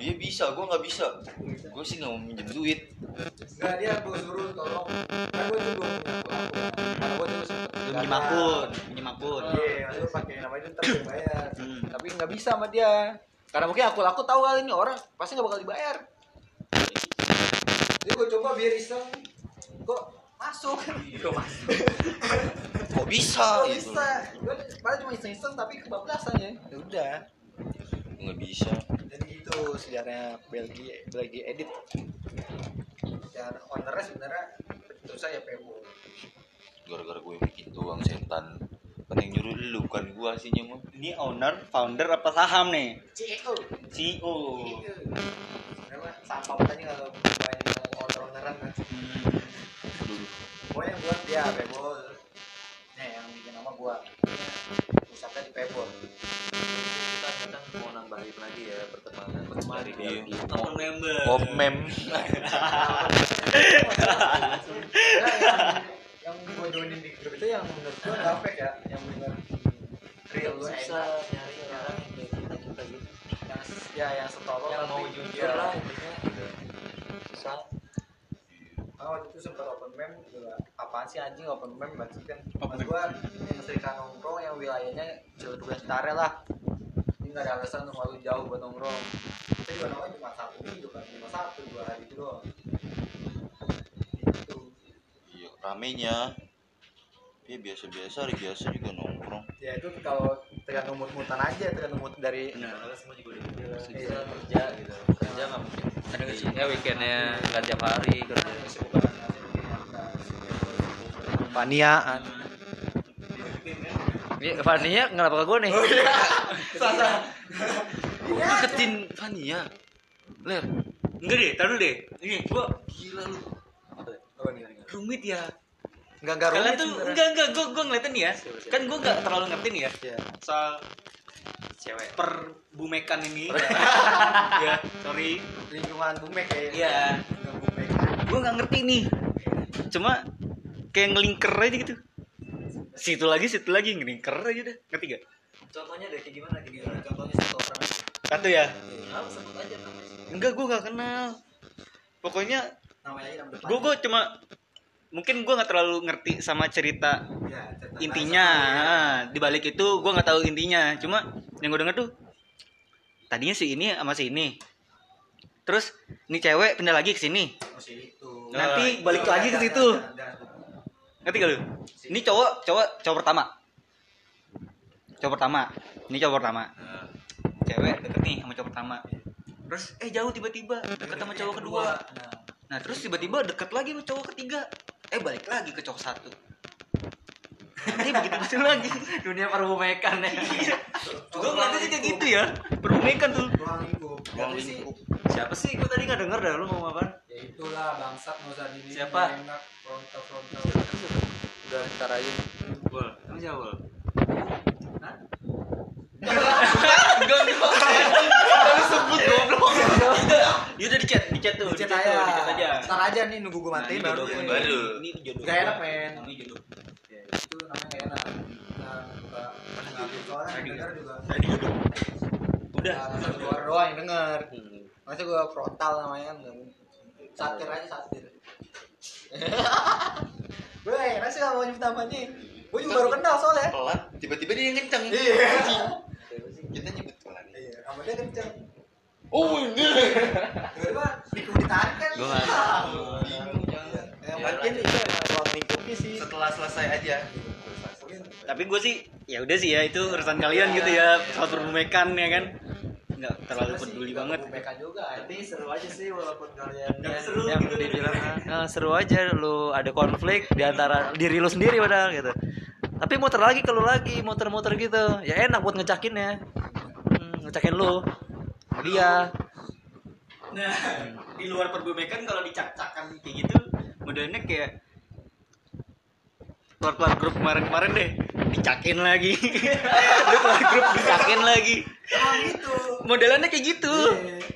dia 0.00 0.18
bisa 0.18 0.50
gue 0.56 0.64
nggak 0.66 0.82
bisa 0.82 1.04
gue 1.46 1.84
sih 1.84 2.00
nggak 2.00 2.10
mau 2.10 2.18
minjem 2.18 2.48
duit 2.48 2.90
Enggak 3.38 3.76
dia 3.76 3.92
gue 4.00 4.16
suruh 4.16 4.56
tolong. 4.56 4.88
Kan 4.88 5.44
gue 5.52 5.60
laku. 5.60 5.84
Karena 6.96 7.12
gue 7.12 7.26
tuh 7.28 7.44
sempet 7.44 7.72
minjem 7.92 8.14
akun 8.16 8.68
minjem 8.88 9.06
akun 9.12 9.42
Iya, 9.52 9.86
lu 10.00 10.08
pakai 10.08 10.34
nama 10.40 10.54
itu 10.56 10.68
gue 10.80 11.04
bayar. 11.04 11.44
Hmm. 11.60 11.80
Tapi 11.92 12.06
nggak 12.16 12.30
bisa 12.32 12.48
sama 12.56 12.66
dia. 12.72 12.92
Karena 13.52 13.68
mungkin 13.68 13.84
aku 13.84 14.00
laku 14.00 14.24
tahu 14.24 14.40
kali 14.48 14.64
ini 14.64 14.72
orang 14.72 14.96
pasti 15.20 15.36
nggak 15.36 15.44
bakal 15.44 15.60
dibayar. 15.60 15.96
Jadi 18.00 18.10
gue 18.16 18.26
coba 18.32 18.56
biar 18.56 18.72
iseng. 18.80 19.04
Kok 19.84 20.02
masuk? 20.40 20.80
Kok 21.20 21.32
masuk? 21.36 21.68
kok 23.02 23.10
bisa 23.10 23.42
Kok 23.42 23.66
gitu 23.66 23.90
bisa? 23.90 24.06
Gue 24.38 24.54
padahal 24.78 24.98
cuma 25.02 25.10
iseng-iseng 25.18 25.52
tapi 25.58 25.74
kebablasan 25.82 26.34
ya. 26.38 26.50
Ya 26.70 26.76
udah. 26.78 27.14
nggak 28.22 28.38
bisa 28.38 28.70
Jadi 29.10 29.42
gitu 29.42 29.74
sejarahnya 29.74 30.38
Belgia 30.46 30.94
Belgia 31.10 31.42
edit. 31.50 31.66
Dan 33.34 33.54
ownernya 33.66 34.04
sebenarnya 34.06 34.44
tentu 35.02 35.18
saya 35.18 35.42
Pebo. 35.42 35.82
gara-gara 36.82 37.18
gue 37.18 37.32
yang 37.38 37.44
bikin 37.46 37.66
tuang 37.72 38.04
setan 38.04 38.58
kan 39.08 39.16
yang 39.16 39.30
nyuruh 39.38 39.54
lu 39.54 39.78
bukan 39.86 40.12
gue 40.12 40.28
aslinya 40.28 40.72
mah 40.72 40.80
ini 40.92 41.12
owner 41.16 41.64
founder 41.72 42.04
apa 42.10 42.30
saham 42.32 42.68
nih 42.68 43.00
CEO. 43.16 43.54
CEO 43.88 44.34
Sebenarnya 45.88 46.12
sampah 46.24 46.56
banget 46.58 46.88
kalau 46.88 47.08
banyak 47.12 47.64
yang 47.64 47.90
owner-owneran 47.96 48.54
kan. 48.56 48.72
Pokoknya 50.72 50.94
buat 51.00 51.20
dia 51.28 51.44
Pebo. 51.52 51.80
Nih 52.96 53.08
yang 53.16 53.26
bikin 53.32 53.52
nama 53.56 53.70
gua. 53.82 53.98
Pusatnya 55.10 55.42
di 55.42 55.50
Pebo. 55.50 55.82
Kita 55.90 57.30
kadang 57.42 57.64
mau 57.82 57.90
nambahin 57.90 58.36
lagi 58.38 58.70
ya 58.70 58.78
pertemanan 58.94 59.42
pertemanan 59.50 59.82
di 59.82 59.92
Iya. 59.98 60.22
Temen 60.46 60.72
member 60.78 61.16
oh 61.26 61.42
mem 61.50 61.76
yang, 66.22 66.38
gua 66.54 66.66
joinin 66.70 67.02
di 67.02 67.10
grup 67.18 67.34
itu 67.34 67.46
yang 67.50 67.66
menurut 67.66 67.96
gua 68.06 68.14
nggak 68.14 68.36
fake 68.46 68.58
ya, 68.62 68.70
yang 68.86 69.02
benar 69.10 69.34
real 70.30 70.54
gua 70.62 70.70
Susah 70.78 71.02
nyari 71.34 71.54
orang 71.66 71.98
yang 71.98 72.10
kayak 72.14 72.30
kita 72.38 72.54
kita 72.62 72.82
gitu. 72.86 73.10
yang 73.50 73.66
ya 73.98 74.08
yang 74.22 74.28
setolong 74.30 74.70
Yang 74.70 74.86
mau 74.86 75.02
jujur 75.10 75.42
ya. 75.50 75.58
lah 75.58 75.70
intinya. 75.74 76.10
Susah. 77.34 77.71
Ah, 79.02 79.18
waktu 79.18 79.34
itu 79.34 79.50
sempat 79.50 79.66
open 79.66 79.90
mem 79.98 80.14
juga. 80.30 80.54
Apaan 80.78 81.02
sih 81.10 81.18
anjing 81.18 81.42
open 81.50 81.74
mem 81.74 81.90
berarti 81.98 82.22
kan? 82.22 82.38
Open 82.62 82.78
Mas 82.78 82.86
gua 82.86 83.02
yang 83.50 83.62
serikan 83.66 83.98
nongkrong 83.98 84.38
yang 84.38 84.54
wilayahnya 84.54 85.26
Ciledug 85.34 85.74
dan 85.74 85.82
Citare 85.82 86.14
lah. 86.14 86.46
Ini 87.18 87.34
nggak 87.34 87.42
ada 87.42 87.52
alasan 87.58 87.82
untuk 87.90 87.98
malu 87.98 88.14
jauh 88.22 88.46
buat 88.46 88.62
nongkrong. 88.62 89.00
Kita 89.58 89.70
juga 89.74 89.86
nongkrong 89.90 90.12
cuma 90.22 90.30
satu 90.38 90.56
minggu 90.62 90.86
kan 90.94 91.02
cuma 91.02 91.28
satu 91.34 91.60
dua 91.66 91.82
hari 91.82 92.02
itu 92.06 92.14
doang. 92.14 92.46
Gitu 94.22 94.56
iya 95.34 95.50
ramenya 95.58 96.16
dia 97.42 97.56
biasa-biasa 97.58 98.16
hari 98.24 98.34
biasa 98.38 98.70
juga 98.70 98.90
nongkrong 98.94 99.44
ya 99.58 99.74
itu 99.78 99.88
kalau 100.00 100.38
tergantung 100.66 100.96
mood-moodan 101.02 101.40
aja 101.42 101.66
tergantung 101.74 102.00
mood 102.00 102.14
dari 102.18 102.54
Benar. 102.54 102.78
Kalau 102.82 102.96
semua 102.98 103.14
juga 103.18 103.28
udah 103.34 103.66
lah. 103.66 103.80
Iya. 103.90 104.18
Kerja 104.22 104.62
gitu. 104.78 104.94
Kerja 105.18 105.42
nggak 105.50 105.60
mungkin. 105.62 105.84
Ada 105.90 106.22
nggak 106.22 106.36
sih? 106.38 106.46
Ya 106.54 106.64
weekendnya 106.70 107.18
nggak 107.50 107.62
tiap 107.66 107.82
hari 107.82 108.16
kerja. 108.26 108.50
paniaan 111.52 112.20
Iya, 114.42 114.58
Fania 114.66 115.06
kenapa 115.06 115.38
ke 115.38 115.44
gue 115.46 115.58
nih? 115.62 115.70
Gue 115.70 115.86
deketin 118.62 118.92
Fania 119.14 119.60
Ler 120.46 120.64
enggak 121.22 121.36
deh 121.38 121.50
taruh 121.54 121.76
deh 121.78 121.94
ini 122.22 122.42
gua 122.50 122.66
Gila 122.90 123.24
lu 123.30 123.38
oh, 124.42 124.50
nih, 124.50 124.62
nih. 124.66 124.86
rumit 124.90 125.22
ya 125.22 125.40
nggak 126.22 126.34
nggak 126.36 126.50
kalian 126.52 126.72
tuh 126.72 126.86
sebenarnya. 126.86 127.10
enggak 127.10 127.26
enggak 127.28 127.48
gua 127.50 127.66
gua 127.68 127.84
ngeliatin 127.84 128.12
nih 128.12 128.22
ya 128.22 128.32
kan 128.68 128.80
gua 128.86 128.96
enggak 128.96 129.16
terlalu 129.20 129.44
ngerti 129.48 129.68
nih 129.68 129.80
ya 129.80 129.90
Iya. 130.02 130.16
soal 130.38 130.72
Cewek. 131.76 132.08
perbumekan 132.14 133.20
ini 133.26 133.46
ya 134.64 134.74
sorry 135.02 135.42
lingkungan 135.68 136.14
bumek 136.20 136.46
kayak 136.46 136.70
Iya. 136.72 136.96
gua 138.24 138.38
nggak 138.40 138.54
ngerti 138.56 138.78
nih 138.82 139.02
cuma 139.90 140.12
kayak 140.90 141.08
ngelingker 141.10 141.52
aja 141.52 141.76
gitu 141.76 141.94
situ 142.94 143.24
lagi 143.24 143.46
situ 143.48 143.68
lagi 143.68 143.90
ngelingker 143.92 144.36
aja 144.38 144.62
deh 144.62 144.76
ngerti 144.88 145.06
gak 145.10 145.22
Contohnya 145.72 146.04
deh 146.06 146.20
kayak 146.20 146.34
gimana? 146.34 146.56
Kayak 146.60 146.74
gimana? 146.74 146.98
contohnya 147.02 147.34
satu 147.40 147.56
orang 147.56 147.80
satu 148.22 148.46
ya 148.46 148.64
Apa 149.10 149.28
sebut 149.28 149.54
aja 149.54 149.76
namanya. 149.76 150.24
enggak 150.30 150.52
gua 150.52 150.64
nggak 150.68 150.84
kenal 150.86 151.24
pokoknya 152.20 152.60
namanya 153.02 153.30
gua 153.64 153.78
gua 153.80 153.94
cuma 153.98 154.20
mungkin 155.12 155.44
gua 155.44 155.60
nggak 155.60 155.70
terlalu 155.70 155.96
ngerti 156.08 156.32
sama 156.40 156.66
cerita 156.66 157.28
ya, 157.46 157.62
intinya. 158.00 158.46
ah, 158.82 159.16
di 159.28 159.36
balik 159.36 159.68
itu 159.68 159.86
gue 160.00 160.10
nggak 160.10 160.24
tahu 160.26 160.40
intinya. 160.42 160.96
Cuma 160.96 161.20
yang 161.60 161.68
gue 161.70 161.80
denger 161.84 161.96
tuh 161.96 162.08
tadinya 163.28 163.52
si 163.52 163.76
ini 163.76 163.92
sama 163.92 164.16
si 164.16 164.32
ini. 164.32 164.56
Terus 165.62 165.92
ini 166.26 166.40
cewek 166.40 166.80
pindah 166.80 166.96
lagi 166.96 167.14
ke 167.14 167.20
sini. 167.20 167.54
Oh. 168.24 168.50
Nanti 168.50 168.98
Nah, 168.98 169.04
balik 169.06 169.22
itu 169.22 169.30
lagi 169.30 169.48
ke 169.48 169.56
jangan- 169.56 169.64
situ. 169.68 169.86
jangan- 169.94 170.16
jangan- 170.18 171.22
ngerti 171.22 171.36
gak 171.38 171.48
lu? 171.48 171.58
Ini 172.10 172.18
cowok 172.24 172.50
cowok 172.66 172.86
cowok 173.00 173.16
pertama. 173.22 173.42
Cowok 175.22 175.32
pertama. 175.38 175.60
Ini 176.10 176.16
cowok 176.18 176.34
pertama. 176.42 176.62
Cewek 177.62 177.96
deket 178.02 178.20
nih 178.26 178.36
sama 178.42 178.52
cowok 178.52 178.68
pertama. 178.74 178.96
Terus 179.70 179.84
eh 180.02 180.10
jauh 180.10 180.32
tiba-tiba 180.34 180.76
deket 180.82 181.16
sama 181.16 181.32
cowok 181.32 181.54
kedua. 181.62 181.84
Nah, 181.94 182.30
nah 182.68 182.78
terus 182.82 182.98
tiba-tiba 183.00 183.38
deket 183.46 183.70
lagi 183.70 183.94
sama 183.94 184.02
cowok 184.02 184.24
ketiga 184.34 184.66
eh 185.12 185.20
balik 185.20 185.44
lagi 185.44 185.70
ke 185.76 185.84
cowok 185.84 186.00
satu. 186.00 186.30
Nanti 187.82 188.10
begitu 188.16 188.36
begitu 188.40 188.56
lagi. 188.64 188.88
Dunia 189.20 189.46
perbumekan 189.52 190.24
ya. 190.24 190.32
Gue 191.28 191.48
ngeliatnya 191.52 191.78
sih 191.84 191.88
kayak 191.92 192.04
gitu 192.16 192.24
ya. 192.32 192.44
perbumekan 192.80 193.28
tuh. 193.36 193.48
Ruang 193.60 193.80
lingkup. 193.84 194.18
Ruang 194.32 194.52
siapa 195.32 195.54
sih? 195.56 195.76
Gue 195.76 195.88
tadi 195.88 196.08
nggak 196.08 196.20
denger 196.24 196.38
dah 196.40 196.52
lu 196.56 196.64
ngomong 196.68 196.96
apa 196.96 197.04
ya 197.32 197.40
itulah 197.48 197.96
bangsat 197.96 198.36
nggak 198.36 198.68
dini 198.76 198.90
Siapa? 198.92 199.22
enak 199.40 199.60
frontal 199.82 200.22
frontal. 200.28 200.62
Udah 201.68 201.82
ntar 201.96 202.10
aja. 202.12 202.32
Bol 202.88 203.08
kamu 203.26 203.38
siapa 203.40 203.56
bol? 203.56 203.74
Ya 210.78 210.86
udah 210.90 210.98
di 210.98 211.06
chat 211.06 211.24
di 211.30 211.30
chat 211.30 211.30
tuh 211.30 211.31
Di 211.31 211.31
chat 211.42 211.54
tuh, 211.56 211.66
aja. 211.66 211.74
di 211.74 211.82
chat 212.32 212.48
aja 212.48 212.68
Ntar 212.80 213.00
aja 213.04 213.20
nih 213.26 213.38
nunggu 213.40 213.58
gue 213.58 213.68
Nah, 213.68 213.80
matiin 213.80 213.92
ini 213.92 214.04
baru. 214.04 214.22
jodoh 214.22 214.44
baru. 214.46 214.80
ini 214.96 215.08
jodoh 215.20 215.42
Gak 215.42 215.56
enak, 215.58 215.76
men. 215.78 216.10
Namanya 216.14 216.34
jodoh 216.38 216.60
Ya, 217.06 217.20
itu 217.28 217.56
namanya 217.60 217.86
gak 217.88 218.02
enak. 218.04 218.20
Nah, 218.72 218.98
ngambil 219.92 220.20
soalnya 220.22 220.52
yang 220.52 220.64
denger 220.66 220.88
juga. 220.94 221.12
tadi 221.22 221.46
jodoh 221.46 221.72
udah 222.72 222.94
Nah, 222.94 223.30
keluar 223.32 223.60
doang 223.62 223.86
yang 223.88 223.98
denger. 224.00 224.38
Masa 225.02 225.20
gue 225.20 225.40
frontal 225.50 225.92
namanya 226.00 226.24
kan 226.24 226.36
nggak 226.40 226.54
mungkin. 226.54 226.84
Satir 227.32 227.66
aja 227.66 227.86
satir. 227.88 228.24
Gue 230.82 230.92
enak 230.94 231.28
sih 231.28 231.38
gak 231.38 231.52
mau 231.52 231.62
nyebut 231.62 231.78
namanya. 231.80 232.20
Gue 232.68 232.80
juga 232.80 232.94
baru 232.96 233.08
kenal 233.12 233.34
soalnya. 233.36 233.68
pelan 233.68 233.98
tiba-tiba 234.16 234.52
dia 234.52 234.64
yang 234.64 234.76
kenceng 234.78 235.02
Iya. 235.08 235.34
kita 236.68 236.88
nyebut 236.90 237.16
pelan 237.20 237.44
Iya, 237.48 237.76
sama 237.82 238.00
dia 238.02 238.14
kenceng. 238.16 238.50
Oh 239.32 239.56
ini. 239.58 239.80
Tiba-tiba 239.80 241.04
lingkup 241.32 241.54
ditarik 241.56 241.94
kan. 241.96 242.10
Bingung 242.12 243.64
jangan 243.64 244.06
Ya, 244.22 244.32
Ya, 244.32 244.34
mungkin 244.38 244.70
lanjut. 244.70 244.84
itu 244.84 244.98
ruang 245.26 245.48
lingkupnya 245.50 245.96
sih. 245.96 246.14
setelah 246.16 246.50
selesai 246.50 246.86
aja. 246.92 247.16
Tapi 248.42 248.62
gue 248.64 248.80
sih 248.80 248.94
ya 249.24 249.38
udah 249.40 249.56
sih 249.56 249.70
ya 249.70 249.80
itu 249.82 250.00
urusan 250.04 250.36
kalian 250.36 250.68
gitu 250.72 250.90
ya. 250.90 251.16
Soal 251.32 251.48
perbumekan 251.48 252.12
ya 252.12 252.28
kan? 252.30 252.44
Nggak 253.12 253.34
terlalu 253.46 253.72
peduli 253.78 254.12
banget. 254.12 254.40
Mereka 254.44 254.72
juga. 254.76 255.04
Tapi 255.16 255.36
seru 255.40 255.66
aja 255.68 255.88
sih 255.88 256.08
walaupun 256.08 256.48
kalian 256.52 256.92
Nggak 256.98 257.12
ya, 257.12 257.20
seru 257.20 257.42
yang 257.46 257.60
gitu. 257.62 257.74
dibilang 257.78 258.14
"Ah, 258.44 258.66
seru 258.66 258.90
aja 258.92 259.30
lu 259.32 259.70
ada 259.70 259.90
konflik 259.90 260.50
di 260.50 260.62
antara 260.62 261.14
diri 261.14 261.38
lu 261.38 261.46
sendiri 261.46 261.78
padahal 261.78 262.10
gitu. 262.10 262.32
Tapi 262.92 263.14
muter 263.16 263.38
lagi 263.38 263.60
ke 263.60 263.70
lu 263.70 263.82
lagi 263.82 264.20
muter-muter 264.20 264.74
gitu. 264.76 265.02
Ya 265.22 265.46
enak 265.46 265.58
buat 265.60 265.74
ngecakinnya. 265.74 266.42
Hmm, 267.08 267.46
ngecakin 267.46 267.74
lu 267.74 268.02
dia. 268.80 269.28
Nah 270.52 270.74
di 271.36 271.46
luar 271.48 271.68
perbumekan 271.68 272.24
kalau 272.24 272.40
dicak-cakan 272.44 273.20
kayak 273.20 273.34
gitu 273.44 273.56
modelnya 274.02 274.40
kayak 274.44 274.80
keluar 276.80 276.94
keluar 276.98 277.14
grup 277.14 277.34
kemarin-kemarin 277.38 277.90
deh 277.92 278.10
dicakin 278.56 278.98
lagi. 279.00 279.32
Lu 280.32 280.36
keluar 280.40 280.62
grup 280.72 280.86
dicakin 280.96 281.40
lagi. 281.44 281.76
Emang 282.12 282.38
gitu. 282.48 282.74
modelannya 283.08 283.48
kayak 283.48 283.64
gitu. 283.76 283.96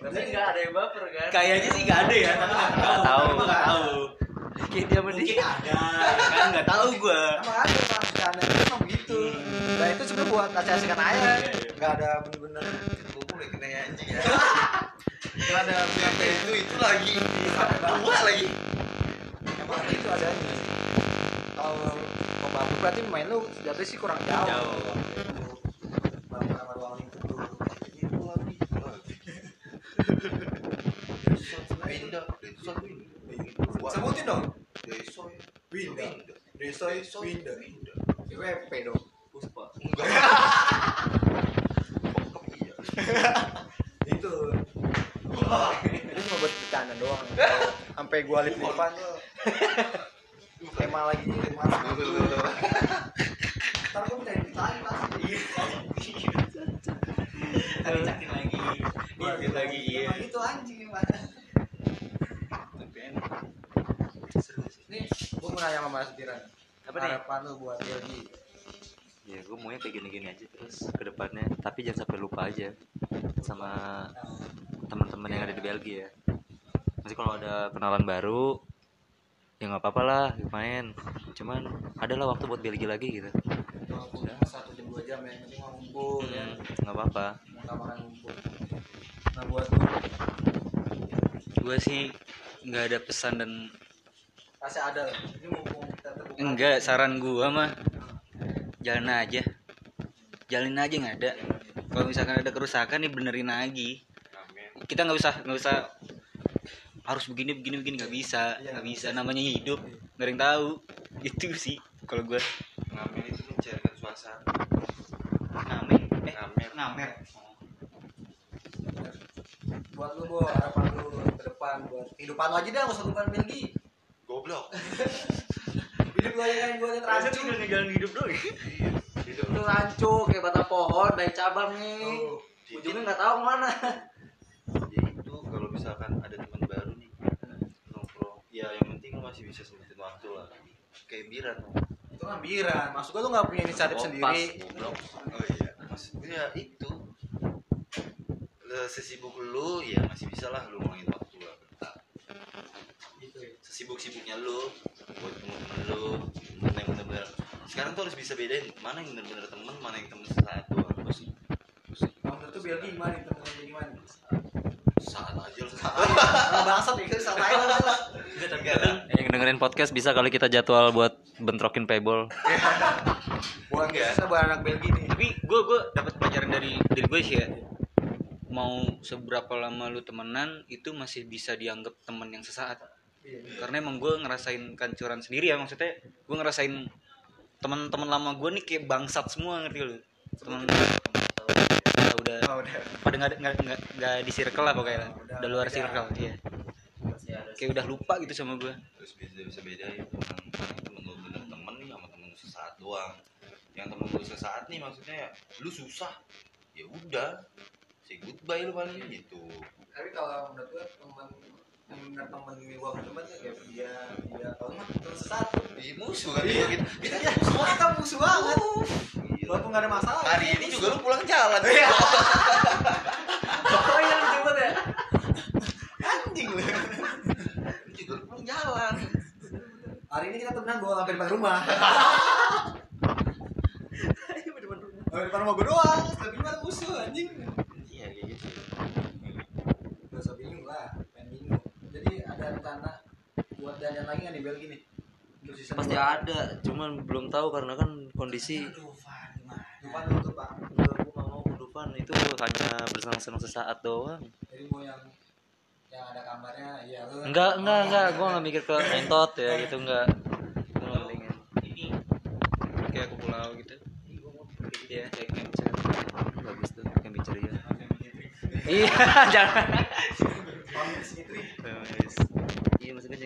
Tapi 0.03 0.19
nggak 0.33 0.45
ada 0.53 0.61
yang 0.61 0.73
baper 0.77 1.05
kan? 1.13 1.29
Kayaknya 1.33 1.69
sih 1.73 1.83
nggak 1.85 2.01
ada 2.09 2.15
ya 2.17 2.33
tapi 2.37 2.55
nggak 2.55 3.01
tahu. 3.05 3.05
Tahu. 3.05 3.45
nggak 3.45 3.63
tahu 3.65 4.26
kayak 4.57 4.87
dia 4.89 5.01
mending 5.05 5.37
ada 5.37 5.81
ya 6.17 6.27
kan 6.33 6.47
nggak 6.53 6.67
tahu 6.67 6.97
gua 6.97 7.23
Emang 7.45 7.59
ada 7.61 7.77
emang 7.77 8.01
bercanda 8.01 8.41
itu 8.41 8.59
emang 8.67 8.81
begitu. 8.83 9.19
Nah 9.77 9.87
itu 9.93 10.03
sebenarnya 10.09 10.33
buat 10.33 10.51
asik-asikan 10.57 10.99
aja. 10.99 11.31
Gak 11.77 11.91
ada 12.01 12.09
bener-bener. 12.27 12.65
gue 13.13 13.23
udah 13.23 13.49
kena 13.53 13.69
anjing 13.85 14.09
ya 14.09 14.21
Gak 15.53 15.61
ada 15.69 15.77
Ternyata 15.85 16.25
itu 16.25 16.51
itu 16.57 16.77
lagi 16.81 17.13
dua 18.01 18.19
lagi 18.25 18.49
Emang 19.61 19.81
itu 19.93 20.09
adanya. 20.09 20.53
Kalau 21.57 21.93
pembantu 22.41 22.75
berarti 22.81 23.01
main 23.13 23.27
lu 23.29 23.45
sejatinya 23.61 23.87
sih 23.87 23.99
kurang 24.01 24.21
jauh. 24.25 24.47
Jauh. 24.49 24.77
Baru 26.33 26.47
sama 26.49 26.73
ruang 26.81 26.95
lingkup 27.01 27.23
tuh. 27.29 27.39
itu 27.97 28.21
lagi 28.25 28.57
pindah 31.87 32.25
Sebutin 33.91 34.25
dong. 34.29 34.43
besok 34.85 35.33
Winda. 35.73 36.07
Desoy 36.57 37.01
Winda. 37.25 37.55
WP 38.29 38.71
dong. 38.85 39.03
Puspa. 39.33 39.69
enggak 39.81 40.09
iya 42.57 42.75
Itu. 44.09 44.33
Itu 45.85 46.21
cuma 46.25 46.37
buat 46.41 46.53
bercanda 46.53 46.95
doang. 47.01 47.25
Sampai 47.97 48.25
gua 48.25 48.45
lip-lipan 48.45 48.93
tuh. 48.97 49.17
Tema 50.77 51.01
lagi 51.13 51.25
tema. 51.29 51.65
Ntar 53.93 54.03
gua 54.09 54.17
minta 54.21 54.33
ditanya 54.37 54.81
pasti. 54.85 55.23
Tadi 57.87 58.01
cakin 58.03 58.29
lagi 58.35 58.61
dikit 59.17 59.53
lagi 59.55 59.79
iya 59.79 60.01
Emang 60.11 60.21
itu 60.27 60.39
anjing 60.43 60.79
gimana? 60.87 61.17
Tapi 62.77 62.99
enak. 62.99 63.25
Nih, 64.87 65.05
nanya 65.67 65.83
sama 65.83 65.91
Mas 65.99 66.11
Diran. 66.15 66.43
Apa 66.87 66.97
nih? 67.03 67.11
Harapan 67.11 67.39
lu 67.43 67.53
buat 67.59 67.79
Yogi. 67.83 68.23
ya 69.27 69.43
gue 69.43 69.59
maunya 69.59 69.83
kayak 69.83 69.99
gini-gini 69.99 70.31
aja 70.31 70.47
terus 70.47 70.87
ke 70.87 71.03
depannya 71.03 71.51
tapi 71.59 71.83
jangan 71.83 72.07
sampai 72.07 72.23
lupa 72.23 72.47
aja 72.47 72.71
sama 73.43 74.07
teman-teman 74.87 75.35
yang 75.35 75.43
ada 75.43 75.51
di 75.51 75.59
Belgia 75.67 76.07
nanti 77.03 77.11
kalau 77.19 77.35
ada 77.35 77.75
kenalan 77.75 78.07
baru 78.07 78.55
ya 79.59 79.67
nggak 79.67 79.83
apa-apa 79.83 80.03
lah 80.07 80.27
main 80.55 80.95
cuman 81.35 81.67
adalah 81.99 82.39
waktu 82.39 82.47
buat 82.47 82.63
Belgia 82.63 82.87
lagi 82.87 83.19
gitu 83.19 83.35
satu 84.47 84.71
jam 84.79 84.87
dua 84.95 85.03
jam 85.03 85.19
ya, 85.27 85.35
yang 85.35 85.43
penting 85.43 85.59
mau 85.59 85.75
ngumpul 85.75 86.23
ya. 86.31 86.47
nggak 86.87 86.95
apa-apa 86.95 87.27
makan 87.67 87.97
ngumpul. 88.07 88.31
Nah 89.35 89.45
buat 89.51 89.67
gue 91.67 91.77
sih 91.83 92.15
nggak 92.63 92.95
ada 92.95 92.99
pesan 93.03 93.43
dan 93.43 93.51
kasih 94.61 94.83
ada. 94.83 95.05
Ini 95.37 95.47
mumpung 95.53 95.85
kita 95.95 96.11
terbuka. 96.17 96.39
enggak 96.41 96.77
saran 96.81 97.21
gua 97.21 97.53
mah 97.53 97.71
jalan 98.81 99.09
aja. 99.13 99.43
Jalin 100.47 100.79
aja 100.79 100.95
nggak 100.95 101.17
ada. 101.23 101.33
Kalau 101.91 102.07
misalkan 102.07 102.39
ada 102.39 102.51
kerusakan 102.55 103.03
nih 103.03 103.11
benerin 103.11 103.51
lagi. 103.51 104.07
Kita 104.87 105.03
nggak 105.03 105.19
usah 105.19 105.35
nggak 105.43 105.59
usah 105.59 105.77
harus 107.07 107.25
begini 107.31 107.59
begini 107.59 107.83
begini. 107.83 107.97
Nggak 107.99 108.13
bisa 108.15 108.43
nggak 108.63 108.87
bisa. 108.87 109.11
namanya 109.11 109.43
hidup 109.43 109.83
nggak 110.17 110.27
ada 110.27 110.31
yang 110.31 110.41
tahu. 110.41 110.69
Itu 111.27 111.51
sih 111.59 111.77
kalau 112.07 112.23
gua. 112.23 112.41
Ngamen 112.95 113.23
itu 113.27 113.43
mencairkan 113.51 113.95
suasana. 113.99 114.55
Ngamen 115.51 116.01
eh 116.31 116.35
ngamen 116.35 116.71
ngamer. 116.79 117.11
Buat 119.97 120.13
lu 120.21 120.29
bu, 120.29 120.45
harapan 120.45 120.93
lu 120.93 121.09
ke 121.41 121.43
depan 121.49 121.89
buat 121.89 122.13
kehidupan 122.21 122.47
lu 122.53 122.57
aja 122.61 122.69
dah, 122.69 122.83
nggak 122.85 122.95
usah 122.95 123.05
kehidupan 123.09 123.27
Belgi. 123.33 123.63
Goblok 124.27 124.67
Hidup 126.17 126.35
aja 126.41 126.55
kan 126.59 126.71
gua 126.81 126.89
liat 126.97 127.05
rancu. 127.07 127.29
tinggal 127.33 127.57
ngejalan 127.61 127.89
hidup 127.95 128.11
doang 128.17 128.33
hidup 129.27 129.47
lu 129.53 129.61
rancu 129.63 130.13
kayak 130.27 130.43
batang 130.43 130.67
pohon 130.67 131.13
dari 131.15 131.33
cabang 131.33 131.71
nih 131.79 132.03
Tuh. 132.67 132.77
ujungnya 132.81 133.01
nggak 133.07 133.21
tahu 133.21 133.35
ke 133.39 133.43
mana 133.45 133.71
ya 134.91 135.01
itu 135.07 135.35
kalau 135.47 135.69
misalkan 135.71 136.11
ada 136.19 136.37
teman 136.37 136.63
baru 136.67 136.93
nih 136.99 137.11
nongkrong 137.93 138.39
ya 138.51 138.67
yang 138.75 138.87
penting 138.97 139.11
lu 139.15 139.23
masih 139.23 139.43
bisa 139.47 139.63
sempetin 139.63 139.99
waktu 139.99 140.27
lah 140.35 140.47
kayak 141.07 141.31
biran 141.31 141.59
Itu 142.17 142.25
kan 142.25 142.41
biran. 142.41 142.97
Maksud 142.97 143.13
gua 143.13 143.23
lu 143.23 143.29
nggak 143.29 143.47
punya 143.53 143.63
inisiatif 143.69 144.01
sendiri. 144.01 144.57
goblok. 144.65 144.97
oh 145.37 145.45
iya 145.53 145.69
maksudnya 145.85 146.43
itu 146.57 146.91
sesibuk 148.89 149.33
lu 149.37 149.81
ya 149.85 150.01
masih 150.05 150.29
bisa 150.29 150.49
lah 150.53 150.65
lu 150.69 150.81
ngulangin 150.81 151.09
waktu 153.77 153.85
ya. 153.85 154.09
sesibuk-sibuknya 154.09 154.37
lu 154.41 154.73
buat 155.21 155.35
temen-temen 155.37 155.81
lu 155.93 156.03
mana 156.65 156.79
yang 156.81 156.89
bener-bener 156.97 157.27
sekarang 157.69 157.93
tuh 157.93 158.03
harus 158.09 158.17
bisa 158.17 158.33
bedain 158.33 158.65
mana 158.81 159.05
yang 159.05 159.13
bener-bener 159.13 159.45
temen 159.45 159.77
mana 159.85 159.97
yang 160.01 160.09
temen 160.09 160.25
sesaat 160.25 160.65
doang 160.73 160.89
terus 160.97 161.19
Kalau 162.25 162.37
menurut 162.41 162.55
lu 162.57 162.61
Belgi 162.65 162.89
gimana? 162.97 163.17
Temen 163.21 163.43
lu 163.45 163.63
gimana? 163.69 163.91
saat 164.97 165.37
aja 165.37 165.61
lah 165.61 165.77
Kalau 165.77 166.63
bangsat 166.65 166.95
ya, 166.97 167.05
kita 167.05 167.17
salah 167.21 167.47
aja 167.47 167.57
lah. 167.69 167.99
kadang 168.65 168.97
yang 169.13 169.29
dengerin 169.29 169.61
podcast 169.61 169.93
bisa 169.93 170.17
kali 170.17 170.33
kita 170.33 170.49
jadwal 170.49 170.89
buat 170.91 171.21
bentrokin 171.37 171.85
payball 171.85 172.33
Buat 173.73 173.93
Enggak. 173.93 174.17
kita 174.17 174.25
buat 174.25 174.41
anak 174.41 174.61
Belgi 174.65 174.89
nih. 174.89 175.05
tapi 175.05 175.27
gue 175.37 175.61
gue 175.69 175.81
dapat 175.93 176.13
pelajaran 176.17 176.49
dari 176.49 176.81
dari 176.81 177.03
gue 177.05 177.21
sih 177.21 177.37
ya 177.45 177.47
mau 178.49 178.89
seberapa 179.05 179.53
lama 179.53 179.93
lu 179.93 180.01
temenan 180.01 180.65
itu 180.73 180.97
masih 180.97 181.29
bisa 181.29 181.53
dianggap 181.61 181.93
teman 182.09 182.33
yang 182.33 182.41
sesaat. 182.41 182.81
Karena 183.59 183.77
emang 183.83 183.99
gue 183.99 184.13
ngerasain 184.23 184.79
kancuran 184.79 185.19
sendiri 185.19 185.51
ya 185.51 185.59
maksudnya 185.59 185.99
gue 185.99 186.37
ngerasain 186.37 186.87
teman-teman 187.59 188.09
lama 188.09 188.31
gue 188.39 188.51
nih 188.61 188.65
kayak 188.65 188.85
bangsat 188.87 189.27
semua 189.33 189.65
ngerti 189.67 189.81
lu? 189.83 189.97
Teman 190.39 190.63
udah 190.63 190.79
udah. 192.23 192.39
Oh, 192.51 192.59
udah. 192.63 192.71
pada 193.03 193.17
nggak 193.17 193.39
nggak 193.41 193.79
nggak 193.99 194.17
di 194.23 194.33
circle 194.35 194.67
lah 194.67 194.75
pokoknya 194.77 194.99
lah. 195.07 195.11
Udah 195.17 195.37
udah 195.43 195.49
luar 195.51 195.69
beda. 195.69 195.77
circle 195.77 196.07
iya. 196.21 196.33
Kayak 197.57 197.71
udah 197.75 197.85
lupa 197.89 198.15
gitu 198.23 198.33
sama 198.37 198.61
gue 198.61 198.73
terus 199.01 199.13
bisa 199.17 199.43
bisa 199.43 199.61
bedain 199.65 200.05
teman 200.07 200.37
mana 200.55 200.75
temen 200.85 201.03
lu 201.03 201.15
bener 201.27 201.43
temen 201.49 201.75
nih 201.81 201.89
sama 201.91 202.07
temen 202.13 202.27
lu 202.31 202.39
sesaat 202.39 202.73
doang. 202.79 203.13
Yang 203.75 203.87
temen 203.95 204.07
lu 204.07 204.23
sesaat 204.23 204.63
nih 204.71 204.79
maksudnya 204.79 205.17
ya 205.17 205.29
lu 205.65 205.71
susah. 205.73 206.13
Ya 206.77 206.85
udah 206.87 207.31
say 208.05 208.23
goodbye 208.23 208.63
lu 208.69 208.73
paling 208.77 209.03
gitu. 209.11 209.43
Tapi 209.91 210.09
kalau 210.13 210.53
menurut 210.53 210.69
gue 210.71 210.85
teman 211.01 211.27
yang 211.43 211.66
benar 211.87 212.27
teman 212.27 212.59
gue 212.59 212.91
teman 212.99 213.25
ya 213.31 213.37
kayak 213.39 213.57
dia 213.71 213.93
dia 214.27 214.49
kalau 214.59 214.75
nggak 214.75 214.89
terus 215.07 215.23
satu 215.23 215.63
di 215.79 215.95
musuh 215.95 216.35
kan 216.35 216.43
Iya. 216.43 216.67
kita 216.67 216.85
kita 216.99 217.17
kita 217.23 217.31
musuh 217.39 217.63
kita 217.63 217.87
musuh 217.95 218.19
banget. 218.19 218.59
Walaupun 219.47 219.71
nggak 219.71 219.83
ada 219.87 219.91
masalah. 219.95 220.23
Hari 220.27 220.47
ini 220.59 220.67
juga 220.75 220.87
lu 220.91 220.99
pulang 220.99 221.23
jalan. 221.23 221.63
Iya. 221.63 221.89
oh 223.71 224.01
iya 224.03 224.17
coba 224.19 224.51
ya. 224.59 224.73
Anjing 226.03 226.49
lu. 226.51 226.59
Juga 227.95 228.13
lu 228.19 228.23
pulang 228.27 228.43
jalan. 228.43 228.95
Hari 230.11 230.25
ini 230.35 230.37
kita 230.43 230.53
tenang 230.59 230.79
gue 230.83 230.91
sampai 230.91 231.15
depan 231.15 231.31
rumah. 231.31 231.59
Sampai 235.07 235.33
depan 235.33 235.41
rumah. 235.47 235.55
Gue 235.55 235.67
doang. 235.71 236.03
Tapi 236.19 236.37
musuh 236.67 236.99
anjing 236.99 237.31
iya 237.87 238.11
kayak 238.11 238.35
gitu 238.35 238.47
Gak 240.11 240.21
usah 240.21 240.35
bingung 240.35 240.67
lah, 240.67 240.99
pengen 241.15 241.31
bingung. 241.31 241.63
Ada 242.47 242.63
rencana 242.63 242.91
buat 243.59 243.75
dandan 243.83 244.07
lagi 244.07 244.21
nggak 244.23 244.37
di 244.39 244.43
Belgia 244.47 244.67
nih? 244.71 244.81
Pasti 245.75 245.95
dua? 245.99 246.15
ada 246.15 246.39
cuman 246.63 246.91
belum 247.03 247.27
tahu 247.27 247.51
karena 247.51 247.75
kan 247.75 247.91
kondisi 248.15 248.63
Aduh, 248.63 248.95
Fan, 248.95 249.35
gimana? 249.35 249.67
Depan 249.83 250.03
tutup 250.15 250.35
pak. 250.39 250.51
Enggak, 250.63 250.95
gue 250.95 251.11
gak 251.11 251.27
mau 251.27 251.43
kehidupan 251.43 251.87
itu 251.99 252.13
hanya 252.15 252.71
bersenang-senang 252.87 253.43
sesaat 253.43 253.83
doang. 253.83 254.23
Jadi 254.47 254.63
mau 254.71 254.79
yang 254.79 255.11
yang 255.91 256.07
ada 256.15 256.23
kamarnya, 256.23 256.87
ya 256.87 257.03
lu. 257.11 257.27
enggak 257.27 257.53
enggak 257.59 257.81
enggak. 257.91 258.07
Gue 258.15 258.27
gak 258.31 258.45
mikir 258.47 258.63
ke 258.63 258.77
entot 258.95 259.33
ya 259.43 259.53
gitu 259.67 259.77
enggak. 259.83 260.07
Gue 260.71 260.87
gak 260.87 261.03
mendingin 261.03 261.35
ini 261.67 261.87
kayak 262.95 263.11
ke 263.11 263.17
pulau 263.27 263.49
gitu. 263.59 263.75
Ya 264.87 265.11
kayak 265.11 265.35
camping 265.35 265.51
bagus 266.47 266.71
tuh 266.71 266.87
camping 267.03 267.23
ceria 267.27 267.59
iya. 268.71 268.91
Jangan. 269.35 269.67
Pamit 270.71 272.26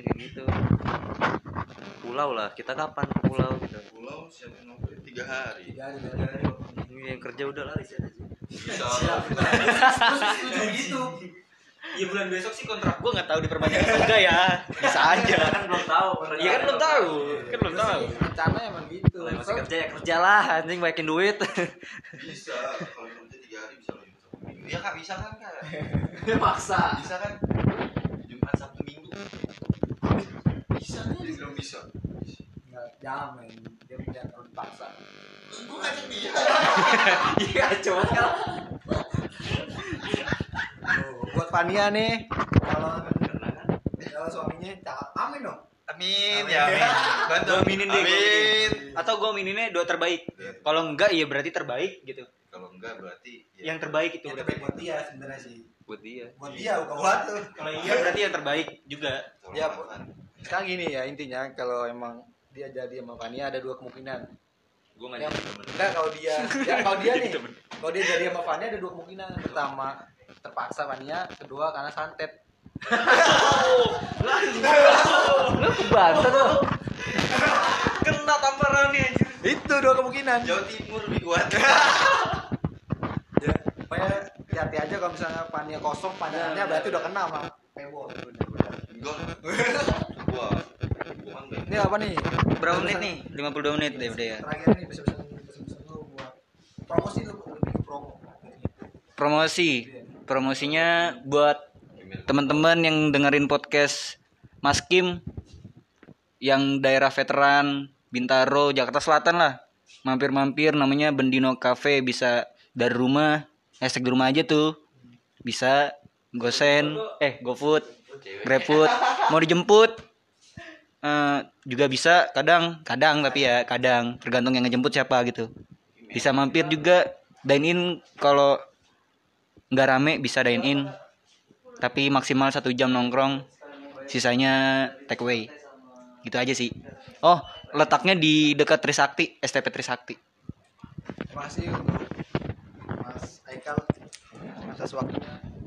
iya 0.01 0.09
jangan 0.09 0.16
kayak 0.16 0.18
gitu. 0.32 0.42
Pulau 2.01 2.28
lah 2.32 2.48
kita 2.57 2.72
kapan 2.72 3.05
ke 3.05 3.18
pulau 3.28 3.53
gitu. 3.61 3.78
Pulau 3.92 4.18
siapa 4.32 4.64
nongkrong 4.64 5.03
tiga 5.05 5.24
hari. 5.28 5.76
Tiga 5.76 5.82
hari, 5.92 5.98
tiga 6.01 6.24
hari. 6.24 6.42
ini 6.90 7.16
yang 7.16 7.20
kerja 7.20 7.42
udah 7.48 7.64
lari 7.70 7.84
sih 7.84 7.96
bisa 8.51 8.82
Terus 8.82 10.20
setuju 10.20 10.62
gitu. 10.74 11.03
Iya 11.80 12.07
bulan 12.12 12.28
besok 12.28 12.53
sih 12.53 12.68
kontrak 12.68 13.01
gue 13.01 13.11
nggak 13.11 13.28
tahu 13.30 13.38
diperbanyak 13.40 13.80
atau 13.82 13.98
enggak 14.05 14.20
ya. 14.20 14.40
Bisa 14.68 15.01
aja. 15.16 15.36
Kan 15.48 15.62
belum 15.64 15.84
tahu 15.88 16.11
Iya 16.38 16.48
kan 16.55 16.61
belum 16.68 16.78
tahu. 16.78 17.09
Kan 17.48 17.59
belum 17.62 17.76
tahu. 17.78 18.01
Rencana 18.20 18.59
emang 18.68 18.84
gitu. 18.92 19.18
kalau 19.20 19.38
masih 19.40 19.55
kerja 19.64 19.74
ya 19.74 19.86
kerja 19.96 20.14
lah 20.20 20.44
anjing 20.61 20.78
baikin 20.82 21.09
duit. 21.09 21.40
Bisa. 22.26 22.57
Kalau 22.84 23.09
kerja 23.09 23.36
tiga 23.42 23.59
hari 23.64 23.74
bisa 23.80 23.90
lo 23.96 24.03
Jumat 24.05 24.20
Sabtu 24.28 24.38
minggu 24.44 24.68
ya 24.70 24.78
kak 24.78 24.94
bisa 25.01 25.14
kan 25.18 25.32
kak? 25.40 25.53
Maksa. 26.44 26.80
bisa 27.01 27.16
kan? 27.16 27.32
Jumat 28.28 28.55
Sabtu 28.55 28.80
Minggu 28.86 29.09
bisa 30.70 31.01
nih 31.07 31.18
dia 31.20 31.32
bilang 31.36 31.55
bisa 31.55 31.78
Enggak, 32.64 32.86
jangan 32.98 33.28
main. 33.34 33.59
Dia 33.84 33.96
tidak 33.98 34.24
terlalu 34.30 34.48
terus 34.55 35.61
gue 35.61 35.76
ngajak 35.76 36.05
dia 36.07 36.30
Iya, 37.42 37.66
coba 37.82 38.03
kan. 38.07 38.28
buat 41.30 41.48
Fania 41.48 41.88
nih, 41.88 42.26
kalau 42.61 43.03
kalau 44.01 44.28
suaminya 44.28 44.72
amin 45.16 45.40
dong. 45.42 45.61
amin 45.88 46.42
Amin. 46.42 46.53
ya 46.53 46.62
amin 46.66 46.82
bantu 47.26 47.51
Gua 47.51 47.62
aminin 47.62 47.88
deh, 47.88 48.03
amin 48.03 48.70
atau 48.92 49.12
gue 49.16 49.28
amininnya 49.28 49.66
doa 49.70 49.82
terbaik 49.82 50.22
kalau 50.61 50.86
enggak 50.86 51.11
ya 51.11 51.24
berarti 51.26 51.51
terbaik 51.51 52.03
gitu 52.05 52.22
kalau 52.46 52.70
enggak 52.70 52.94
berarti 52.94 53.46
ya. 53.55 53.72
yang 53.72 53.78
terbaik 53.78 54.11
itu 54.12 54.26
Yang 54.26 54.34
udah 54.34 54.44
terbaik 54.44 54.59
buat 54.61 54.74
dia 54.76 54.96
sebenarnya 55.07 55.38
sih. 55.40 55.57
Buat 55.91 56.01
dia 56.01 56.26
Buat 56.38 56.53
dia 56.55 56.72
bukan 56.78 56.97
buat 56.97 57.20
lu. 57.26 57.38
kalau 57.51 57.72
iya 57.82 57.93
berarti 57.99 58.20
yang 58.22 58.30
terbaik 58.32 58.68
juga 58.86 59.12
Ya. 59.51 59.66
Sekarang 60.41 60.64
gini 60.64 60.86
ya 60.88 61.03
intinya 61.05 61.51
kalau 61.53 61.82
emang 61.84 62.22
dia 62.55 62.70
jadi 62.70 63.03
sama 63.03 63.18
Fania 63.18 63.51
ada 63.51 63.59
dua 63.59 63.74
kemungkinan. 63.74 64.20
gue 64.95 65.09
gak 65.09 65.16
Yang, 65.18 65.32
jadi 65.32 65.43
temen 65.49 65.64
enggak 65.66 65.91
kalau 65.91 66.11
dia, 66.12 66.34
ya, 66.61 66.74
kalau 66.84 66.97
dia 67.01 67.12
nih, 67.16 67.30
kalau 67.72 67.91
dia 67.91 68.05
jadi 68.05 68.24
sama 68.28 68.43
Fania 68.45 68.66
ada 68.68 68.78
dua 68.78 68.91
kemungkinan. 68.93 69.30
Pertama 69.43 69.86
terpaksa 70.38 70.82
Fania, 70.86 71.18
kedua 71.34 71.72
karena 71.72 71.91
santet. 71.91 72.30
lu 75.61 75.68
kebantet 75.74 76.32
lu 76.32 76.49
kena 78.01 78.34
tamparan 78.38 78.86
nih 78.91 79.03
anjir 79.05 79.28
Itu 79.43 79.74
dua 79.74 79.95
kemungkinan. 79.99 80.38
Jawa 80.45 80.62
Timur 80.64 81.01
lebih 81.09 81.20
kuat 81.26 81.47
Ya, 83.41 83.53
hati-hati 84.51 84.76
aja 84.82 84.94
kalau 84.98 85.12
misalnya 85.14 85.42
Fania 85.46 85.78
kosong, 85.78 86.11
Fania 86.18 86.66
berarti 86.66 86.90
udah 86.90 87.03
kena 87.07 87.22
sama 87.30 87.40
Pewo. 87.70 88.03
enggak 88.90 89.14
gua. 89.38 89.55
Gua. 90.26 90.46
Kan 91.30 91.44
baik 91.46 91.70
Ini 91.70 91.76
apa 91.78 91.96
nih? 92.03 92.12
berapa 92.59 92.78
menit 92.82 92.98
nih? 92.98 93.14
52 93.30 93.76
menit 93.78 93.92
deh 93.94 94.09
udah 94.11 94.26
ya. 94.26 94.38
Terakhir 94.42 94.68
nih 94.74 94.86
bisa 94.90 95.03
bisa 95.07 95.22
bisa 95.62 95.78
lu 95.86 96.03
buat 96.11 96.34
promosi 96.84 97.20
lebih 97.22 97.42
promo. 97.86 98.11
promosi. 99.14 99.70
Promosinya 100.26 100.86
buat 101.22 101.59
teman-teman 102.26 102.82
yang 102.82 102.96
dengerin 103.11 103.46
podcast 103.46 104.18
Mas 104.59 104.82
Kim 104.82 105.22
yang 106.42 106.82
daerah 106.82 107.11
veteran 107.11 107.86
Bintaro 108.11 108.74
Jakarta 108.74 108.98
Selatan 108.98 109.38
lah. 109.38 109.55
Mampir-mampir 110.03 110.74
namanya 110.74 111.14
Bendino 111.14 111.55
Cafe 111.55 112.03
bisa 112.03 112.51
dari 112.74 112.94
rumah 112.94 113.49
hashtag 113.80 114.06
di 114.06 114.10
rumah 114.12 114.28
aja 114.28 114.44
tuh. 114.44 114.76
Bisa 115.40 115.96
gosen 116.30 117.00
eh 117.18 117.40
GoFood 117.40 117.82
GrabFood 118.44 118.90
mau 119.32 119.40
dijemput. 119.40 119.90
Eh, 121.00 121.38
juga 121.64 121.88
bisa 121.88 122.28
kadang 122.36 122.84
kadang 122.84 123.24
tapi 123.24 123.48
ya 123.48 123.64
kadang. 123.64 124.20
Tergantung 124.20 124.52
yang 124.52 124.64
ngejemput 124.68 124.92
siapa 124.92 125.24
gitu. 125.24 125.48
Bisa 126.12 126.34
mampir 126.34 126.68
juga 126.68 127.08
dine 127.40 127.66
in 127.72 127.80
kalau 128.20 128.60
nggak 129.72 129.88
rame 129.88 130.12
bisa 130.20 130.44
dine 130.44 130.64
in. 130.64 130.80
Tapi 131.80 132.12
maksimal 132.12 132.52
satu 132.52 132.68
jam 132.76 132.92
nongkrong 132.92 133.40
sisanya 134.04 134.86
take 135.08 135.24
away. 135.24 135.48
Gitu 136.20 136.36
aja 136.36 136.52
sih. 136.52 136.68
Oh 137.24 137.40
letaknya 137.72 138.18
di 138.18 138.52
dekat 138.52 138.82
Trisakti 138.84 139.40
STP 139.40 139.66
Trisakti. 139.72 140.14
Terima 141.30 141.46
kasih 143.51 143.82
untuk 143.82 144.14
Mas 144.62 144.78
Aikal 144.78 144.78
atas 144.78 144.94
waktunya. 144.94 145.59